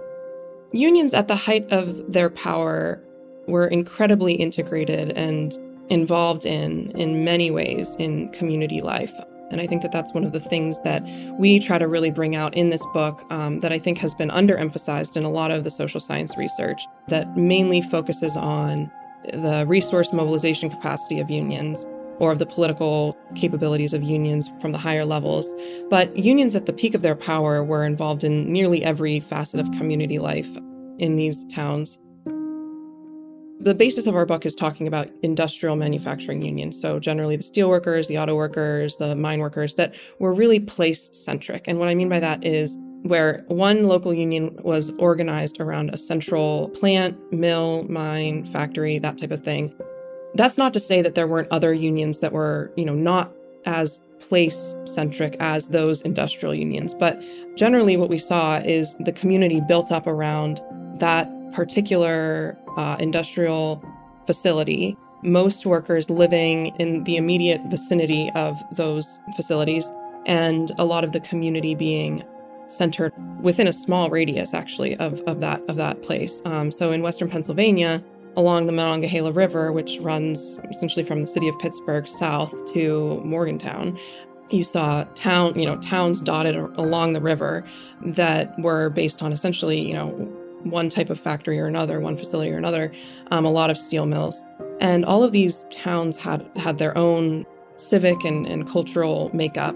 Unions 0.71 1.13
at 1.13 1.27
the 1.27 1.35
height 1.35 1.69
of 1.69 2.13
their 2.13 2.29
power 2.29 3.03
were 3.45 3.67
incredibly 3.67 4.35
integrated 4.35 5.11
and 5.17 5.59
involved 5.89 6.45
in, 6.45 6.91
in 6.91 7.25
many 7.25 7.51
ways, 7.51 7.93
in 7.99 8.29
community 8.29 8.79
life. 8.79 9.13
And 9.49 9.61
I 9.61 9.67
think 9.67 9.81
that 9.81 9.91
that's 9.91 10.13
one 10.13 10.23
of 10.23 10.31
the 10.31 10.39
things 10.39 10.81
that 10.81 11.03
we 11.39 11.59
try 11.59 11.77
to 11.77 11.87
really 11.87 12.11
bring 12.11 12.35
out 12.35 12.53
in 12.55 12.69
this 12.69 12.85
book 12.87 13.23
um, 13.31 13.59
that 13.61 13.71
I 13.71 13.79
think 13.79 13.97
has 13.99 14.13
been 14.13 14.29
underemphasized 14.29 15.15
in 15.15 15.23
a 15.23 15.29
lot 15.29 15.51
of 15.51 15.63
the 15.63 15.71
social 15.71 15.99
science 15.99 16.37
research 16.37 16.85
that 17.07 17.37
mainly 17.37 17.81
focuses 17.81 18.35
on 18.35 18.91
the 19.33 19.65
resource 19.67 20.13
mobilization 20.13 20.69
capacity 20.69 21.19
of 21.19 21.29
unions 21.29 21.85
or 22.19 22.31
of 22.31 22.39
the 22.39 22.45
political 22.45 23.17
capabilities 23.35 23.93
of 23.93 24.03
unions 24.03 24.49
from 24.59 24.71
the 24.71 24.77
higher 24.77 25.05
levels. 25.05 25.53
But 25.89 26.15
unions 26.17 26.55
at 26.55 26.65
the 26.65 26.73
peak 26.73 26.95
of 26.95 27.01
their 27.01 27.15
power 27.15 27.63
were 27.63 27.85
involved 27.85 28.23
in 28.23 28.51
nearly 28.51 28.83
every 28.83 29.19
facet 29.19 29.59
of 29.59 29.71
community 29.71 30.19
life 30.19 30.49
in 30.97 31.15
these 31.15 31.43
towns. 31.45 31.99
The 33.59 33.73
basis 33.73 34.05
of 34.07 34.15
our 34.15 34.25
book 34.25 34.45
is 34.45 34.53
talking 34.53 34.87
about 34.87 35.09
industrial 35.23 35.75
manufacturing 35.75 36.43
unions. 36.43 36.79
So, 36.79 36.99
generally, 36.99 37.35
the 37.35 37.43
steel 37.43 37.69
workers, 37.69 38.07
the 38.07 38.17
auto 38.17 38.35
workers, 38.35 38.97
the 38.97 39.15
mine 39.15 39.39
workers 39.39 39.75
that 39.75 39.95
were 40.19 40.33
really 40.33 40.59
place 40.59 41.09
centric. 41.11 41.67
And 41.67 41.79
what 41.79 41.89
I 41.89 41.95
mean 41.95 42.07
by 42.07 42.19
that 42.19 42.43
is 42.43 42.77
where 43.03 43.43
one 43.47 43.85
local 43.85 44.13
union 44.13 44.55
was 44.61 44.91
organized 44.99 45.59
around 45.59 45.89
a 45.89 45.97
central 45.97 46.69
plant, 46.69 47.17
mill, 47.31 47.83
mine, 47.89 48.45
factory, 48.45 48.99
that 48.99 49.17
type 49.17 49.31
of 49.31 49.43
thing. 49.43 49.73
That's 50.35 50.57
not 50.57 50.73
to 50.73 50.79
say 50.79 51.01
that 51.01 51.15
there 51.15 51.27
weren't 51.27 51.47
other 51.51 51.73
unions 51.73 52.19
that 52.19 52.33
were, 52.33 52.71
you 52.75 52.85
know, 52.85 52.93
not 52.93 53.31
as 53.65 53.99
place 54.19 54.75
centric 54.85 55.35
as 55.39 55.69
those 55.69 56.01
industrial 56.01 56.53
unions. 56.53 56.93
But 56.93 57.23
generally, 57.55 57.97
what 57.97 58.09
we 58.09 58.17
saw 58.17 58.57
is 58.57 58.95
the 58.97 59.11
community 59.11 59.61
built 59.67 59.91
up 59.91 60.07
around 60.07 60.61
that 60.99 61.29
particular 61.53 62.57
uh, 62.77 62.95
industrial 62.99 63.83
facility, 64.25 64.95
most 65.23 65.65
workers 65.65 66.09
living 66.09 66.67
in 66.79 67.03
the 67.03 67.17
immediate 67.17 67.61
vicinity 67.65 68.31
of 68.35 68.61
those 68.71 69.19
facilities, 69.35 69.91
and 70.25 70.71
a 70.77 70.85
lot 70.85 71.03
of 71.03 71.11
the 71.11 71.19
community 71.19 71.75
being 71.75 72.23
centered 72.67 73.13
within 73.41 73.67
a 73.67 73.73
small 73.73 74.09
radius, 74.09 74.53
actually, 74.53 74.95
of, 74.97 75.21
of 75.21 75.39
that 75.39 75.61
of 75.69 75.75
that 75.77 76.01
place. 76.01 76.41
Um, 76.45 76.69
so 76.71 76.91
in 76.91 77.01
western 77.01 77.29
Pennsylvania, 77.29 78.03
along 78.35 78.67
the 78.67 78.73
Monongahela 78.73 79.31
River, 79.31 79.71
which 79.71 79.99
runs 79.99 80.59
essentially 80.69 81.03
from 81.03 81.21
the 81.21 81.27
city 81.27 81.47
of 81.47 81.57
Pittsburgh 81.59 82.07
south 82.07 82.53
to 82.73 83.21
Morgantown, 83.23 83.97
you 84.49 84.63
saw 84.63 85.03
town, 85.15 85.59
you 85.59 85.65
know, 85.65 85.77
towns 85.77 86.21
dotted 86.21 86.55
along 86.55 87.13
the 87.13 87.21
river 87.21 87.63
that 88.01 88.57
were 88.59 88.89
based 88.89 89.23
on 89.23 89.33
essentially, 89.33 89.79
you 89.79 89.93
know, 89.93 90.09
one 90.63 90.89
type 90.89 91.09
of 91.09 91.19
factory 91.19 91.59
or 91.59 91.67
another, 91.67 91.99
one 91.99 92.17
facility 92.17 92.51
or 92.51 92.57
another, 92.57 92.91
um, 93.31 93.45
a 93.45 93.51
lot 93.51 93.69
of 93.69 93.77
steel 93.77 94.05
mills. 94.05 94.43
And 94.79 95.05
all 95.05 95.23
of 95.23 95.31
these 95.31 95.65
towns 95.71 96.17
had, 96.17 96.49
had 96.55 96.77
their 96.77 96.97
own 96.97 97.45
civic 97.77 98.23
and, 98.23 98.45
and 98.45 98.67
cultural 98.67 99.29
makeup. 99.33 99.75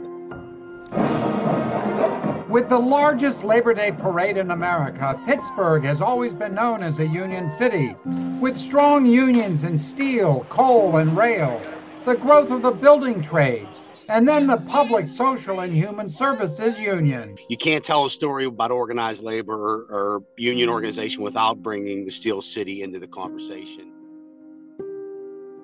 With 2.49 2.67
the 2.67 2.79
largest 2.79 3.45
Labor 3.45 3.73
Day 3.73 3.93
parade 3.93 4.35
in 4.35 4.51
America, 4.51 5.17
Pittsburgh 5.25 5.83
has 5.83 6.01
always 6.01 6.35
been 6.35 6.53
known 6.53 6.83
as 6.83 6.99
a 6.99 7.07
union 7.07 7.47
city. 7.47 7.95
With 8.41 8.57
strong 8.57 9.05
unions 9.05 9.63
in 9.63 9.77
steel, 9.77 10.45
coal, 10.49 10.97
and 10.97 11.15
rail, 11.15 11.61
the 12.03 12.15
growth 12.15 12.51
of 12.51 12.61
the 12.61 12.71
building 12.71 13.21
trades, 13.21 13.79
and 14.07 14.27
then 14.27 14.47
the 14.47 14.57
Public 14.57 15.07
Social 15.07 15.59
and 15.59 15.73
Human 15.73 16.09
Services 16.09 16.79
Union. 16.79 17.37
You 17.49 17.57
can't 17.57 17.83
tell 17.83 18.05
a 18.05 18.09
story 18.09 18.45
about 18.45 18.71
organized 18.71 19.23
labor 19.23 19.53
or, 19.53 19.85
or 19.89 20.23
union 20.37 20.69
organization 20.69 21.23
without 21.23 21.61
bringing 21.61 22.05
the 22.05 22.11
Steel 22.11 22.41
City 22.41 22.81
into 22.81 22.99
the 22.99 23.07
conversation. 23.07 23.91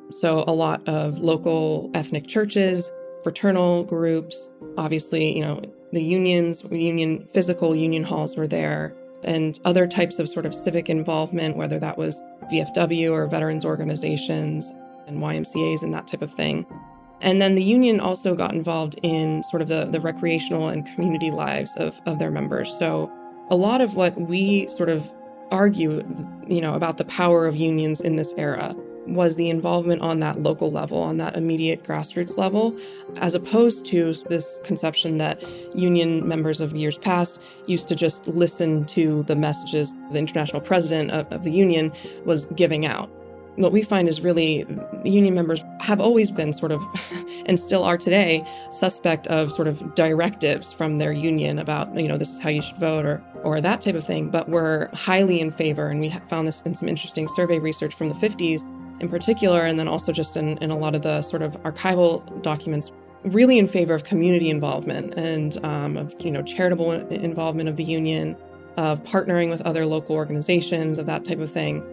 So, 0.09 0.45
a 0.47 0.53
lot 0.53 0.87
of 0.87 1.19
local 1.19 1.91
ethnic 1.93 2.27
churches, 2.27 2.89
fraternal 3.23 3.83
groups, 3.83 4.49
obviously, 4.77 5.35
you 5.35 5.41
know, 5.41 5.61
the 5.91 6.03
unions, 6.03 6.63
union 6.71 7.25
physical 7.33 7.75
union 7.75 8.03
halls 8.03 8.37
were 8.37 8.47
there, 8.47 8.95
and 9.23 9.59
other 9.65 9.87
types 9.87 10.19
of 10.19 10.29
sort 10.29 10.45
of 10.45 10.55
civic 10.55 10.89
involvement, 10.89 11.57
whether 11.57 11.79
that 11.79 11.97
was 11.97 12.21
VFW 12.51 13.11
or 13.11 13.27
veterans 13.27 13.65
organizations 13.65 14.71
and 15.07 15.19
YMCAs 15.19 15.83
and 15.83 15.93
that 15.93 16.07
type 16.07 16.21
of 16.21 16.33
thing. 16.33 16.65
And 17.21 17.41
then 17.41 17.55
the 17.55 17.63
union 17.63 17.99
also 17.99 18.35
got 18.35 18.53
involved 18.53 18.99
in 19.01 19.43
sort 19.43 19.61
of 19.61 19.67
the, 19.67 19.85
the 19.85 19.99
recreational 19.99 20.69
and 20.69 20.85
community 20.85 21.31
lives 21.31 21.75
of, 21.77 21.99
of 22.05 22.19
their 22.19 22.31
members. 22.31 22.71
So 22.77 23.11
a 23.49 23.55
lot 23.55 23.81
of 23.81 23.95
what 23.95 24.19
we 24.19 24.67
sort 24.67 24.89
of 24.89 25.11
argue, 25.51 26.03
you 26.47 26.61
know, 26.61 26.75
about 26.75 26.97
the 26.97 27.05
power 27.05 27.47
of 27.47 27.55
unions 27.55 28.01
in 28.01 28.17
this 28.17 28.33
era 28.37 28.75
was 29.07 29.37
the 29.37 29.49
involvement 29.49 30.01
on 30.01 30.19
that 30.19 30.43
local 30.43 30.69
level, 30.69 30.97
on 31.01 31.17
that 31.17 31.35
immediate 31.35 31.83
grassroots 31.83 32.37
level, 32.37 32.77
as 33.17 33.35
opposed 33.35 33.85
to 33.85 34.13
this 34.27 34.59
conception 34.63 35.17
that 35.17 35.41
union 35.75 36.27
members 36.27 36.59
of 36.59 36.75
years 36.75 36.97
past 36.97 37.41
used 37.67 37.87
to 37.87 37.95
just 37.95 38.27
listen 38.27 38.83
to 38.85 39.23
the 39.23 39.35
messages 39.35 39.93
the 40.11 40.19
international 40.19 40.61
president 40.61 41.11
of, 41.11 41.31
of 41.31 41.43
the 41.43 41.51
union 41.51 41.91
was 42.25 42.47
giving 42.47 42.85
out 42.85 43.09
what 43.57 43.71
we 43.71 43.81
find 43.81 44.07
is 44.07 44.21
really 44.21 44.65
union 45.03 45.33
members 45.33 45.63
have 45.79 45.99
always 45.99 46.31
been 46.31 46.53
sort 46.53 46.71
of, 46.71 46.81
and 47.45 47.59
still 47.59 47.83
are 47.83 47.97
today, 47.97 48.45
suspect 48.71 49.27
of 49.27 49.51
sort 49.51 49.67
of 49.67 49.95
directives 49.95 50.71
from 50.71 50.99
their 50.99 51.11
union 51.11 51.59
about, 51.59 51.93
you 51.95 52.07
know, 52.07 52.17
this 52.17 52.29
is 52.29 52.39
how 52.39 52.49
you 52.49 52.61
should 52.61 52.77
vote 52.77 53.05
or, 53.05 53.21
or 53.43 53.59
that 53.59 53.81
type 53.81 53.95
of 53.95 54.05
thing. 54.05 54.29
But 54.29 54.47
we're 54.47 54.89
highly 54.93 55.41
in 55.41 55.51
favor, 55.51 55.87
and 55.87 55.99
we 55.99 56.09
found 56.29 56.47
this 56.47 56.61
in 56.61 56.75
some 56.75 56.87
interesting 56.87 57.27
survey 57.27 57.59
research 57.59 57.95
from 57.95 58.09
the 58.09 58.15
50s 58.15 58.63
in 58.99 59.09
particular, 59.09 59.61
and 59.61 59.79
then 59.79 59.87
also 59.87 60.11
just 60.11 60.37
in, 60.37 60.57
in 60.59 60.71
a 60.71 60.77
lot 60.77 60.95
of 60.95 61.01
the 61.01 61.21
sort 61.21 61.41
of 61.41 61.53
archival 61.63 62.41
documents 62.41 62.91
really 63.23 63.57
in 63.57 63.67
favor 63.67 63.93
of 63.93 64.03
community 64.03 64.49
involvement 64.49 65.13
and 65.15 65.63
um, 65.65 65.97
of 65.97 66.15
you 66.19 66.31
know 66.31 66.41
charitable 66.43 66.91
involvement 66.91 67.67
of 67.67 67.75
the 67.75 67.83
union 67.83 68.37
of 68.77 69.03
partnering 69.03 69.49
with 69.49 69.61
other 69.63 69.85
local 69.85 70.15
organizations 70.15 70.99
of 70.99 71.07
that 71.07 71.25
type 71.25 71.39
of 71.39 71.51
thing 71.51 71.83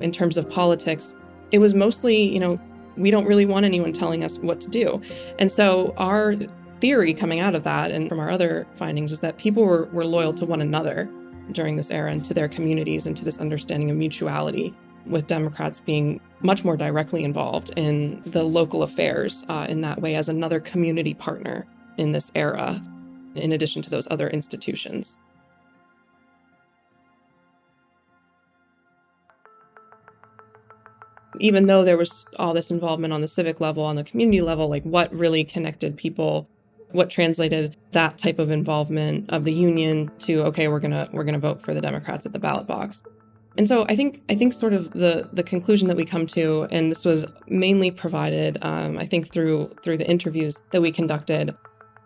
in 0.00 0.12
terms 0.12 0.36
of 0.36 0.48
politics, 0.48 1.14
it 1.50 1.58
was 1.58 1.74
mostly, 1.74 2.22
you 2.22 2.40
know, 2.40 2.60
we 2.96 3.10
don't 3.10 3.26
really 3.26 3.46
want 3.46 3.64
anyone 3.64 3.92
telling 3.92 4.24
us 4.24 4.38
what 4.38 4.60
to 4.60 4.68
do. 4.68 5.00
And 5.38 5.50
so 5.52 5.94
our 5.96 6.34
theory 6.80 7.14
coming 7.14 7.40
out 7.40 7.54
of 7.54 7.64
that 7.64 7.90
and 7.90 8.08
from 8.08 8.20
our 8.20 8.30
other 8.30 8.66
findings 8.74 9.12
is 9.12 9.20
that 9.20 9.38
people 9.38 9.64
were, 9.64 9.86
were 9.86 10.04
loyal 10.04 10.32
to 10.34 10.46
one 10.46 10.60
another 10.60 11.08
during 11.52 11.76
this 11.76 11.90
era 11.90 12.10
and 12.10 12.24
to 12.24 12.34
their 12.34 12.48
communities 12.48 13.06
and 13.06 13.16
to 13.16 13.24
this 13.24 13.38
understanding 13.38 13.90
of 13.90 13.96
mutuality, 13.96 14.74
with 15.06 15.26
Democrats 15.26 15.80
being 15.80 16.20
much 16.40 16.64
more 16.64 16.76
directly 16.76 17.24
involved 17.24 17.72
in 17.76 18.20
the 18.26 18.44
local 18.44 18.82
affairs 18.82 19.44
uh, 19.48 19.66
in 19.68 19.80
that 19.80 20.00
way 20.02 20.14
as 20.14 20.28
another 20.28 20.60
community 20.60 21.14
partner 21.14 21.66
in 21.96 22.12
this 22.12 22.30
era, 22.34 22.80
in 23.34 23.52
addition 23.52 23.80
to 23.82 23.90
those 23.90 24.06
other 24.10 24.28
institutions. 24.28 25.16
Even 31.40 31.66
though 31.66 31.84
there 31.84 31.96
was 31.96 32.26
all 32.38 32.52
this 32.52 32.70
involvement 32.70 33.12
on 33.12 33.20
the 33.20 33.28
civic 33.28 33.60
level, 33.60 33.84
on 33.84 33.96
the 33.96 34.04
community 34.04 34.40
level, 34.40 34.68
like 34.68 34.82
what 34.84 35.12
really 35.14 35.44
connected 35.44 35.96
people 35.96 36.48
what 36.92 37.10
translated 37.10 37.76
that 37.92 38.18
type 38.18 38.38
of 38.38 38.50
involvement 38.50 39.28
of 39.30 39.44
the 39.44 39.52
union 39.52 40.10
to 40.20 40.42
okay 40.42 40.68
we're 40.68 40.80
gonna 40.80 41.08
we're 41.12 41.24
gonna 41.24 41.38
vote 41.38 41.60
for 41.60 41.74
the 41.74 41.80
democrats 41.80 42.26
at 42.26 42.32
the 42.32 42.38
ballot 42.38 42.66
box. 42.66 43.02
And 43.56 43.68
so 43.68 43.84
i 43.88 43.96
think 43.96 44.22
i 44.28 44.34
think 44.34 44.52
sort 44.52 44.72
of 44.72 44.92
the 44.92 45.28
the 45.32 45.42
conclusion 45.42 45.88
that 45.88 45.96
we 45.96 46.04
come 46.04 46.26
to 46.28 46.68
and 46.70 46.90
this 46.90 47.04
was 47.04 47.26
mainly 47.48 47.90
provided 47.90 48.58
um, 48.62 48.98
i 48.98 49.06
think 49.06 49.32
through 49.32 49.70
through 49.82 49.98
the 49.98 50.08
interviews 50.08 50.56
that 50.70 50.80
we 50.80 50.92
conducted 50.92 51.54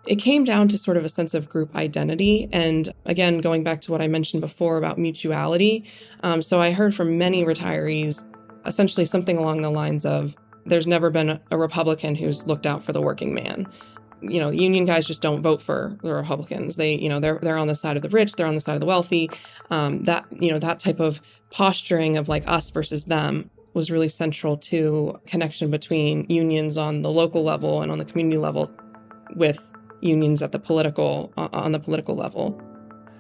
it 0.07 0.17
came 0.17 0.43
down 0.43 0.67
to 0.67 0.77
sort 0.77 0.97
of 0.97 1.05
a 1.05 1.09
sense 1.09 1.33
of 1.33 1.49
group 1.49 1.77
identity. 1.77 2.49
And 2.53 2.93
again 3.05 3.39
going 3.39 3.63
back 3.63 3.83
to 3.83 3.93
what 3.93 4.01
i 4.01 4.09
mentioned 4.09 4.41
before 4.41 4.79
about 4.79 4.99
mutuality 4.99 5.85
um, 6.23 6.43
so 6.43 6.61
i 6.61 6.73
heard 6.73 6.95
from 6.95 7.19
many 7.19 7.45
retirees 7.45 8.25
essentially 8.67 9.07
something 9.07 9.39
along 9.39 9.63
the 9.63 9.71
lines 9.71 10.05
of 10.07 10.37
there's 10.65 10.87
never 10.87 11.11
been 11.11 11.41
a 11.51 11.59
Republican 11.59 12.15
who's 12.15 12.47
looked 12.47 12.67
out 12.67 12.83
for 12.85 12.93
the 12.93 13.01
working 13.01 13.35
man 13.35 13.67
you 14.23 14.39
know, 14.39 14.51
union 14.51 14.85
guys 14.85 15.07
just 15.07 15.21
don't 15.21 15.43
vote 15.43 15.61
for 15.61 15.97
the 16.03 16.15
Republicans. 16.15 16.77
They, 16.77 16.95
you 16.95 17.09
know, 17.09 17.21
they're 17.21 17.39
they're 17.43 17.57
on 17.57 17.67
the 17.67 17.75
side 17.75 17.97
of 17.97 18.03
the 18.03 18.09
rich, 18.09 18.33
they're 18.33 18.47
on 18.47 18.55
the 18.55 18.61
side 18.61 18.75
of 18.75 18.81
the 18.81 18.87
wealthy. 18.87 19.31
Um, 19.71 20.05
that 20.05 20.25
you 20.31 20.51
know, 20.51 20.59
that 20.59 20.81
type 20.81 21.01
of 21.01 21.21
posturing 21.51 22.17
of 22.17 22.29
like 22.29 22.47
us 22.49 22.71
versus 22.71 23.07
them 23.07 23.51
was 23.75 23.91
really 23.91 24.09
central 24.09 24.57
to 24.57 25.19
connection 25.27 25.71
between 25.71 26.27
unions 26.29 26.79
on 26.79 27.03
the 27.03 27.11
local 27.11 27.43
level 27.43 27.83
and 27.83 27.91
on 27.91 27.99
the 27.99 28.05
community 28.05 28.39
level, 28.39 28.71
with 29.35 29.71
unions 30.01 30.43
at 30.43 30.53
the 30.53 30.59
political 30.59 31.33
on 31.37 31.73
the 31.73 31.81
political 31.81 32.15
level. 32.15 32.61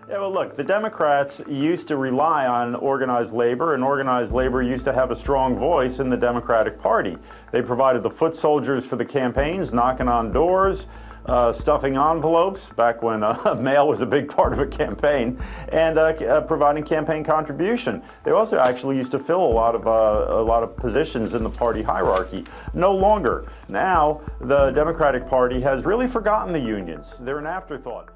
Yeah, 0.08 0.18
well, 0.18 0.32
look, 0.32 0.56
the 0.56 0.64
Democrats 0.64 1.40
used 1.48 1.86
to 1.88 1.96
rely 1.96 2.46
on 2.46 2.74
organized 2.74 3.32
labor, 3.32 3.74
and 3.74 3.84
organized 3.84 4.32
labor 4.32 4.60
used 4.60 4.84
to 4.86 4.92
have 4.92 5.12
a 5.12 5.16
strong 5.16 5.56
voice 5.56 6.00
in 6.00 6.10
the 6.10 6.16
Democratic 6.16 6.80
Party. 6.80 7.16
They 7.52 7.62
provided 7.62 8.02
the 8.02 8.10
foot 8.10 8.36
soldiers 8.36 8.84
for 8.84 8.96
the 8.96 9.04
campaigns, 9.04 9.72
knocking 9.72 10.08
on 10.08 10.32
doors. 10.32 10.86
Uh, 11.26 11.52
stuffing 11.52 11.96
envelopes 11.96 12.68
back 12.70 13.00
when 13.00 13.22
uh, 13.22 13.54
mail 13.60 13.86
was 13.86 14.00
a 14.00 14.06
big 14.06 14.28
part 14.28 14.52
of 14.52 14.58
a 14.58 14.66
campaign, 14.66 15.40
and 15.68 15.96
uh, 15.96 16.06
uh 16.06 16.40
providing 16.40 16.82
campaign 16.82 17.22
contribution. 17.22 18.02
They 18.24 18.32
also 18.32 18.58
actually 18.58 18.96
used 18.96 19.12
to 19.12 19.20
fill 19.20 19.44
a 19.44 19.54
lot 19.54 19.76
of 19.76 19.86
uh, 19.86 20.26
a 20.30 20.42
lot 20.42 20.64
of 20.64 20.76
positions 20.76 21.34
in 21.34 21.44
the 21.44 21.50
party 21.50 21.80
hierarchy. 21.80 22.44
No 22.74 22.92
longer. 22.92 23.46
Now 23.68 24.20
the 24.40 24.72
Democratic 24.72 25.28
Party 25.28 25.60
has 25.60 25.84
really 25.84 26.08
forgotten 26.08 26.52
the 26.52 26.58
unions. 26.58 27.18
They're 27.20 27.38
an 27.38 27.46
afterthought. 27.46 28.08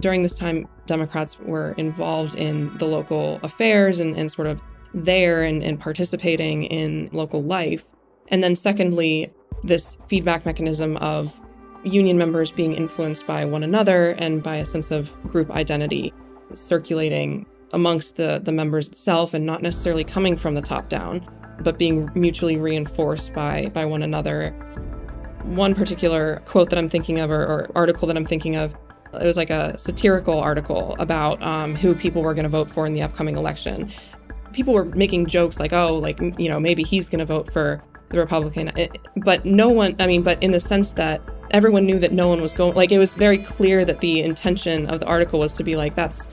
During 0.00 0.22
this 0.22 0.34
time, 0.34 0.68
Democrats 0.86 1.38
were 1.40 1.72
involved 1.72 2.34
in 2.34 2.76
the 2.78 2.86
local 2.86 3.40
affairs 3.42 4.00
and, 4.00 4.16
and 4.16 4.30
sort 4.30 4.46
of 4.46 4.60
there 4.94 5.42
and, 5.42 5.62
and 5.62 5.78
participating 5.78 6.64
in 6.64 7.10
local 7.12 7.42
life. 7.42 7.84
And 8.28 8.42
then, 8.42 8.54
secondly, 8.54 9.32
this 9.64 9.98
feedback 10.08 10.46
mechanism 10.46 10.96
of 10.98 11.38
union 11.84 12.18
members 12.18 12.50
being 12.52 12.74
influenced 12.74 13.26
by 13.26 13.44
one 13.44 13.62
another 13.62 14.10
and 14.12 14.42
by 14.42 14.56
a 14.56 14.64
sense 14.64 14.90
of 14.90 15.12
group 15.24 15.50
identity 15.50 16.12
circulating 16.54 17.46
amongst 17.72 18.16
the, 18.16 18.40
the 18.42 18.52
members 18.52 18.88
itself 18.88 19.34
and 19.34 19.44
not 19.44 19.62
necessarily 19.62 20.04
coming 20.04 20.36
from 20.36 20.54
the 20.54 20.62
top 20.62 20.88
down, 20.88 21.26
but 21.60 21.78
being 21.78 22.10
mutually 22.14 22.56
reinforced 22.56 23.32
by, 23.34 23.68
by 23.74 23.84
one 23.84 24.02
another. 24.02 24.50
One 25.44 25.74
particular 25.74 26.40
quote 26.46 26.70
that 26.70 26.78
I'm 26.78 26.88
thinking 26.88 27.20
of 27.20 27.30
or, 27.30 27.44
or 27.44 27.70
article 27.74 28.08
that 28.08 28.16
I'm 28.16 28.26
thinking 28.26 28.56
of 28.56 28.74
it 29.14 29.24
was 29.24 29.36
like 29.36 29.50
a 29.50 29.78
satirical 29.78 30.38
article 30.38 30.96
about 30.98 31.42
um, 31.42 31.74
who 31.74 31.94
people 31.94 32.22
were 32.22 32.34
going 32.34 32.44
to 32.44 32.48
vote 32.50 32.68
for 32.68 32.86
in 32.86 32.92
the 32.92 33.02
upcoming 33.02 33.36
election. 33.36 33.90
People 34.52 34.74
were 34.74 34.84
making 34.84 35.26
jokes 35.26 35.60
like, 35.60 35.72
oh, 35.72 35.96
like, 35.96 36.18
you 36.38 36.48
know, 36.48 36.58
maybe 36.58 36.82
he's 36.82 37.08
going 37.08 37.20
to 37.20 37.24
vote 37.24 37.52
for 37.52 37.82
the 38.10 38.18
Republican. 38.18 38.68
It, 38.76 38.98
but 39.16 39.44
no 39.44 39.68
one, 39.68 39.94
I 39.98 40.06
mean, 40.06 40.22
but 40.22 40.42
in 40.42 40.52
the 40.52 40.60
sense 40.60 40.92
that 40.92 41.20
everyone 41.50 41.86
knew 41.86 41.98
that 41.98 42.12
no 42.12 42.28
one 42.28 42.40
was 42.40 42.52
going, 42.52 42.74
like, 42.74 42.92
it 42.92 42.98
was 42.98 43.14
very 43.14 43.38
clear 43.38 43.84
that 43.84 44.00
the 44.00 44.20
intention 44.20 44.86
of 44.86 45.00
the 45.00 45.06
article 45.06 45.38
was 45.38 45.52
to 45.54 45.64
be 45.64 45.76
like, 45.76 45.94
that's 45.94 46.28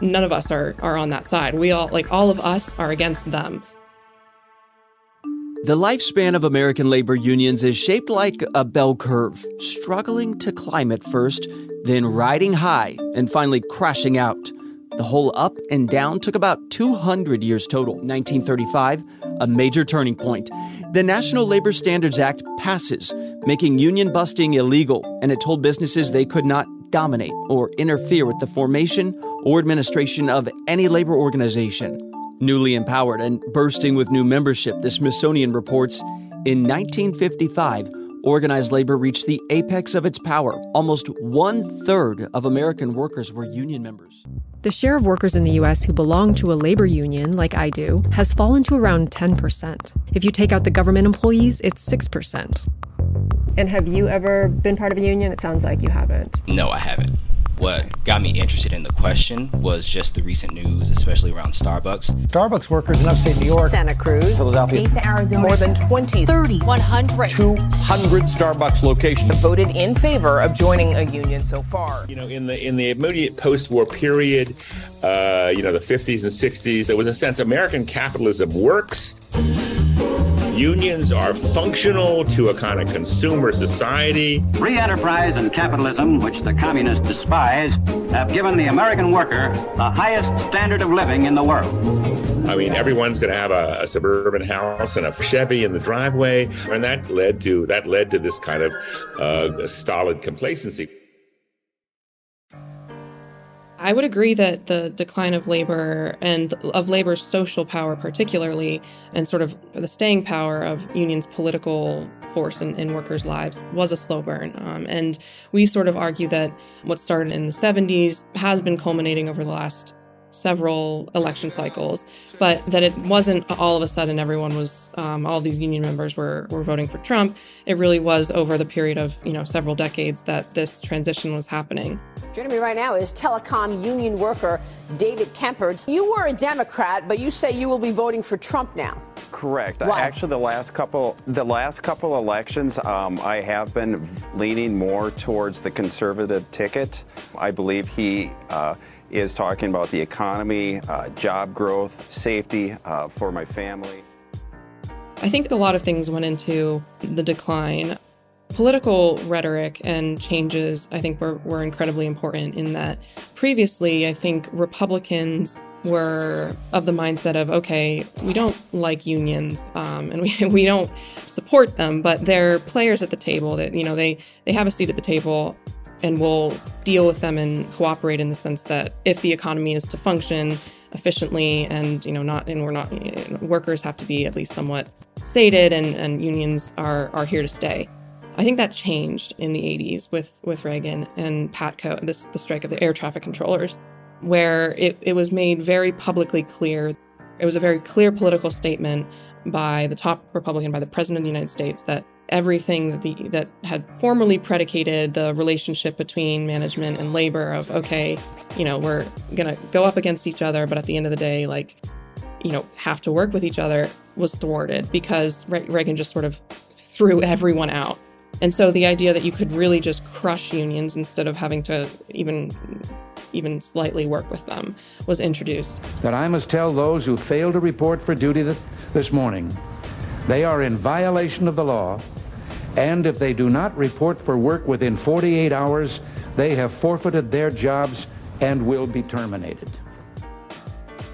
none 0.00 0.24
of 0.24 0.32
us 0.32 0.50
are, 0.50 0.74
are 0.80 0.96
on 0.96 1.10
that 1.10 1.24
side. 1.28 1.54
We 1.54 1.70
all, 1.70 1.88
like, 1.88 2.10
all 2.12 2.30
of 2.30 2.40
us 2.40 2.76
are 2.78 2.90
against 2.90 3.30
them. 3.30 3.62
The 5.64 5.76
lifespan 5.76 6.34
of 6.34 6.42
American 6.42 6.90
labor 6.90 7.14
unions 7.14 7.62
is 7.62 7.76
shaped 7.76 8.10
like 8.10 8.42
a 8.52 8.64
bell 8.64 8.96
curve, 8.96 9.46
struggling 9.60 10.36
to 10.40 10.50
climb 10.50 10.90
at 10.90 11.04
first, 11.04 11.46
then 11.84 12.04
riding 12.04 12.52
high, 12.52 12.96
and 13.14 13.30
finally 13.30 13.62
crashing 13.70 14.18
out. 14.18 14.50
The 14.96 15.04
whole 15.04 15.30
up 15.36 15.56
and 15.70 15.88
down 15.88 16.18
took 16.18 16.34
about 16.34 16.58
200 16.70 17.44
years 17.44 17.68
total. 17.68 17.94
1935, 17.94 19.04
a 19.38 19.46
major 19.46 19.84
turning 19.84 20.16
point. 20.16 20.50
The 20.94 21.04
National 21.04 21.46
Labor 21.46 21.70
Standards 21.70 22.18
Act 22.18 22.42
passes, 22.58 23.14
making 23.46 23.78
union 23.78 24.12
busting 24.12 24.54
illegal, 24.54 25.04
and 25.22 25.30
it 25.30 25.40
told 25.40 25.62
businesses 25.62 26.10
they 26.10 26.26
could 26.26 26.44
not 26.44 26.66
dominate 26.90 27.32
or 27.48 27.70
interfere 27.78 28.26
with 28.26 28.40
the 28.40 28.48
formation 28.48 29.14
or 29.44 29.60
administration 29.60 30.28
of 30.28 30.48
any 30.66 30.88
labor 30.88 31.14
organization. 31.14 32.11
Newly 32.42 32.74
empowered 32.74 33.20
and 33.20 33.40
bursting 33.52 33.94
with 33.94 34.10
new 34.10 34.24
membership, 34.24 34.82
the 34.82 34.90
Smithsonian 34.90 35.52
reports 35.52 36.00
in 36.44 36.64
1955, 36.64 37.88
organized 38.24 38.72
labor 38.72 38.98
reached 38.98 39.26
the 39.26 39.40
apex 39.50 39.94
of 39.94 40.04
its 40.04 40.18
power. 40.18 40.54
Almost 40.74 41.06
one 41.20 41.86
third 41.86 42.28
of 42.34 42.44
American 42.44 42.94
workers 42.94 43.32
were 43.32 43.44
union 43.44 43.80
members. 43.80 44.24
The 44.62 44.72
share 44.72 44.96
of 44.96 45.06
workers 45.06 45.36
in 45.36 45.44
the 45.44 45.52
U.S. 45.52 45.84
who 45.84 45.92
belong 45.92 46.34
to 46.34 46.52
a 46.52 46.54
labor 46.54 46.84
union, 46.84 47.30
like 47.30 47.54
I 47.54 47.70
do, 47.70 48.02
has 48.12 48.32
fallen 48.32 48.64
to 48.64 48.74
around 48.74 49.12
10%. 49.12 49.92
If 50.12 50.24
you 50.24 50.32
take 50.32 50.50
out 50.50 50.64
the 50.64 50.70
government 50.72 51.06
employees, 51.06 51.60
it's 51.62 51.88
6%. 51.88 52.68
And 53.56 53.68
have 53.68 53.86
you 53.86 54.08
ever 54.08 54.48
been 54.48 54.76
part 54.76 54.90
of 54.90 54.98
a 54.98 55.00
union? 55.00 55.30
It 55.30 55.40
sounds 55.40 55.62
like 55.62 55.80
you 55.80 55.90
haven't. 55.90 56.44
No, 56.48 56.70
I 56.70 56.78
haven't 56.78 57.16
what 57.62 58.04
got 58.04 58.20
me 58.20 58.30
interested 58.30 58.72
in 58.72 58.82
the 58.82 58.90
question 58.90 59.48
was 59.52 59.88
just 59.88 60.16
the 60.16 60.22
recent 60.22 60.52
news, 60.52 60.90
especially 60.90 61.30
around 61.30 61.52
Starbucks. 61.52 62.10
Starbucks 62.26 62.68
workers 62.68 63.00
in 63.00 63.08
upstate 63.08 63.38
New 63.38 63.46
York, 63.46 63.68
Santa 63.68 63.94
Cruz, 63.94 64.36
Philadelphia, 64.36 64.80
Mesa, 64.80 65.06
Arizona, 65.06 65.40
more 65.42 65.56
than 65.56 65.72
20, 65.86 66.26
30, 66.26 66.58
100, 66.58 67.30
200 67.30 68.22
Starbucks 68.24 68.82
locations 68.82 69.40
voted 69.40 69.68
in 69.76 69.94
favor 69.94 70.40
of 70.40 70.54
joining 70.54 70.96
a 70.96 71.02
union 71.02 71.40
so 71.40 71.62
far. 71.62 72.04
You 72.08 72.16
know, 72.16 72.26
in 72.26 72.48
the 72.48 72.66
in 72.66 72.74
the 72.74 72.90
immediate 72.90 73.36
post-war 73.36 73.86
period, 73.86 74.56
uh, 75.04 75.52
you 75.54 75.62
know, 75.62 75.70
the 75.70 75.78
50s 75.78 76.24
and 76.24 76.32
60s, 76.32 76.86
there 76.86 76.96
was 76.96 77.06
a 77.06 77.14
sense 77.14 77.38
American 77.38 77.86
capitalism 77.86 78.52
works 78.52 79.14
unions 80.52 81.12
are 81.12 81.34
functional 81.34 82.24
to 82.24 82.48
a 82.48 82.54
kind 82.54 82.80
of 82.80 82.92
consumer 82.92 83.52
society. 83.52 84.44
Free 84.54 84.78
enterprise 84.78 85.36
and 85.36 85.52
capitalism, 85.52 86.18
which 86.18 86.42
the 86.42 86.54
communists 86.54 87.06
despise, 87.06 87.74
have 88.10 88.32
given 88.32 88.56
the 88.56 88.66
American 88.66 89.10
worker 89.10 89.52
the 89.76 89.90
highest 89.90 90.28
standard 90.46 90.82
of 90.82 90.90
living 90.90 91.24
in 91.24 91.34
the 91.34 91.42
world. 91.42 91.74
I 92.48 92.56
mean, 92.56 92.72
everyone's 92.72 93.18
going 93.18 93.32
to 93.32 93.36
have 93.36 93.50
a, 93.50 93.82
a, 93.82 93.86
suburban 93.86 94.42
house 94.42 94.96
and 94.96 95.06
a 95.06 95.22
Chevy 95.22 95.64
in 95.64 95.72
the 95.72 95.78
driveway, 95.78 96.46
and 96.70 96.82
that 96.82 97.08
led 97.08 97.40
to 97.42 97.66
that 97.66 97.86
led 97.86 98.10
to 98.10 98.18
this 98.18 98.38
kind 98.40 98.62
of 98.62 98.74
uh, 99.18 99.66
stolid 99.66 100.22
complacency. 100.22 100.88
I 103.82 103.92
would 103.92 104.04
agree 104.04 104.32
that 104.34 104.68
the 104.68 104.90
decline 104.90 105.34
of 105.34 105.48
labor 105.48 106.16
and 106.20 106.54
of 106.72 106.88
labor's 106.88 107.20
social 107.20 107.66
power, 107.66 107.96
particularly, 107.96 108.80
and 109.12 109.26
sort 109.26 109.42
of 109.42 109.56
the 109.72 109.88
staying 109.88 110.22
power 110.22 110.62
of 110.62 110.86
unions' 110.94 111.26
political 111.26 112.08
force 112.32 112.60
in, 112.60 112.76
in 112.76 112.94
workers' 112.94 113.26
lives 113.26 113.60
was 113.72 113.90
a 113.90 113.96
slow 113.96 114.22
burn. 114.22 114.52
Um, 114.58 114.86
and 114.88 115.18
we 115.50 115.66
sort 115.66 115.88
of 115.88 115.96
argue 115.96 116.28
that 116.28 116.56
what 116.84 117.00
started 117.00 117.32
in 117.32 117.46
the 117.46 117.52
70s 117.52 118.24
has 118.36 118.62
been 118.62 118.76
culminating 118.76 119.28
over 119.28 119.42
the 119.42 119.50
last 119.50 119.96
several 120.32 121.08
election 121.14 121.50
cycles, 121.50 122.04
but 122.38 122.64
that 122.66 122.82
it 122.82 122.96
wasn't 122.98 123.48
all 123.50 123.76
of 123.76 123.82
a 123.82 123.88
sudden 123.88 124.18
everyone 124.18 124.56
was, 124.56 124.90
um, 124.96 125.26
all 125.26 125.40
these 125.40 125.58
union 125.58 125.82
members 125.82 126.16
were, 126.16 126.46
were 126.50 126.62
voting 126.62 126.88
for 126.88 126.98
Trump. 126.98 127.36
It 127.66 127.76
really 127.78 128.00
was 128.00 128.30
over 128.30 128.58
the 128.58 128.64
period 128.64 128.98
of, 128.98 129.16
you 129.24 129.32
know, 129.32 129.44
several 129.44 129.74
decades 129.74 130.22
that 130.22 130.50
this 130.52 130.80
transition 130.80 131.34
was 131.34 131.46
happening. 131.46 132.00
Joining 132.34 132.52
me 132.52 132.58
right 132.58 132.76
now 132.76 132.94
is 132.94 133.10
telecom 133.10 133.84
union 133.84 134.16
worker 134.16 134.60
David 134.98 135.32
Kemper. 135.34 135.76
You 135.86 136.10
were 136.10 136.26
a 136.26 136.32
Democrat, 136.32 137.06
but 137.06 137.18
you 137.18 137.30
say 137.30 137.52
you 137.52 137.68
will 137.68 137.78
be 137.78 137.92
voting 137.92 138.22
for 138.22 138.36
Trump 138.36 138.74
now. 138.74 139.00
Correct. 139.30 139.80
Why? 139.80 140.00
Actually, 140.00 140.30
the 140.30 140.38
last 140.38 140.72
couple 140.74 141.16
the 141.26 141.44
last 141.44 141.82
couple 141.82 142.16
elections, 142.16 142.74
um, 142.84 143.18
I 143.20 143.40
have 143.40 143.72
been 143.74 144.08
leaning 144.36 144.78
more 144.78 145.10
towards 145.10 145.58
the 145.60 145.70
conservative 145.70 146.50
ticket. 146.52 146.94
I 147.36 147.50
believe 147.50 147.88
he 147.88 148.30
uh, 148.50 148.74
is 149.12 149.32
talking 149.34 149.68
about 149.68 149.90
the 149.90 150.00
economy, 150.00 150.80
uh, 150.88 151.08
job 151.10 151.54
growth, 151.54 151.92
safety 152.18 152.76
uh, 152.84 153.08
for 153.08 153.30
my 153.30 153.44
family. 153.44 154.02
I 155.22 155.28
think 155.28 155.50
a 155.50 155.56
lot 155.56 155.74
of 155.74 155.82
things 155.82 156.10
went 156.10 156.24
into 156.24 156.82
the 157.00 157.22
decline. 157.22 157.96
Political 158.48 159.18
rhetoric 159.26 159.80
and 159.84 160.20
changes, 160.20 160.88
I 160.90 161.00
think, 161.00 161.20
were, 161.20 161.34
were 161.44 161.62
incredibly 161.62 162.06
important 162.06 162.56
in 162.56 162.72
that 162.72 162.98
previously, 163.34 164.08
I 164.08 164.14
think 164.14 164.48
Republicans 164.52 165.56
were 165.84 166.54
of 166.72 166.86
the 166.86 166.92
mindset 166.92 167.40
of, 167.40 167.50
okay, 167.50 168.06
we 168.22 168.32
don't 168.32 168.56
like 168.74 169.06
unions 169.06 169.64
um, 169.74 170.10
and 170.10 170.22
we, 170.40 170.46
we 170.46 170.64
don't 170.64 170.90
support 171.26 171.76
them, 171.76 172.02
but 172.02 172.24
they're 172.24 172.58
players 172.60 173.02
at 173.02 173.10
the 173.10 173.16
table 173.16 173.56
that, 173.56 173.74
you 173.74 173.84
know, 173.84 173.94
they, 173.94 174.18
they 174.44 174.52
have 174.52 174.66
a 174.66 174.70
seat 174.70 174.90
at 174.90 174.96
the 174.96 175.02
table 175.02 175.56
and 176.02 176.18
we'll 176.18 176.56
deal 176.84 177.06
with 177.06 177.20
them 177.20 177.38
and 177.38 177.70
cooperate 177.72 178.20
in 178.20 178.28
the 178.28 178.36
sense 178.36 178.62
that 178.64 178.94
if 179.04 179.20
the 179.22 179.32
economy 179.32 179.74
is 179.74 179.84
to 179.84 179.96
function 179.96 180.58
efficiently 180.92 181.66
and, 181.66 182.04
you 182.04 182.12
know, 182.12 182.22
not, 182.22 182.48
and 182.48 182.62
we're 182.62 182.70
not, 182.70 182.90
workers 183.42 183.82
have 183.82 183.96
to 183.96 184.04
be 184.04 184.26
at 184.26 184.36
least 184.36 184.52
somewhat 184.52 184.88
sated 185.22 185.72
and, 185.72 185.94
and 185.96 186.24
unions 186.24 186.72
are, 186.76 187.08
are 187.10 187.24
here 187.24 187.42
to 187.42 187.48
stay. 187.48 187.88
I 188.36 188.44
think 188.44 188.56
that 188.56 188.72
changed 188.72 189.34
in 189.38 189.52
the 189.52 189.60
80s 189.60 190.10
with, 190.10 190.32
with 190.42 190.64
Reagan 190.64 191.06
and 191.16 191.52
PATCO, 191.52 192.04
this, 192.04 192.24
the 192.26 192.38
strike 192.38 192.64
of 192.64 192.70
the 192.70 192.82
air 192.82 192.92
traffic 192.92 193.22
controllers, 193.22 193.78
where 194.20 194.72
it, 194.72 194.96
it 195.00 195.12
was 195.14 195.32
made 195.32 195.62
very 195.62 195.92
publicly 195.92 196.42
clear. 196.44 196.96
It 197.38 197.46
was 197.46 197.56
a 197.56 197.60
very 197.60 197.78
clear 197.80 198.10
political 198.10 198.50
statement 198.50 199.06
by 199.46 199.86
the 199.88 199.94
top 199.94 200.24
Republican, 200.32 200.72
by 200.72 200.80
the 200.80 200.86
President 200.86 201.18
of 201.18 201.24
the 201.24 201.28
United 201.28 201.50
States, 201.50 201.82
that 201.84 202.04
everything 202.28 202.90
that, 202.90 203.02
the, 203.02 203.28
that 203.28 203.48
had 203.64 203.84
formerly 203.98 204.38
predicated 204.38 205.14
the 205.14 205.34
relationship 205.34 205.96
between 205.96 206.46
management 206.46 206.98
and 206.98 207.12
labor 207.12 207.52
of, 207.52 207.70
okay, 207.70 208.18
you 208.56 208.64
know, 208.64 208.78
we're 208.78 209.04
to 209.36 209.56
go 209.70 209.84
up 209.84 209.96
against 209.96 210.26
each 210.26 210.42
other, 210.42 210.66
but 210.66 210.78
at 210.78 210.84
the 210.84 210.96
end 210.96 211.06
of 211.06 211.10
the 211.10 211.16
day, 211.16 211.46
like, 211.46 211.84
you 212.42 212.50
know, 212.50 212.66
have 212.76 213.00
to 213.02 213.12
work 213.12 213.32
with 213.32 213.44
each 213.44 213.58
other 213.58 213.88
was 214.16 214.34
thwarted 214.34 214.90
because 214.90 215.48
Re- 215.48 215.64
Reagan 215.68 215.96
just 215.96 216.10
sort 216.10 216.24
of 216.24 216.40
threw 216.76 217.22
everyone 217.22 217.70
out. 217.70 217.98
And 218.40 218.52
so 218.52 218.70
the 218.70 218.86
idea 218.86 219.12
that 219.12 219.22
you 219.22 219.30
could 219.30 219.52
really 219.52 219.78
just 219.78 220.04
crush 220.06 220.52
unions 220.52 220.96
instead 220.96 221.26
of 221.28 221.36
having 221.36 221.62
to 221.64 221.88
even 222.08 222.50
even 223.34 223.62
slightly 223.62 224.04
work 224.04 224.30
with 224.30 224.44
them 224.44 224.74
was 225.06 225.18
introduced. 225.18 225.80
That 226.02 226.12
I 226.12 226.28
must 226.28 226.50
tell 226.50 226.70
those 226.70 227.06
who 227.06 227.16
fail 227.16 227.50
to 227.52 227.60
report 227.60 228.02
for 228.02 228.14
duty 228.14 228.42
th- 228.42 228.58
this 228.92 229.10
morning 229.10 229.56
they 230.26 230.44
are 230.44 230.62
in 230.62 230.76
violation 230.76 231.48
of 231.48 231.56
the 231.56 231.64
law, 231.64 232.00
and 232.76 233.06
if 233.06 233.18
they 233.18 233.32
do 233.32 233.50
not 233.50 233.76
report 233.76 234.20
for 234.20 234.38
work 234.38 234.66
within 234.66 234.96
48 234.96 235.52
hours, 235.52 236.00
they 236.36 236.54
have 236.54 236.72
forfeited 236.72 237.30
their 237.30 237.50
jobs 237.50 238.06
and 238.40 238.66
will 238.66 238.86
be 238.86 239.02
terminated. 239.02 239.70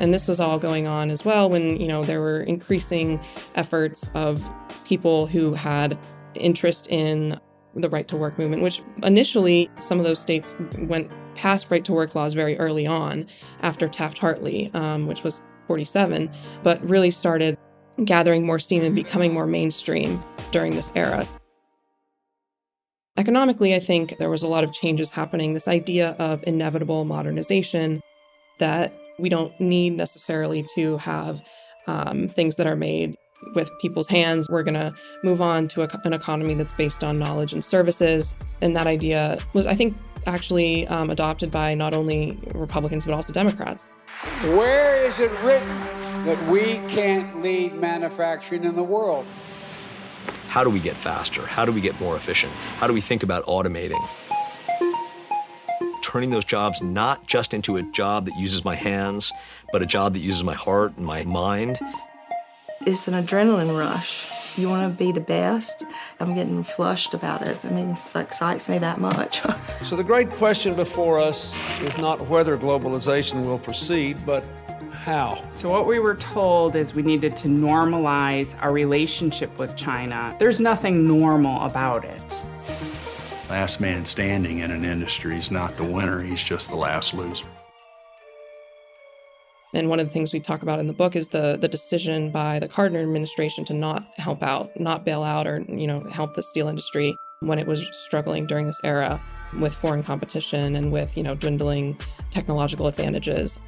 And 0.00 0.14
this 0.14 0.28
was 0.28 0.38
all 0.38 0.58
going 0.58 0.86
on 0.86 1.10
as 1.10 1.24
well 1.24 1.50
when, 1.50 1.80
you 1.80 1.88
know, 1.88 2.04
there 2.04 2.20
were 2.20 2.40
increasing 2.42 3.20
efforts 3.56 4.10
of 4.14 4.44
people 4.84 5.26
who 5.26 5.54
had 5.54 5.98
interest 6.34 6.86
in 6.88 7.38
the 7.74 7.88
right 7.88 8.06
to 8.08 8.16
work 8.16 8.38
movement, 8.38 8.62
which 8.62 8.82
initially 9.02 9.70
some 9.80 9.98
of 9.98 10.04
those 10.04 10.20
states 10.20 10.54
went 10.78 11.10
past 11.34 11.70
right 11.70 11.84
to 11.84 11.92
work 11.92 12.14
laws 12.14 12.34
very 12.34 12.58
early 12.58 12.86
on 12.86 13.26
after 13.62 13.88
Taft 13.88 14.18
Hartley, 14.18 14.70
um, 14.74 15.06
which 15.06 15.22
was 15.22 15.42
47, 15.66 16.30
but 16.62 16.82
really 16.88 17.10
started 17.10 17.58
gathering 18.04 18.46
more 18.46 18.58
steam 18.58 18.82
and 18.82 18.94
becoming 18.94 19.32
more 19.32 19.46
mainstream 19.46 20.22
during 20.50 20.74
this 20.74 20.92
era. 20.94 21.26
Economically, 23.16 23.74
I 23.74 23.80
think 23.80 24.16
there 24.18 24.30
was 24.30 24.42
a 24.42 24.48
lot 24.48 24.62
of 24.62 24.72
changes 24.72 25.10
happening. 25.10 25.54
This 25.54 25.66
idea 25.66 26.10
of 26.20 26.44
inevitable 26.46 27.04
modernization 27.04 28.00
that 28.58 28.94
we 29.18 29.28
don't 29.28 29.58
need 29.60 29.96
necessarily 29.96 30.64
to 30.76 30.96
have 30.98 31.42
um, 31.88 32.28
things 32.28 32.56
that 32.56 32.66
are 32.66 32.76
made 32.76 33.16
with 33.54 33.70
people's 33.80 34.06
hands. 34.06 34.48
We're 34.48 34.62
going 34.62 34.74
to 34.74 34.92
move 35.24 35.40
on 35.40 35.68
to 35.68 35.82
a, 35.82 35.88
an 36.04 36.12
economy 36.12 36.54
that's 36.54 36.72
based 36.72 37.02
on 37.02 37.18
knowledge 37.18 37.52
and 37.52 37.64
services. 37.64 38.34
And 38.60 38.76
that 38.76 38.86
idea 38.86 39.38
was, 39.52 39.66
I 39.66 39.74
think, 39.74 39.96
actually 40.26 40.86
um, 40.88 41.10
adopted 41.10 41.50
by 41.50 41.74
not 41.74 41.94
only 41.94 42.38
Republicans, 42.54 43.04
but 43.04 43.14
also 43.14 43.32
Democrats. 43.32 43.84
Where 44.42 45.02
is 45.04 45.18
it 45.18 45.30
written 45.42 46.07
that 46.28 46.46
we 46.50 46.74
can't 46.90 47.40
lead 47.42 47.72
manufacturing 47.72 48.64
in 48.64 48.76
the 48.76 48.82
world? 48.82 49.24
How 50.48 50.62
do 50.62 50.68
we 50.68 50.78
get 50.78 50.94
faster? 50.94 51.46
How 51.46 51.64
do 51.64 51.72
we 51.72 51.80
get 51.80 51.98
more 52.02 52.16
efficient? 52.16 52.52
How 52.76 52.86
do 52.86 52.92
we 52.92 53.00
think 53.00 53.22
about 53.22 53.46
automating? 53.46 53.98
Turning 56.02 56.28
those 56.28 56.44
jobs 56.44 56.82
not 56.82 57.26
just 57.26 57.54
into 57.54 57.78
a 57.78 57.82
job 57.82 58.26
that 58.26 58.36
uses 58.36 58.62
my 58.62 58.74
hands, 58.74 59.32
but 59.72 59.80
a 59.80 59.86
job 59.86 60.12
that 60.12 60.18
uses 60.18 60.44
my 60.44 60.52
heart 60.52 60.92
and 60.98 61.06
my 61.06 61.22
mind. 61.24 61.78
It's 62.82 63.08
an 63.08 63.14
adrenaline 63.14 63.78
rush. 63.78 64.30
You 64.58 64.68
want 64.68 64.92
to 64.92 64.98
be 64.98 65.12
the 65.12 65.22
best. 65.22 65.84
I'm 66.20 66.34
getting 66.34 66.62
flushed 66.62 67.14
about 67.14 67.40
it. 67.40 67.56
I 67.64 67.70
mean, 67.70 67.92
it 67.92 68.16
excites 68.16 68.68
me 68.68 68.76
that 68.76 69.00
much. 69.00 69.40
so 69.82 69.96
the 69.96 70.04
great 70.04 70.28
question 70.28 70.74
before 70.74 71.18
us 71.18 71.54
is 71.80 71.96
not 71.96 72.28
whether 72.28 72.58
globalization 72.58 73.46
will 73.46 73.58
proceed, 73.58 74.26
but 74.26 74.44
how? 75.08 75.42
So, 75.50 75.70
what 75.70 75.86
we 75.86 75.98
were 75.98 76.16
told 76.16 76.76
is 76.76 76.94
we 76.94 77.02
needed 77.02 77.34
to 77.36 77.48
normalize 77.48 78.54
our 78.62 78.72
relationship 78.72 79.56
with 79.58 79.74
China. 79.74 80.36
There's 80.38 80.60
nothing 80.60 81.08
normal 81.08 81.62
about 81.62 82.04
it. 82.04 82.22
Last 83.48 83.80
man 83.80 84.04
standing 84.04 84.58
in 84.58 84.70
an 84.70 84.84
industry 84.84 85.38
is 85.38 85.50
not 85.50 85.78
the 85.78 85.84
winner, 85.84 86.20
he's 86.22 86.42
just 86.42 86.68
the 86.68 86.76
last 86.76 87.14
loser. 87.14 87.46
And 89.72 89.88
one 89.88 89.98
of 89.98 90.06
the 90.06 90.12
things 90.12 90.34
we 90.34 90.40
talk 90.40 90.62
about 90.62 90.78
in 90.78 90.86
the 90.86 90.92
book 90.92 91.16
is 91.16 91.28
the 91.28 91.56
the 91.58 91.68
decision 91.68 92.30
by 92.30 92.58
the 92.58 92.68
Carter 92.68 92.98
administration 92.98 93.64
to 93.66 93.72
not 93.72 94.04
help 94.18 94.42
out, 94.42 94.78
not 94.78 95.06
bail 95.06 95.22
out 95.22 95.46
or, 95.46 95.64
you 95.68 95.86
know, 95.86 96.00
help 96.10 96.34
the 96.34 96.42
steel 96.42 96.68
industry 96.68 97.16
when 97.40 97.58
it 97.58 97.66
was 97.66 97.88
struggling 98.04 98.46
during 98.46 98.66
this 98.66 98.80
era 98.84 99.18
with 99.58 99.74
foreign 99.74 100.02
competition 100.02 100.76
and 100.76 100.92
with, 100.92 101.16
you 101.16 101.22
know, 101.22 101.34
dwindling 101.34 101.98
technological 102.30 102.86
advantages. 102.86 103.58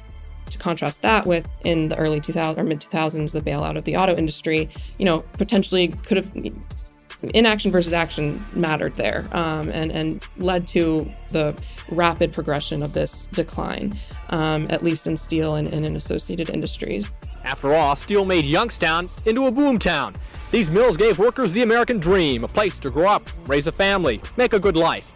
To 0.51 0.57
contrast 0.57 1.01
that 1.01 1.25
with 1.25 1.47
in 1.63 1.89
the 1.89 1.97
early 1.97 2.21
2000s 2.21 2.57
or 2.57 2.63
mid 2.63 2.81
2000s, 2.81 3.31
the 3.31 3.41
bailout 3.41 3.77
of 3.77 3.85
the 3.85 3.95
auto 3.95 4.15
industry, 4.15 4.69
you 4.97 5.05
know, 5.05 5.19
potentially 5.33 5.87
could 5.89 6.17
have 6.17 6.31
inaction 7.33 7.71
versus 7.71 7.93
action 7.93 8.43
mattered 8.55 8.95
there 8.95 9.25
um, 9.31 9.69
and, 9.69 9.91
and 9.91 10.25
led 10.37 10.67
to 10.69 11.09
the 11.29 11.55
rapid 11.89 12.33
progression 12.33 12.81
of 12.83 12.93
this 12.93 13.27
decline, 13.27 13.97
um, 14.29 14.67
at 14.69 14.83
least 14.83 15.07
in 15.07 15.15
steel 15.15 15.55
and, 15.55 15.67
and 15.67 15.85
in 15.85 15.95
associated 15.95 16.49
industries. 16.49 17.11
After 17.43 17.73
all, 17.73 17.95
steel 17.95 18.25
made 18.25 18.45
Youngstown 18.45 19.09
into 19.25 19.47
a 19.47 19.51
boomtown. 19.51 20.15
These 20.51 20.69
mills 20.69 20.97
gave 20.97 21.17
workers 21.17 21.51
the 21.51 21.61
American 21.61 21.99
dream, 21.99 22.43
a 22.43 22.47
place 22.47 22.77
to 22.79 22.89
grow 22.89 23.07
up, 23.07 23.29
raise 23.47 23.67
a 23.67 23.71
family, 23.71 24.21
make 24.35 24.53
a 24.53 24.59
good 24.59 24.75
life. 24.75 25.11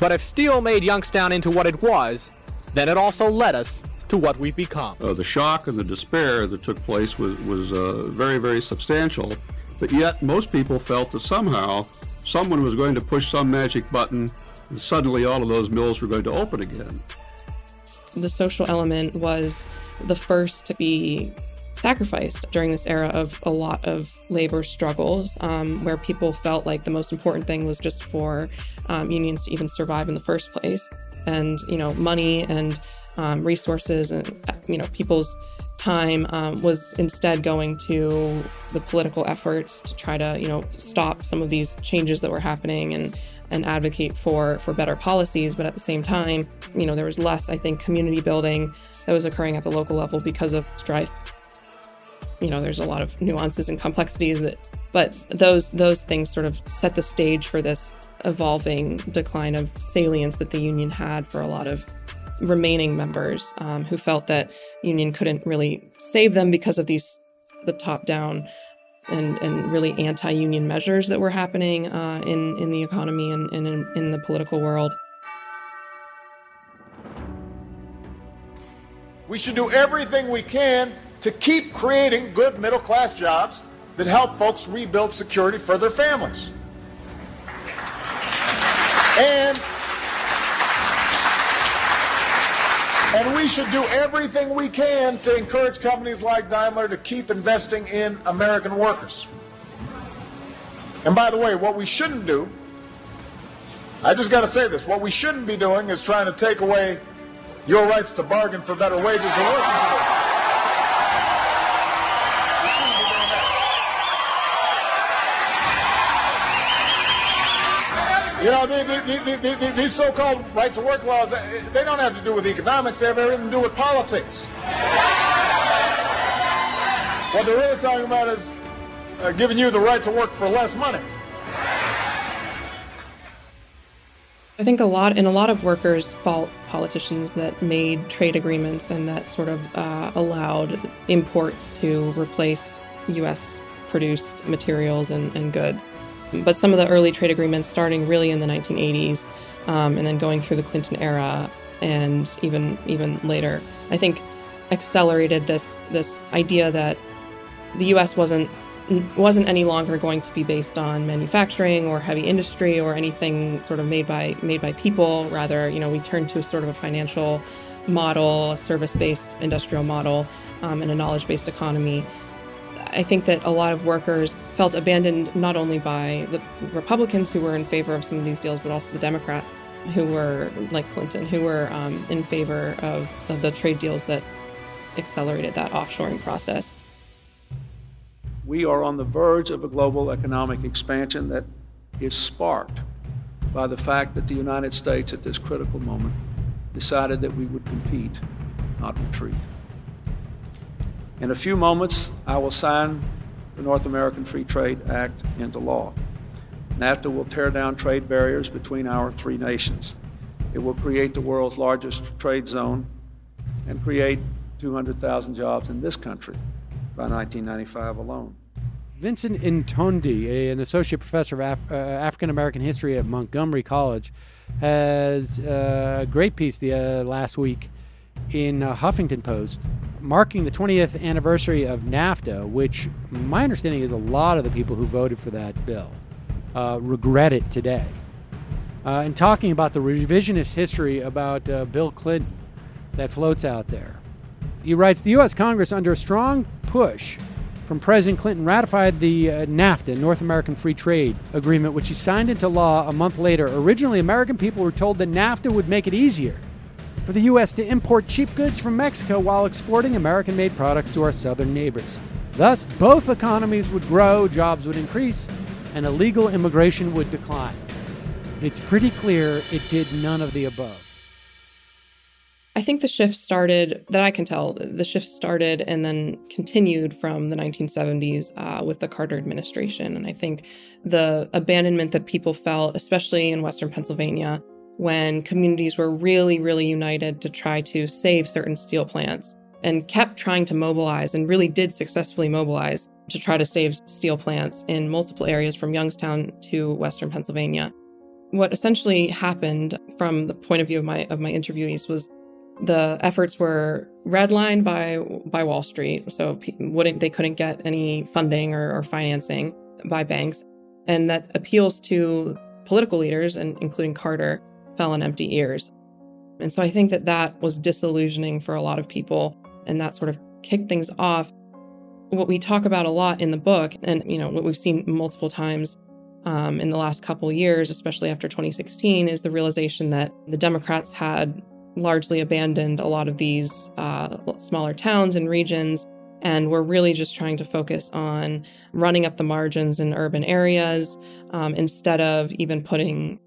But 0.00 0.12
if 0.12 0.22
steel 0.22 0.60
made 0.60 0.82
Youngstown 0.82 1.32
into 1.32 1.50
what 1.50 1.66
it 1.66 1.82
was, 1.82 2.30
then 2.74 2.88
it 2.88 2.96
also 2.96 3.30
led 3.30 3.54
us 3.54 3.82
to 4.08 4.16
what 4.16 4.36
we've 4.38 4.56
become. 4.56 4.94
Uh, 5.00 5.12
the 5.12 5.24
shock 5.24 5.66
and 5.66 5.76
the 5.76 5.84
despair 5.84 6.46
that 6.46 6.62
took 6.62 6.76
place 6.78 7.18
was, 7.18 7.38
was 7.42 7.72
uh, 7.72 8.04
very, 8.08 8.38
very 8.38 8.60
substantial. 8.60 9.32
But 9.78 9.92
yet, 9.92 10.22
most 10.22 10.52
people 10.52 10.78
felt 10.78 11.12
that 11.12 11.22
somehow 11.22 11.82
someone 12.24 12.62
was 12.62 12.74
going 12.74 12.94
to 12.94 13.00
push 13.00 13.30
some 13.30 13.50
magic 13.50 13.90
button 13.90 14.30
and 14.70 14.80
suddenly 14.80 15.24
all 15.24 15.42
of 15.42 15.48
those 15.48 15.70
mills 15.70 16.00
were 16.00 16.08
going 16.08 16.24
to 16.24 16.32
open 16.32 16.60
again. 16.60 17.00
The 18.14 18.30
social 18.30 18.66
element 18.68 19.14
was 19.14 19.66
the 20.06 20.16
first 20.16 20.66
to 20.66 20.74
be 20.74 21.32
sacrificed 21.74 22.50
during 22.50 22.70
this 22.70 22.86
era 22.86 23.08
of 23.08 23.38
a 23.42 23.50
lot 23.50 23.84
of 23.84 24.12
labor 24.30 24.62
struggles, 24.62 25.36
um, 25.40 25.84
where 25.84 25.96
people 25.96 26.32
felt 26.32 26.64
like 26.66 26.84
the 26.84 26.90
most 26.90 27.12
important 27.12 27.46
thing 27.46 27.66
was 27.66 27.78
just 27.78 28.04
for 28.04 28.48
um, 28.88 29.10
unions 29.10 29.44
to 29.44 29.52
even 29.52 29.68
survive 29.68 30.08
in 30.08 30.14
the 30.14 30.20
first 30.20 30.52
place. 30.52 30.88
And, 31.26 31.58
you 31.68 31.76
know, 31.76 31.92
money 31.94 32.44
and 32.44 32.80
um, 33.16 33.44
resources 33.44 34.10
and, 34.10 34.34
you 34.66 34.78
know, 34.78 34.86
people's 34.92 35.36
time 35.78 36.26
um, 36.30 36.60
was 36.62 36.92
instead 36.98 37.42
going 37.42 37.78
to 37.78 38.42
the 38.72 38.80
political 38.80 39.24
efforts 39.26 39.80
to 39.80 39.94
try 39.94 40.18
to 40.18 40.36
you 40.40 40.48
know 40.48 40.64
stop 40.78 41.22
some 41.22 41.42
of 41.42 41.50
these 41.50 41.74
changes 41.76 42.20
that 42.20 42.30
were 42.30 42.40
happening 42.40 42.94
and 42.94 43.18
and 43.50 43.64
advocate 43.64 44.16
for 44.16 44.58
for 44.58 44.72
better 44.72 44.96
policies. 44.96 45.54
But 45.54 45.66
at 45.66 45.74
the 45.74 45.80
same 45.80 46.02
time 46.02 46.46
you 46.74 46.86
know 46.86 46.94
there 46.94 47.04
was 47.04 47.18
less 47.18 47.48
i 47.48 47.56
think 47.56 47.80
community 47.80 48.20
building 48.20 48.72
that 49.04 49.12
was 49.12 49.24
occurring 49.24 49.56
at 49.56 49.62
the 49.62 49.70
local 49.70 49.96
level 49.96 50.20
because 50.20 50.52
of 50.52 50.68
strife. 50.76 51.12
You 52.40 52.50
know 52.50 52.60
there's 52.60 52.80
a 52.80 52.86
lot 52.86 53.02
of 53.02 53.20
nuances 53.20 53.68
and 53.68 53.80
complexities 53.80 54.40
that 54.40 54.58
but 54.92 55.14
those 55.28 55.70
those 55.70 56.02
things 56.02 56.30
sort 56.30 56.46
of 56.46 56.60
set 56.66 56.94
the 56.94 57.02
stage 57.02 57.48
for 57.48 57.62
this 57.62 57.92
evolving 58.24 58.96
decline 59.12 59.54
of 59.54 59.70
salience 59.80 60.36
that 60.38 60.50
the 60.50 60.58
union 60.58 60.90
had 60.90 61.26
for 61.26 61.40
a 61.40 61.46
lot 61.46 61.66
of 61.66 61.84
remaining 62.40 62.96
members 62.96 63.52
um, 63.58 63.84
who 63.84 63.96
felt 63.96 64.26
that 64.26 64.50
the 64.82 64.88
union 64.88 65.12
couldn't 65.12 65.44
really 65.46 65.90
save 65.98 66.34
them 66.34 66.50
because 66.50 66.78
of 66.78 66.86
these 66.86 67.18
the 67.64 67.72
top 67.72 68.06
down 68.06 68.46
and, 69.08 69.38
and 69.38 69.72
really 69.72 69.92
anti 70.04 70.30
union 70.30 70.66
measures 70.66 71.08
that 71.08 71.20
were 71.20 71.30
happening 71.30 71.86
uh, 71.88 72.22
in, 72.26 72.56
in 72.58 72.70
the 72.70 72.82
economy 72.82 73.30
and, 73.30 73.50
and 73.52 73.66
in, 73.66 73.92
in 73.96 74.10
the 74.10 74.18
political 74.18 74.60
world. 74.60 74.92
We 79.28 79.38
should 79.38 79.56
do 79.56 79.70
everything 79.70 80.28
we 80.28 80.42
can 80.42 80.92
to 81.20 81.32
keep 81.32 81.72
creating 81.72 82.32
good 82.34 82.60
middle 82.60 82.78
class 82.78 83.12
jobs 83.12 83.62
that 83.96 84.06
help 84.06 84.36
folks 84.36 84.68
rebuild 84.68 85.12
security 85.12 85.58
for 85.58 85.78
their 85.78 85.90
families. 85.90 86.50
And 89.18 89.60
and 93.14 93.36
we 93.36 93.46
should 93.46 93.70
do 93.70 93.82
everything 93.84 94.54
we 94.54 94.68
can 94.68 95.18
to 95.18 95.36
encourage 95.36 95.80
companies 95.80 96.22
like 96.22 96.50
Daimler 96.50 96.88
to 96.88 96.96
keep 96.96 97.30
investing 97.30 97.86
in 97.88 98.18
American 98.26 98.76
workers. 98.76 99.26
And 101.04 101.14
by 101.14 101.30
the 101.30 101.36
way, 101.36 101.54
what 101.54 101.76
we 101.76 101.86
shouldn't 101.86 102.26
do, 102.26 102.48
I 104.02 104.14
just 104.14 104.30
got 104.30 104.40
to 104.40 104.48
say 104.48 104.68
this, 104.68 104.86
what 104.86 105.00
we 105.00 105.10
shouldn't 105.10 105.46
be 105.46 105.56
doing 105.56 105.88
is 105.88 106.02
trying 106.02 106.26
to 106.26 106.32
take 106.32 106.60
away 106.60 107.00
your 107.66 107.86
rights 107.86 108.12
to 108.14 108.22
bargain 108.22 108.60
for 108.62 108.74
better 108.74 108.96
wages 108.96 109.32
and 109.36 109.54
working 109.54 110.15
You 118.46 118.52
know, 118.52 118.64
the, 118.64 118.84
the, 118.84 119.56
the, 119.58 119.72
these 119.72 119.90
so-called 119.90 120.44
right-to-work 120.54 121.02
laws, 121.02 121.32
they 121.72 121.82
don't 121.82 121.98
have 121.98 122.16
to 122.16 122.22
do 122.22 122.32
with 122.32 122.46
economics. 122.46 123.00
They 123.00 123.06
have 123.06 123.18
everything 123.18 123.46
to 123.46 123.50
do 123.50 123.60
with 123.60 123.74
politics. 123.74 124.44
What 127.34 127.44
they're 127.44 127.56
really 127.56 127.80
talking 127.80 128.04
about 128.04 128.28
is 128.28 128.52
uh, 129.20 129.32
giving 129.32 129.58
you 129.58 129.72
the 129.72 129.80
right 129.80 130.00
to 130.00 130.12
work 130.12 130.30
for 130.30 130.48
less 130.48 130.76
money. 130.76 131.00
I 134.60 134.62
think 134.62 134.78
a 134.78 134.84
lot, 134.84 135.18
and 135.18 135.26
a 135.26 135.32
lot 135.32 135.50
of 135.50 135.64
workers 135.64 136.12
fault 136.12 136.48
politicians 136.68 137.32
that 137.32 137.60
made 137.60 138.08
trade 138.08 138.36
agreements 138.36 138.92
and 138.92 139.08
that 139.08 139.28
sort 139.28 139.48
of 139.48 139.74
uh, 139.74 140.12
allowed 140.14 140.78
imports 141.08 141.70
to 141.80 142.12
replace 142.12 142.80
U.S. 143.08 143.60
produced 143.88 144.46
materials 144.46 145.10
and, 145.10 145.34
and 145.34 145.52
goods. 145.52 145.90
But 146.32 146.56
some 146.56 146.72
of 146.72 146.78
the 146.78 146.88
early 146.88 147.12
trade 147.12 147.30
agreements, 147.30 147.68
starting 147.68 148.08
really 148.08 148.30
in 148.30 148.40
the 148.40 148.46
1980s, 148.46 149.28
um, 149.66 149.96
and 149.98 150.06
then 150.06 150.18
going 150.18 150.40
through 150.40 150.56
the 150.56 150.62
Clinton 150.62 150.96
era, 150.96 151.50
and 151.80 152.30
even 152.42 152.78
even 152.86 153.20
later, 153.22 153.62
I 153.90 153.96
think 153.96 154.20
accelerated 154.70 155.46
this 155.46 155.76
this 155.90 156.22
idea 156.32 156.70
that 156.70 156.98
the 157.76 157.86
U.S. 157.86 158.16
wasn't 158.16 158.48
wasn't 159.16 159.48
any 159.48 159.64
longer 159.64 159.98
going 159.98 160.20
to 160.20 160.32
be 160.32 160.44
based 160.44 160.78
on 160.78 161.06
manufacturing 161.06 161.86
or 161.86 161.98
heavy 161.98 162.22
industry 162.22 162.78
or 162.78 162.94
anything 162.94 163.60
sort 163.60 163.80
of 163.80 163.86
made 163.86 164.06
by 164.06 164.36
made 164.42 164.60
by 164.60 164.72
people. 164.74 165.28
Rather, 165.30 165.68
you 165.68 165.80
know, 165.80 165.90
we 165.90 166.00
turned 166.00 166.28
to 166.30 166.42
sort 166.42 166.62
of 166.62 166.68
a 166.68 166.74
financial 166.74 167.42
model, 167.88 168.52
a 168.52 168.56
service-based 168.56 169.36
industrial 169.40 169.84
model, 169.84 170.26
um, 170.62 170.82
and 170.82 170.90
a 170.90 170.94
knowledge-based 170.94 171.48
economy 171.48 172.04
I 172.96 173.02
think 173.02 173.26
that 173.26 173.44
a 173.44 173.50
lot 173.50 173.74
of 173.74 173.84
workers 173.84 174.34
felt 174.54 174.74
abandoned 174.74 175.34
not 175.36 175.54
only 175.54 175.78
by 175.78 176.26
the 176.30 176.40
Republicans 176.72 177.30
who 177.30 177.42
were 177.42 177.54
in 177.54 177.66
favor 177.66 177.94
of 177.94 178.04
some 178.06 178.18
of 178.18 178.24
these 178.24 178.40
deals, 178.40 178.58
but 178.62 178.72
also 178.72 178.90
the 178.90 178.98
Democrats 178.98 179.58
who 179.94 180.06
were, 180.06 180.50
like 180.70 180.90
Clinton, 180.92 181.26
who 181.26 181.42
were 181.42 181.68
um, 181.72 182.04
in 182.08 182.24
favor 182.24 182.74
of, 182.80 183.10
of 183.28 183.42
the 183.42 183.50
trade 183.50 183.78
deals 183.78 184.04
that 184.04 184.22
accelerated 184.96 185.52
that 185.54 185.70
offshoring 185.72 186.18
process. 186.22 186.72
We 188.46 188.64
are 188.64 188.82
on 188.82 188.96
the 188.96 189.04
verge 189.04 189.50
of 189.50 189.62
a 189.62 189.68
global 189.68 190.10
economic 190.10 190.64
expansion 190.64 191.28
that 191.28 191.44
is 192.00 192.14
sparked 192.14 192.80
by 193.52 193.66
the 193.66 193.76
fact 193.76 194.14
that 194.14 194.26
the 194.26 194.34
United 194.34 194.72
States, 194.72 195.12
at 195.12 195.22
this 195.22 195.38
critical 195.38 195.80
moment, 195.80 196.14
decided 196.72 197.20
that 197.20 197.34
we 197.36 197.44
would 197.44 197.64
compete, 197.66 198.18
not 198.80 198.98
retreat. 199.00 199.34
In 201.20 201.30
a 201.30 201.34
few 201.34 201.56
moments, 201.56 202.12
I 202.26 202.36
will 202.36 202.50
sign 202.50 203.00
the 203.56 203.62
North 203.62 203.86
American 203.86 204.24
Free 204.24 204.44
Trade 204.44 204.90
Act 204.90 205.22
into 205.38 205.58
law. 205.58 205.94
NAFTA 206.78 207.14
will 207.14 207.24
tear 207.24 207.50
down 207.50 207.74
trade 207.74 208.06
barriers 208.06 208.50
between 208.50 208.86
our 208.86 209.10
three 209.12 209.38
nations. 209.38 209.94
It 210.52 210.58
will 210.58 210.74
create 210.74 211.14
the 211.14 211.22
world's 211.22 211.56
largest 211.56 212.18
trade 212.18 212.46
zone 212.46 212.86
and 213.66 213.82
create 213.82 214.18
200,000 214.58 215.34
jobs 215.34 215.70
in 215.70 215.80
this 215.80 215.96
country 215.96 216.34
by 216.94 217.08
1995 217.08 217.96
alone. 217.96 218.36
Vincent 218.98 219.40
Intondi, 219.40 220.52
an 220.52 220.60
associate 220.60 221.00
professor 221.00 221.36
of 221.36 221.40
Af- 221.40 221.72
uh, 221.72 221.74
African 221.74 222.28
American 222.28 222.60
history 222.60 222.98
at 222.98 223.06
Montgomery 223.06 223.62
College, 223.62 224.12
has 224.60 225.38
uh, 225.38 226.00
a 226.02 226.06
great 226.06 226.36
piece 226.36 226.58
the, 226.58 226.74
uh, 226.74 227.04
last 227.04 227.38
week 227.38 227.70
in 228.32 228.62
uh, 228.62 228.74
Huffington 228.74 229.22
Post 229.22 229.60
marking 230.00 230.44
the 230.44 230.50
20th 230.50 231.02
anniversary 231.02 231.64
of 231.64 231.80
NAFTA, 231.80 232.48
which 232.48 232.88
my 233.10 233.44
understanding 233.44 233.82
is 233.82 233.90
a 233.90 233.96
lot 233.96 234.38
of 234.38 234.44
the 234.44 234.50
people 234.50 234.76
who 234.76 234.84
voted 234.84 235.18
for 235.18 235.30
that 235.30 235.66
bill 235.66 235.90
uh, 236.54 236.78
regret 236.80 237.32
it 237.32 237.50
today. 237.50 237.84
Uh, 238.84 239.02
and 239.04 239.16
talking 239.16 239.50
about 239.50 239.72
the 239.72 239.80
revisionist 239.80 240.54
history 240.54 241.00
about 241.00 241.48
uh, 241.50 241.64
Bill 241.64 241.90
Clinton 241.90 242.32
that 242.92 243.10
floats 243.10 243.44
out 243.44 243.66
there. 243.66 243.98
He 244.62 244.74
writes 244.74 245.00
The 245.00 245.10
U.S. 245.10 245.34
Congress, 245.34 245.72
under 245.72 245.92
a 245.92 245.96
strong 245.96 246.46
push 246.62 247.18
from 247.66 247.80
President 247.80 248.20
Clinton, 248.20 248.44
ratified 248.44 249.00
the 249.00 249.30
uh, 249.30 249.46
NAFTA, 249.46 249.96
North 249.98 250.20
American 250.20 250.54
Free 250.54 250.74
Trade 250.74 251.16
Agreement, 251.32 251.74
which 251.74 251.88
he 251.88 251.94
signed 251.94 252.30
into 252.30 252.46
law 252.46 252.88
a 252.88 252.92
month 252.92 253.18
later. 253.18 253.48
Originally, 253.48 253.98
American 253.98 254.36
people 254.36 254.62
were 254.62 254.70
told 254.70 254.98
that 254.98 255.10
NAFTA 255.10 255.50
would 255.50 255.68
make 255.68 255.88
it 255.88 255.94
easier 255.94 256.36
for 257.06 257.12
the 257.12 257.20
U.S. 257.22 257.52
to 257.52 257.64
import 257.64 258.08
cheap 258.08 258.34
goods 258.34 258.58
from 258.58 258.76
Mexico 258.76 259.20
while 259.20 259.46
exporting 259.46 259.94
American 259.94 260.36
made 260.36 260.54
products 260.56 260.92
to 260.94 261.04
our 261.04 261.12
southern 261.12 261.54
neighbors. 261.54 261.96
Thus, 262.32 262.64
both 262.64 263.08
economies 263.08 263.68
would 263.68 263.86
grow, 263.86 264.26
jobs 264.26 264.66
would 264.66 264.76
increase, 264.76 265.28
and 265.74 265.86
illegal 265.86 266.28
immigration 266.28 266.92
would 266.94 267.08
decline. 267.12 267.54
It's 268.42 268.58
pretty 268.58 268.90
clear 268.90 269.40
it 269.52 269.62
did 269.70 269.90
none 269.94 270.20
of 270.20 270.32
the 270.32 270.46
above. 270.46 270.82
I 272.56 272.62
think 272.62 272.80
the 272.80 272.88
shift 272.88 273.14
started, 273.14 273.84
that 273.90 274.02
I 274.02 274.10
can 274.10 274.24
tell, 274.24 274.54
the 274.54 274.84
shift 274.84 275.06
started 275.06 275.60
and 275.60 275.84
then 275.84 276.18
continued 276.28 276.96
from 276.96 277.28
the 277.28 277.36
1970s 277.36 278.32
uh, 278.36 278.64
with 278.64 278.80
the 278.80 278.88
Carter 278.88 279.16
administration. 279.16 279.94
And 279.94 280.06
I 280.06 280.12
think 280.12 280.46
the 280.84 281.28
abandonment 281.34 281.92
that 281.92 282.06
people 282.06 282.34
felt, 282.34 282.74
especially 282.74 283.30
in 283.30 283.42
Western 283.42 283.70
Pennsylvania, 283.70 284.42
when 284.78 285.22
communities 285.22 285.78
were 285.78 285.90
really, 285.90 286.38
really 286.38 286.66
united 286.66 287.20
to 287.22 287.30
try 287.30 287.60
to 287.62 287.86
save 287.86 288.28
certain 288.28 288.56
steel 288.56 288.84
plants 288.84 289.34
and 289.62 289.88
kept 289.88 290.16
trying 290.16 290.44
to 290.44 290.54
mobilize 290.54 291.14
and 291.14 291.28
really 291.28 291.48
did 291.48 291.72
successfully 291.72 292.28
mobilize 292.28 292.88
to 293.08 293.18
try 293.18 293.36
to 293.36 293.46
save 293.46 293.78
steel 293.86 294.18
plants 294.18 294.64
in 294.68 294.88
multiple 294.88 295.26
areas 295.26 295.56
from 295.56 295.72
Youngstown 295.72 296.32
to 296.42 296.74
Western 296.74 297.10
Pennsylvania. 297.10 297.72
What 298.30 298.52
essentially 298.52 299.08
happened 299.08 299.78
from 299.96 300.26
the 300.26 300.34
point 300.34 300.60
of 300.60 300.68
view 300.68 300.78
of 300.78 300.84
my 300.84 301.06
of 301.10 301.20
my 301.20 301.32
interviewees 301.32 301.88
was 301.88 302.10
the 302.60 302.98
efforts 303.00 303.38
were 303.38 303.88
redlined 304.06 304.64
by 304.64 304.98
by 305.26 305.44
Wall 305.44 305.62
Street, 305.62 306.10
so 306.12 306.38
wouldn't 306.58 307.00
they 307.00 307.10
couldn't 307.10 307.34
get 307.34 307.60
any 307.64 308.04
funding 308.06 308.54
or, 308.54 308.76
or 308.76 308.82
financing 308.82 309.54
by 309.84 310.02
banks, 310.02 310.42
and 310.88 311.08
that 311.08 311.30
appeals 311.34 311.80
to 311.80 312.36
political 312.64 312.98
leaders 312.98 313.36
and 313.36 313.56
including 313.60 313.94
Carter 313.94 314.42
fell 314.76 314.92
on 314.92 315.02
empty 315.02 315.36
ears. 315.36 315.70
And 316.40 316.52
so 316.52 316.62
I 316.62 316.70
think 316.70 316.90
that 316.90 317.04
that 317.06 317.40
was 317.40 317.58
disillusioning 317.58 318.40
for 318.40 318.54
a 318.54 318.62
lot 318.62 318.78
of 318.78 318.88
people 318.88 319.36
and 319.66 319.80
that 319.80 319.94
sort 319.94 320.08
of 320.08 320.18
kicked 320.42 320.68
things 320.68 320.90
off. 320.98 321.32
What 322.10 322.28
we 322.28 322.38
talk 322.38 322.64
about 322.64 322.86
a 322.86 322.90
lot 322.90 323.20
in 323.20 323.30
the 323.30 323.36
book 323.36 323.74
and 323.82 324.02
you 324.10 324.18
know 324.18 324.28
what 324.28 324.44
we've 324.44 324.56
seen 324.56 324.84
multiple 324.86 325.30
times 325.30 325.78
um, 326.24 326.60
in 326.60 326.70
the 326.70 326.76
last 326.76 327.02
couple 327.02 327.30
years, 327.32 327.70
especially 327.70 328.10
after 328.10 328.28
2016, 328.28 329.08
is 329.08 329.22
the 329.22 329.30
realization 329.30 329.90
that 329.90 330.12
the 330.28 330.36
Democrats 330.36 330.92
had 330.92 331.42
largely 331.76 332.20
abandoned 332.20 332.80
a 332.80 332.86
lot 332.86 333.08
of 333.08 333.18
these 333.18 333.70
uh, 333.76 334.16
smaller 334.38 334.74
towns 334.74 335.14
and 335.14 335.28
regions 335.28 335.86
and 336.22 336.50
we're 336.50 336.62
really 336.62 336.92
just 336.92 337.14
trying 337.14 337.36
to 337.36 337.44
focus 337.44 337.90
on 337.90 338.44
running 338.72 339.06
up 339.06 339.16
the 339.16 339.24
margins 339.24 339.78
in 339.78 339.94
urban 339.94 340.24
areas 340.24 340.96
um, 341.30 341.54
instead 341.54 342.00
of 342.00 342.32
even 342.32 342.62
putting 342.62 343.18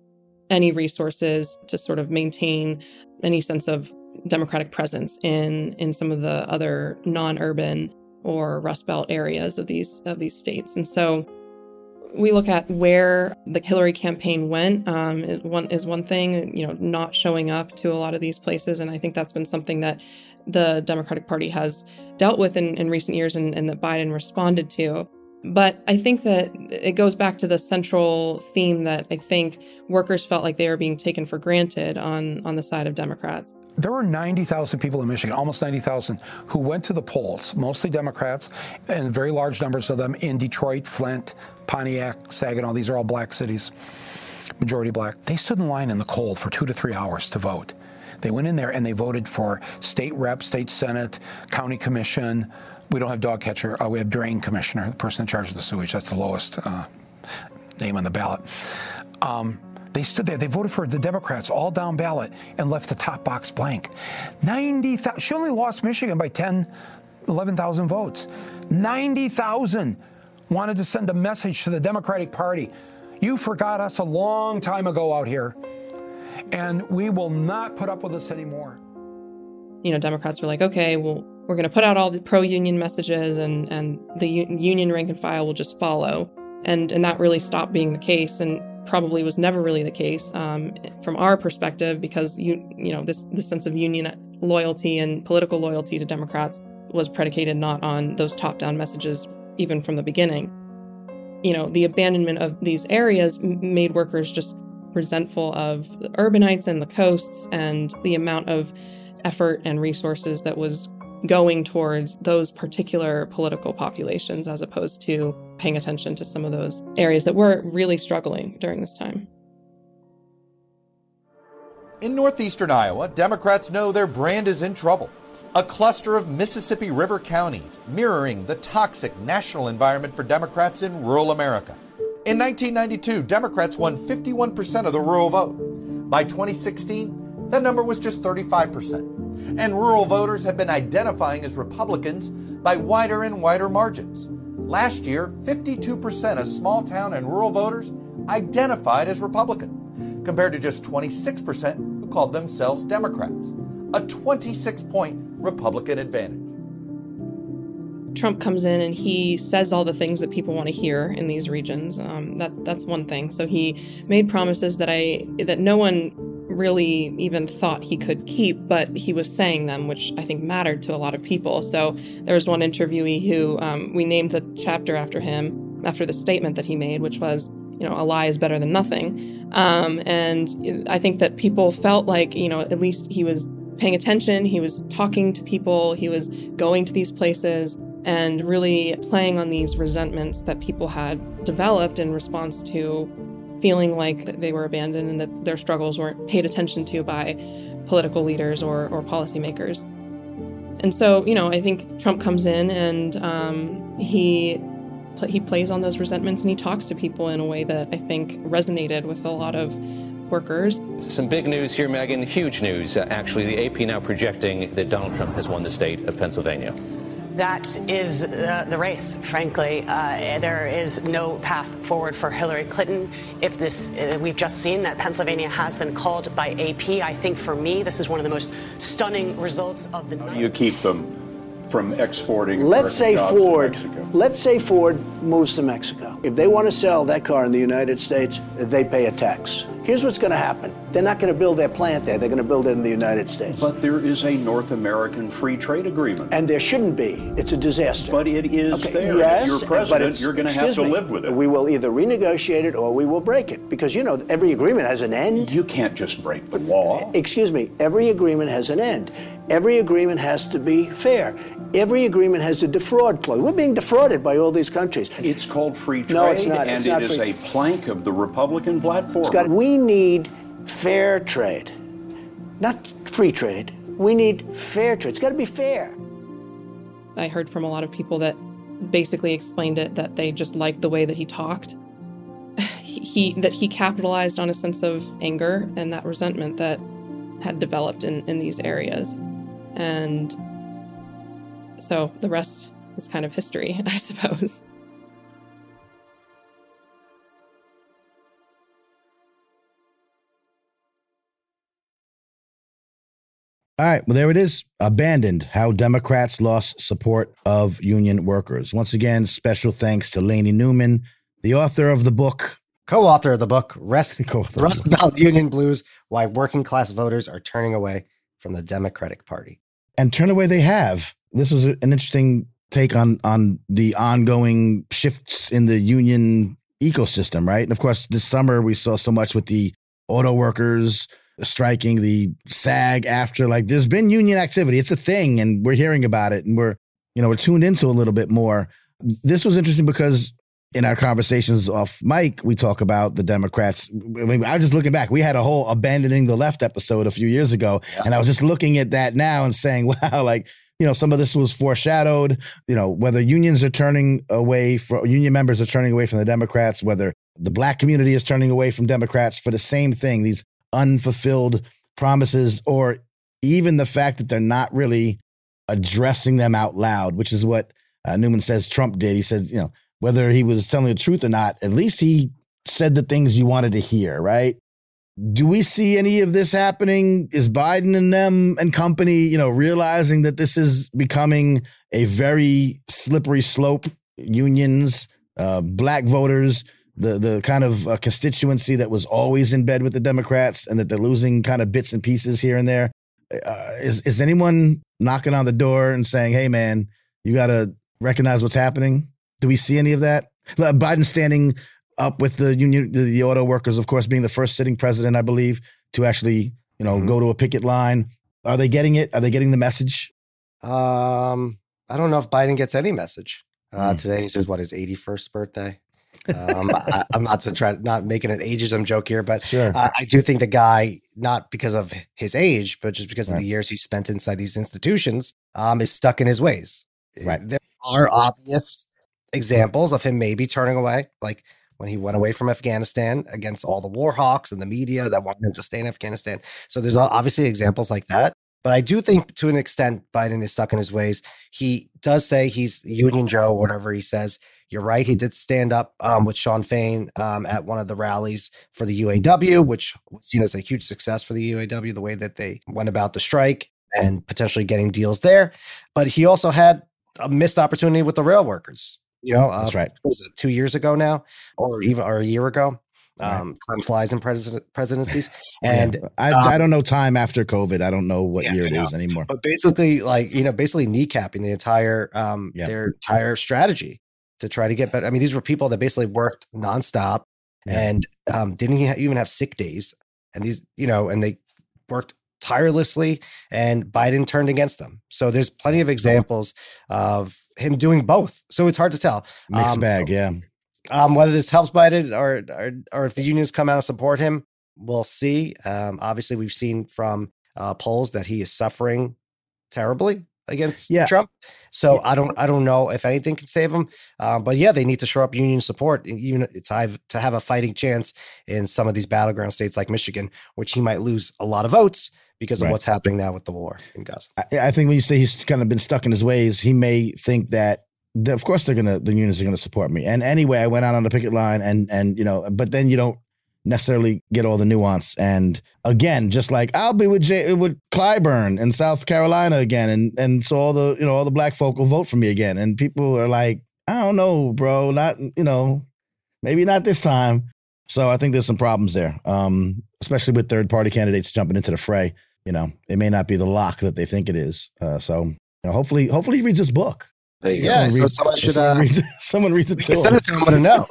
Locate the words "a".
17.91-17.93, 71.09-71.13, 73.99-74.03, 125.55-125.63, 153.93-154.01, 170.93-170.97, 177.97-178.03, 207.41-207.45, 209.25-209.29, 239.05-239.11, 244.23-244.37, 247.53-247.57, 262.63-262.67, 267.19-267.33, 277.63-277.69, 284.49-284.53, 334.91-334.97, 337.87-337.91, 345.35-345.41, 347.07-347.11, 381.91-382.05, 407.29-407.35, 450.53-450.59, 457.19-457.29, 462.19-462.25, 507.33-507.39, 511.39-511.45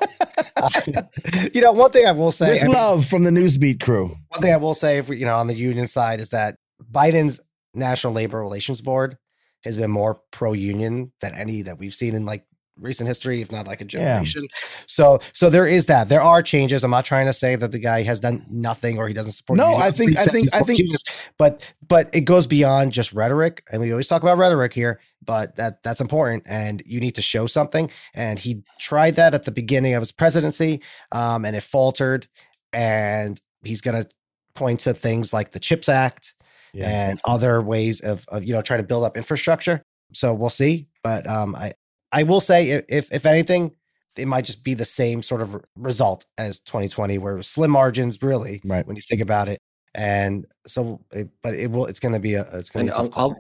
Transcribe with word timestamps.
you 1.52 1.61
know, 1.61 1.72
one 1.72 1.90
thing 1.90 2.06
I 2.06 2.12
will 2.12 2.30
say, 2.30 2.52
with 2.52 2.62
I 2.62 2.66
mean, 2.66 2.74
love 2.76 3.06
from 3.06 3.24
the 3.24 3.30
Newsbeat 3.30 3.80
crew. 3.80 4.14
One 4.28 4.40
thing 4.40 4.54
I 4.54 4.56
will 4.56 4.72
say, 4.72 4.98
if 4.98 5.09
we, 5.09 5.18
you 5.18 5.26
know, 5.26 5.34
on 5.34 5.48
the 5.48 5.54
union 5.56 5.88
side, 5.88 6.20
is 6.20 6.28
that 6.28 6.59
Biden's 6.92 7.40
National 7.74 8.12
Labor 8.12 8.38
Relations 8.38 8.80
Board 8.80 9.18
has 9.64 9.76
been 9.76 9.90
more 9.90 10.20
pro-union 10.30 11.12
than 11.20 11.34
any 11.34 11.62
that 11.62 11.80
we've 11.80 11.92
seen 11.92 12.14
in 12.14 12.24
like 12.24 12.46
recent 12.81 13.09
history, 13.09 13.41
if 13.41 13.51
not 13.53 13.66
like 13.66 13.81
a 13.81 13.85
generation. 13.85 14.43
Yeah. 14.43 14.59
So, 14.87 15.18
so 15.33 15.51
there 15.51 15.66
is 15.66 15.87
that. 15.87 16.09
There 16.09 16.22
are 16.22 16.43
changes. 16.43 16.85
I'm 16.85 16.91
not 16.91 17.05
trying 17.05 17.26
to 17.26 17.33
say 17.33 17.57
that 17.57 17.72
the 17.72 17.79
guy 17.79 18.03
has 18.03 18.20
done 18.20 18.45
nothing 18.51 18.99
or 18.99 19.09
he 19.09 19.14
doesn't 19.14 19.33
support. 19.33 19.57
No, 19.57 19.74
I 19.74 19.91
think, 19.91 20.16
I 20.16 20.24
think, 20.24 20.55
I 20.55 20.61
think, 20.61 20.79
changes, 20.79 21.03
but, 21.39 21.74
but 21.87 22.09
it 22.14 22.22
goes 22.22 22.47
beyond 22.47 22.93
just 22.93 23.12
rhetoric, 23.12 23.64
and 23.70 23.81
we 23.81 23.91
always 23.91 24.09
talk 24.09 24.22
about 24.22 24.39
rhetoric 24.39 24.72
here. 24.72 25.01
But 25.24 25.57
that 25.57 25.83
that's 25.83 26.01
important, 26.01 26.45
and 26.49 26.83
you 26.87 27.01
need 27.01 27.16
to 27.16 27.22
show 27.22 27.47
something. 27.47 27.91
And 28.14 28.39
he 28.39 28.62
tried 28.79 29.16
that 29.16 29.35
at 29.35 29.43
the 29.43 29.51
beginning 29.51 29.93
of 29.93 30.01
his 30.01 30.12
presidency, 30.12 30.81
um, 31.12 31.45
and 31.45 31.55
it 31.55 31.62
faltered. 31.62 32.29
And 32.72 33.39
he's 33.62 33.83
going 33.83 34.03
to 34.03 34.09
point 34.55 34.81
to 34.81 34.95
things 34.95 35.35
like 35.35 35.51
the 35.51 35.61
Chips 35.61 35.89
Act 35.89 36.35
yeah. 36.72 37.11
and 37.11 37.20
other 37.24 37.61
ways 37.61 38.01
of, 38.01 38.24
of 38.29 38.45
you 38.45 38.55
know 38.55 38.62
trying 38.62 38.81
to 38.81 38.87
build 38.87 39.05
up 39.05 39.16
infrastructure. 39.16 39.83
So 40.12 40.33
we'll 40.33 40.51
see. 40.51 40.89
But 41.03 41.26
um, 41.26 41.55
I 41.55 41.74
I 42.12 42.22
will 42.22 42.40
say, 42.40 42.82
if 42.88 43.12
if 43.12 43.26
anything, 43.26 43.72
it 44.16 44.26
might 44.26 44.44
just 44.44 44.64
be 44.64 44.74
the 44.74 44.84
same 44.84 45.22
sort 45.22 45.40
of 45.40 45.62
result 45.76 46.24
as 46.36 46.59
2020, 46.61 47.18
where 47.18 47.42
slim 47.42 47.70
margins, 47.70 48.22
really, 48.22 48.61
right? 48.64 48.86
When 48.86 48.96
you 48.96 49.02
think 49.02 49.20
about 49.20 49.48
it, 49.48 49.61
and 49.94 50.46
so, 50.66 51.00
it, 51.12 51.28
but 51.42 51.54
it 51.54 51.70
will. 51.70 51.86
It's 51.86 52.00
going 52.00 52.14
to 52.14 52.20
be 52.20 52.34
a. 52.34 52.46
It's 52.54 52.70
going 52.70 52.86
to 52.86 52.92
be 52.92 52.96
tough. 52.96 53.11
I'll, 53.16 53.36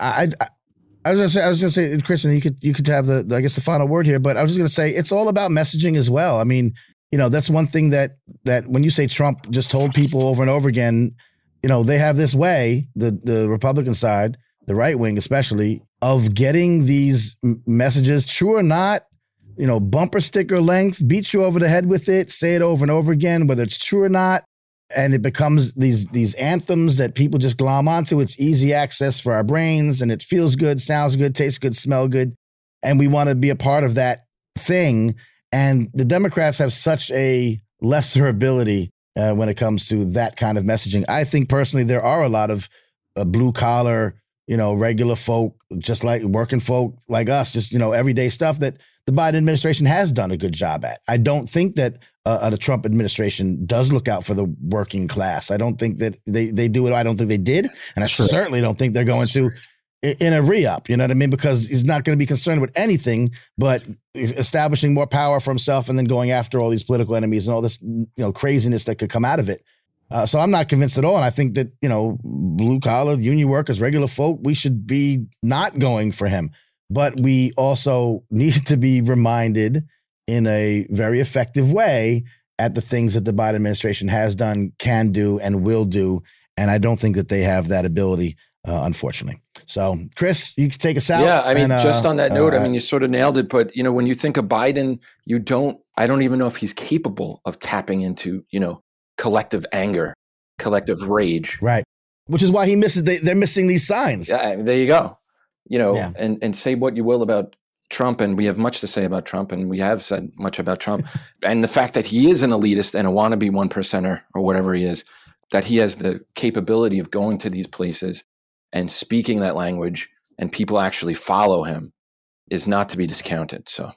I, 0.00 0.28
I, 0.40 0.48
I 1.04 1.12
was 1.12 1.20
gonna 1.20 1.28
say, 1.30 1.42
I 1.42 1.48
was 1.48 1.60
gonna 1.60 1.70
say, 1.70 1.98
Kristen, 1.98 2.32
you 2.32 2.40
could 2.40 2.56
you 2.60 2.74
could 2.74 2.86
have 2.88 3.06
the, 3.06 3.26
I 3.34 3.40
guess 3.40 3.54
the 3.54 3.60
final 3.60 3.88
word 3.88 4.04
here, 4.04 4.18
but 4.18 4.36
I 4.36 4.42
was 4.42 4.52
just 4.52 4.58
gonna 4.58 4.68
say 4.68 4.90
it's 4.90 5.12
all 5.12 5.28
about 5.28 5.50
messaging 5.50 5.96
as 5.96 6.10
well. 6.10 6.38
I 6.38 6.44
mean, 6.44 6.74
you 7.12 7.18
know, 7.18 7.28
that's 7.28 7.48
one 7.48 7.66
thing 7.66 7.90
that 7.90 8.18
that 8.44 8.68
when 8.68 8.84
you 8.84 8.90
say 8.90 9.06
Trump 9.06 9.48
just 9.50 9.70
told 9.70 9.94
people 9.94 10.22
over 10.22 10.42
and 10.42 10.50
over 10.50 10.68
again, 10.68 11.14
you 11.62 11.68
know, 11.68 11.82
they 11.82 11.98
have 11.98 12.16
this 12.16 12.34
way, 12.34 12.88
the 12.94 13.12
the 13.12 13.48
Republican 13.48 13.94
side, 13.94 14.36
the 14.66 14.74
right 14.74 14.98
wing 14.98 15.16
especially, 15.16 15.82
of 16.00 16.34
getting 16.34 16.86
these 16.86 17.36
messages, 17.66 18.26
true 18.26 18.56
or 18.56 18.62
not, 18.62 19.06
you 19.56 19.66
know, 19.66 19.80
bumper 19.80 20.20
sticker 20.20 20.60
length, 20.60 21.06
beat 21.06 21.32
you 21.32 21.42
over 21.42 21.58
the 21.58 21.68
head 21.68 21.86
with 21.86 22.08
it, 22.08 22.30
say 22.30 22.54
it 22.54 22.62
over 22.62 22.84
and 22.84 22.90
over 22.90 23.10
again, 23.12 23.46
whether 23.46 23.62
it's 23.62 23.84
true 23.84 24.02
or 24.02 24.08
not. 24.08 24.44
And 24.94 25.12
it 25.12 25.20
becomes 25.20 25.74
these 25.74 26.06
these 26.06 26.32
anthems 26.34 26.96
that 26.96 27.14
people 27.14 27.38
just 27.38 27.58
glom 27.58 27.88
onto. 27.88 28.20
It's 28.20 28.40
easy 28.40 28.72
access 28.72 29.20
for 29.20 29.34
our 29.34 29.44
brains, 29.44 30.00
and 30.00 30.10
it 30.10 30.22
feels 30.22 30.56
good, 30.56 30.80
sounds 30.80 31.14
good, 31.16 31.34
tastes 31.34 31.58
good, 31.58 31.76
smell 31.76 32.08
good, 32.08 32.34
and 32.82 32.98
we 32.98 33.06
want 33.06 33.28
to 33.28 33.34
be 33.34 33.50
a 33.50 33.56
part 33.56 33.84
of 33.84 33.96
that 33.96 34.24
thing. 34.56 35.14
And 35.52 35.90
the 35.92 36.06
Democrats 36.06 36.58
have 36.58 36.72
such 36.72 37.10
a 37.10 37.60
lesser 37.82 38.28
ability 38.28 38.90
uh, 39.14 39.32
when 39.32 39.50
it 39.50 39.56
comes 39.56 39.88
to 39.88 40.06
that 40.06 40.36
kind 40.36 40.56
of 40.56 40.64
messaging. 40.64 41.04
I 41.06 41.24
think 41.24 41.50
personally, 41.50 41.84
there 41.84 42.04
are 42.04 42.22
a 42.22 42.28
lot 42.30 42.50
of 42.50 42.68
uh, 43.14 43.24
blue 43.24 43.52
collar, 43.52 44.14
you 44.48 44.56
know, 44.56 44.74
regular 44.74 45.14
folk, 45.14 45.54
just 45.78 46.02
like 46.02 46.22
working 46.22 46.58
folk 46.60 46.96
like 47.08 47.28
us, 47.28 47.52
just 47.52 47.70
you 47.70 47.78
know, 47.78 47.92
everyday 47.92 48.28
stuff 48.30 48.58
that 48.60 48.78
the 49.06 49.12
Biden 49.12 49.36
administration 49.36 49.86
has 49.86 50.10
done 50.10 50.30
a 50.30 50.36
good 50.36 50.52
job 50.52 50.84
at. 50.84 51.00
I 51.06 51.16
don't 51.18 51.48
think 51.48 51.76
that 51.76 51.98
uh, 52.26 52.50
the 52.50 52.58
Trump 52.58 52.84
administration 52.84 53.64
does 53.64 53.90
look 53.92 54.08
out 54.08 54.24
for 54.24 54.34
the 54.34 54.44
working 54.62 55.08
class. 55.08 55.50
I 55.50 55.56
don't 55.56 55.78
think 55.78 55.98
that 55.98 56.18
they 56.26 56.50
they 56.50 56.68
do 56.68 56.86
it. 56.86 56.92
I 56.92 57.02
don't 57.02 57.16
think 57.16 57.28
they 57.28 57.38
did, 57.38 57.68
and 57.94 58.04
I 58.04 58.06
Sure. 58.06 58.26
certainly 58.26 58.60
don't 58.60 58.78
think 58.78 58.94
they're 58.94 59.04
going 59.04 59.28
to 59.28 59.50
in 60.02 60.32
a 60.32 60.42
re-up. 60.42 60.88
You 60.88 60.96
know 60.96 61.04
what 61.04 61.10
I 61.10 61.14
mean? 61.14 61.30
Because 61.30 61.66
he's 61.68 61.84
not 61.84 62.04
going 62.04 62.16
to 62.16 62.22
be 62.22 62.26
concerned 62.26 62.60
with 62.60 62.70
anything 62.76 63.32
but 63.56 63.82
establishing 64.14 64.94
more 64.94 65.06
power 65.06 65.40
for 65.40 65.50
himself, 65.50 65.88
and 65.88 65.98
then 65.98 66.04
going 66.06 66.30
after 66.30 66.60
all 66.60 66.70
these 66.70 66.84
political 66.84 67.16
enemies 67.16 67.46
and 67.48 67.54
all 67.54 67.62
this 67.62 67.80
you 67.82 68.06
know 68.16 68.32
craziness 68.32 68.84
that 68.84 68.96
could 68.96 69.10
come 69.10 69.24
out 69.24 69.38
of 69.40 69.48
it. 69.48 69.62
Uh, 70.10 70.24
so 70.24 70.38
I'm 70.38 70.50
not 70.50 70.68
convinced 70.68 70.96
at 70.96 71.04
all, 71.04 71.16
and 71.16 71.24
I 71.24 71.30
think 71.30 71.54
that 71.54 71.70
you 71.82 71.88
know 71.88 72.18
blue 72.22 72.80
collar 72.80 73.20
union 73.20 73.48
workers, 73.48 73.80
regular 73.80 74.06
folk, 74.06 74.38
we 74.42 74.54
should 74.54 74.86
be 74.86 75.26
not 75.42 75.78
going 75.78 76.12
for 76.12 76.28
him. 76.28 76.50
But 76.90 77.20
we 77.20 77.52
also 77.56 78.24
need 78.30 78.66
to 78.66 78.76
be 78.76 79.00
reminded 79.00 79.84
in 80.26 80.46
a 80.46 80.86
very 80.90 81.20
effective 81.20 81.72
way 81.72 82.24
at 82.58 82.74
the 82.74 82.80
things 82.80 83.14
that 83.14 83.24
the 83.24 83.32
Biden 83.32 83.54
administration 83.54 84.08
has 84.08 84.34
done, 84.34 84.72
can 84.78 85.10
do, 85.10 85.38
and 85.38 85.62
will 85.62 85.84
do. 85.84 86.22
And 86.56 86.70
I 86.70 86.78
don't 86.78 86.98
think 86.98 87.16
that 87.16 87.28
they 87.28 87.42
have 87.42 87.68
that 87.68 87.84
ability, 87.84 88.36
uh, 88.66 88.80
unfortunately. 88.82 89.40
So, 89.66 89.98
Chris, 90.16 90.54
you 90.56 90.68
can 90.68 90.78
take 90.78 90.96
us 90.96 91.08
out. 91.08 91.24
Yeah, 91.24 91.42
I 91.42 91.54
mean, 91.54 91.64
and, 91.64 91.74
uh, 91.74 91.82
just 91.82 92.04
on 92.04 92.16
that 92.16 92.32
note, 92.32 92.52
uh, 92.52 92.56
I 92.56 92.62
mean, 92.62 92.74
you 92.74 92.80
sort 92.80 93.04
of 93.04 93.10
nailed 93.10 93.38
it. 93.38 93.48
But 93.48 93.76
you 93.76 93.82
know, 93.82 93.92
when 93.92 94.06
you 94.06 94.14
think 94.14 94.36
of 94.36 94.46
Biden, 94.46 95.00
you 95.24 95.38
don't. 95.38 95.78
I 95.96 96.06
don't 96.06 96.22
even 96.22 96.38
know 96.38 96.46
if 96.46 96.56
he's 96.56 96.72
capable 96.72 97.40
of 97.44 97.58
tapping 97.58 98.00
into 98.00 98.44
you 98.50 98.58
know 98.58 98.82
collective 99.18 99.66
anger, 99.72 100.14
collective 100.58 101.08
rage. 101.08 101.60
right, 101.60 101.84
which 102.26 102.42
is 102.42 102.50
why 102.50 102.66
he 102.66 102.76
misses. 102.76 103.04
They, 103.04 103.18
they're 103.18 103.34
missing 103.34 103.66
these 103.66 103.86
signs. 103.86 104.28
Yeah, 104.28 104.56
there 104.56 104.78
you 104.78 104.86
go. 104.86 105.18
You 105.66 105.78
know, 105.78 105.94
Yeah. 105.94 106.12
and 106.18 106.38
and 106.42 106.56
say 106.56 106.74
what 106.74 106.96
you 106.96 107.04
will 107.04 107.22
about 107.22 107.54
Trump, 107.90 108.20
and 108.20 108.36
we 108.38 108.44
have 108.46 108.58
much 108.58 108.80
to 108.80 108.86
say 108.86 109.04
about 109.04 109.26
Trump, 109.26 109.52
and 109.52 109.68
we 109.68 109.78
have 109.78 110.02
said 110.02 110.30
much 110.38 110.58
about 110.58 110.80
Trump, 110.80 111.06
and 111.42 111.62
the 111.62 111.68
fact 111.68 111.94
that 111.94 112.06
he 112.06 112.30
is 112.30 112.42
an 112.42 112.50
elitist 112.50 112.94
and 112.94 113.06
a 113.06 113.10
wannabe 113.10 113.52
one 113.52 113.68
percenter 113.68 114.22
or 114.34 114.42
whatever 114.42 114.72
he 114.74 114.84
is, 114.84 115.04
that 115.50 115.64
he 115.64 115.76
has 115.78 115.96
the 115.96 116.20
capability 116.34 116.98
of 116.98 117.10
going 117.10 117.38
to 117.38 117.50
these 117.50 117.66
places 117.66 118.24
and 118.72 118.90
speaking 118.90 119.40
that 119.40 119.56
language, 119.56 120.08
and 120.38 120.52
people 120.52 120.78
actually 120.78 121.14
follow 121.14 121.62
him, 121.64 121.90
is 122.50 122.66
not 122.66 122.88
to 122.90 122.96
be 122.98 123.06
discounted. 123.06 123.66
So. 123.68 123.90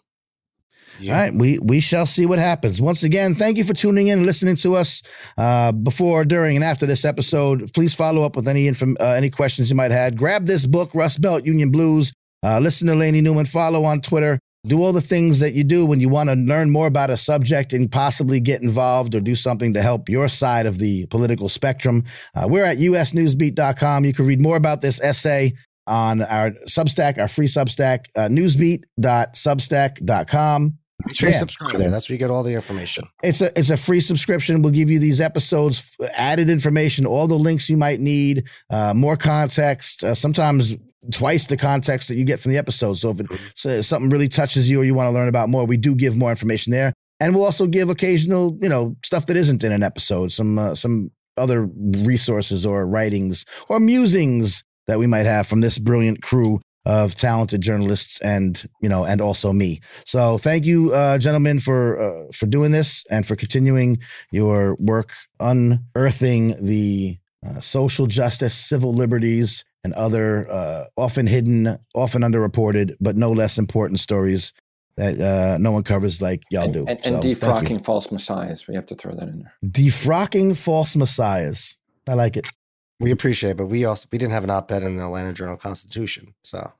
All 1.04 1.10
right, 1.10 1.34
we 1.34 1.60
we 1.60 1.80
shall 1.80 2.06
see 2.06 2.26
what 2.26 2.40
happens. 2.40 2.82
Once 2.82 3.04
again, 3.04 3.36
thank 3.36 3.58
you 3.58 3.64
for 3.64 3.74
tuning 3.74 4.08
in 4.08 4.20
and 4.20 4.26
listening 4.26 4.56
to 4.58 4.76
us 4.76 5.02
uh, 5.38 5.72
before, 5.72 6.26
during, 6.26 6.56
and 6.56 6.64
after 6.64 6.86
this 6.86 7.06
episode. 7.06 7.74
Please 7.74 7.94
follow 7.94 8.24
up 8.24 8.36
with 8.36 8.48
any 8.48 8.68
inform- 8.68 8.98
uh, 9.00 9.14
any 9.14 9.30
questions 9.30 9.70
you 9.70 9.76
might 9.76 9.92
have. 9.92 10.16
Grab 10.16 10.46
this 10.46 10.66
book, 10.66 10.92
Rust 10.94 11.22
Belt 11.22 11.46
Union 11.46 11.72
Blues. 11.72 12.14
Uh, 12.44 12.60
listen 12.60 12.88
to 12.88 12.96
Lainey 12.96 13.22
Newman. 13.22 13.46
Follow 13.46 13.84
on 13.84 14.02
Twitter. 14.02 14.40
Do 14.68 14.84
all 14.84 14.94
the 14.94 15.02
things 15.02 15.40
that 15.40 15.54
you 15.54 15.64
do 15.64 15.88
when 15.88 16.00
you 16.00 16.08
want 16.08 16.30
to 16.30 16.36
learn 16.36 16.70
more 16.70 16.86
about 16.86 17.10
a 17.10 17.18
subject 17.18 17.74
and 17.74 17.92
possibly 17.92 18.40
get 18.40 18.62
involved 18.62 19.16
or 19.16 19.20
do 19.20 19.34
something 19.34 19.74
to 19.74 19.82
help 19.82 20.08
your 20.08 20.28
side 20.28 20.68
of 20.68 20.78
the 20.78 21.08
political 21.08 21.50
spectrum. 21.50 22.04
Uh, 22.36 22.48
we're 22.48 22.64
at 22.64 22.78
usnewsbeat.com. 22.78 24.06
You 24.06 24.14
can 24.14 24.28
read 24.28 24.40
more 24.40 24.58
about 24.58 24.82
this 24.82 25.02
essay 25.02 25.54
on 25.88 26.22
our 26.22 26.52
Substack, 26.68 27.18
our 27.18 27.28
free 27.28 27.48
Substack, 27.48 28.06
uh, 28.16 28.28
newsbeat.substack.com. 28.28 30.78
Make 31.06 31.16
sure 31.16 31.30
you 31.30 31.36
subscribe 31.36 31.78
there. 31.78 31.90
That's 31.90 32.10
where 32.10 32.16
you 32.16 32.20
get 32.20 32.30
all 32.30 32.44
the 32.44 32.54
information. 32.54 33.06
It's 33.24 33.42
a 33.42 33.58
it's 33.58 33.70
a 33.70 33.78
free 33.78 34.02
subscription. 34.02 34.62
We'll 34.62 34.72
give 34.72 34.90
you 34.90 35.00
these 35.00 35.22
episodes, 35.22 35.96
added 36.16 36.50
information, 36.50 37.06
all 37.06 37.28
the 37.28 37.36
links 37.36 37.70
you 37.70 37.78
might 37.78 38.00
need, 38.00 38.48
uh, 38.70 38.94
more 38.94 39.18
context. 39.18 40.04
Uh, 40.04 40.16
sometimes 40.16 40.76
twice 41.12 41.48
the 41.48 41.58
context 41.58 42.08
that 42.10 42.16
you 42.16 42.26
get 42.26 42.40
from 42.40 42.52
the 42.52 42.58
episode. 42.58 42.96
So 42.96 43.10
if 43.10 43.20
it, 43.20 43.28
so 43.56 43.82
something 43.82 44.10
really 44.10 44.28
touches 44.28 44.70
you 44.70 44.82
or 44.82 44.84
you 44.84 44.94
want 44.94 45.08
to 45.08 45.12
learn 45.12 45.28
about 45.28 45.50
more, 45.50 45.66
we 45.66 45.78
do 45.78 45.96
give 45.96 46.16
more 46.16 46.30
information 46.30 46.72
there, 46.72 46.94
and 47.20 47.34
we'll 47.34 47.46
also 47.46 47.68
give 47.68 47.90
occasional 47.90 48.58
you 48.62 48.70
know 48.70 48.96
stuff 49.04 49.26
that 49.28 49.38
isn't 49.38 49.64
in 49.64 49.72
an 49.72 49.84
episode, 49.84 50.32
some 50.32 50.60
uh, 50.60 50.76
some 50.76 51.12
other 51.38 51.66
resources 51.66 52.66
or 52.66 52.86
writings 52.86 53.46
or 53.70 53.80
musings 53.80 54.64
that 54.88 55.00
we 55.00 55.08
might 55.08 55.26
have 55.26 55.48
from 55.48 55.62
this 55.62 55.80
brilliant 55.80 56.22
crew 56.22 56.60
of 56.86 57.14
talented 57.14 57.62
journalists 57.62 58.20
and 58.22 58.68
you 58.82 58.90
know 58.90 59.06
and 59.06 59.22
also 59.22 59.54
me 59.54 59.80
so 60.06 60.38
thank 60.38 60.66
you 60.66 60.92
uh 60.94 61.18
gentlemen 61.18 61.60
for 61.60 62.02
uh, 62.02 62.32
for 62.34 62.48
doing 62.48 62.72
this 62.72 63.06
and 63.12 63.26
for 63.26 63.36
continuing 63.36 63.98
your 64.32 64.76
work 64.80 65.14
unearthing 65.40 66.56
the 66.64 67.18
uh, 67.46 67.60
social 67.60 68.08
justice 68.08 68.56
civil 68.56 68.94
liberties 68.94 69.64
and 69.84 69.94
other 69.94 70.50
uh, 70.52 70.86
often 70.98 71.28
hidden 71.28 71.78
often 71.94 72.24
underreported 72.24 72.96
but 73.00 73.16
no 73.16 73.32
less 73.32 73.58
important 73.60 74.00
stories 74.00 74.52
that 74.98 75.20
uh, 75.22 75.58
no 75.60 75.72
one 75.72 75.84
covers 75.84 76.22
like 76.22 76.44
y'all 76.50 76.66
and, 76.66 76.74
do 76.74 76.86
and, 76.88 77.00
and 77.06 77.24
you. 77.24 77.36
defrocking 77.36 77.84
false 77.84 78.12
messiahs. 78.12 78.68
We 78.68 78.76
have 78.76 78.86
to 78.88 78.96
throw 78.96 79.14
that 79.16 79.28
in 79.28 79.40
there. 79.40 79.54
defrocking 79.66 80.58
false 80.58 80.96
messiahs 80.96 81.78
i 82.08 82.14
like 82.16 82.38
it 82.38 82.48
We 83.02 83.12
appreciate 83.12 83.52
it, 83.52 83.58
but 83.58 83.66
we 83.66 83.84
also 83.86 84.08
we 84.12 84.18
didn't 84.18 84.34
have 84.34 84.44
an 84.44 84.52
op-ed 84.52 84.84
in 84.84 84.96
the 84.96 85.04
Atlanta 85.04 85.34
Journal 85.34 85.58
Constitution. 85.58 86.36
So 86.44 86.72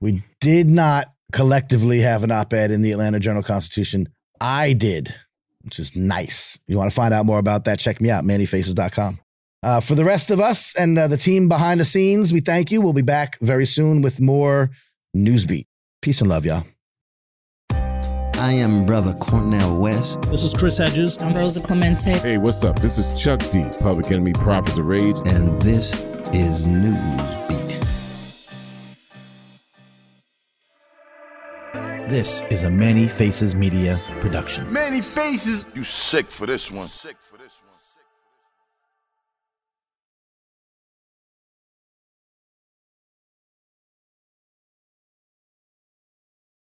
We 0.00 0.24
did 0.40 0.68
not 0.68 1.12
collectively 1.32 2.00
have 2.00 2.24
an 2.24 2.32
op 2.32 2.52
ed 2.52 2.70
in 2.70 2.82
the 2.82 2.92
Atlanta 2.92 3.20
Journal 3.20 3.42
Constitution. 3.42 4.08
I 4.40 4.72
did, 4.72 5.14
which 5.62 5.78
is 5.78 5.94
nice. 5.94 6.58
You 6.66 6.76
want 6.76 6.90
to 6.90 6.94
find 6.94 7.14
out 7.14 7.26
more 7.26 7.38
about 7.38 7.64
that? 7.66 7.78
Check 7.78 8.00
me 8.00 8.10
out, 8.10 8.24
mannyfaces.com. 8.24 9.20
Uh, 9.62 9.80
for 9.80 9.94
the 9.94 10.04
rest 10.04 10.30
of 10.30 10.40
us 10.40 10.74
and 10.74 10.98
uh, 10.98 11.06
the 11.06 11.18
team 11.18 11.48
behind 11.48 11.80
the 11.80 11.84
scenes, 11.84 12.32
we 12.32 12.40
thank 12.40 12.70
you. 12.70 12.80
We'll 12.80 12.94
be 12.94 13.02
back 13.02 13.38
very 13.40 13.66
soon 13.66 14.00
with 14.00 14.20
more 14.20 14.70
Newsbeat. 15.14 15.66
Peace 16.00 16.20
and 16.20 16.30
love, 16.30 16.46
y'all. 16.46 16.64
I 18.40 18.52
am 18.54 18.86
Brother 18.86 19.12
Cornel 19.12 19.76
West. 19.76 20.22
This 20.22 20.42
is 20.42 20.54
Chris 20.54 20.78
Hedges. 20.78 21.18
I'm 21.20 21.34
Rosa 21.34 21.60
Clemente. 21.60 22.12
Hey, 22.20 22.38
what's 22.38 22.64
up? 22.64 22.80
This 22.80 22.96
is 22.96 23.20
Chuck 23.20 23.38
D, 23.50 23.66
Public 23.80 24.10
Enemy 24.10 24.32
Prophets 24.32 24.78
of 24.78 24.86
Rage. 24.86 25.18
And 25.26 25.60
this 25.60 25.92
is 26.32 26.64
Newsbeat. 26.64 27.84
This 32.08 32.42
is 32.48 32.62
a 32.62 32.70
Manny 32.70 33.08
Faces 33.08 33.54
Media 33.54 34.00
production. 34.22 34.72
Manny 34.72 35.02
Faces. 35.02 35.66
You 35.74 35.84
sick 35.84 36.30
for 36.30 36.46
this 36.46 36.70
one. 36.70 36.88
Sick 36.88 37.18
for 37.20 37.24
this 37.24 37.29
one. 37.29 37.29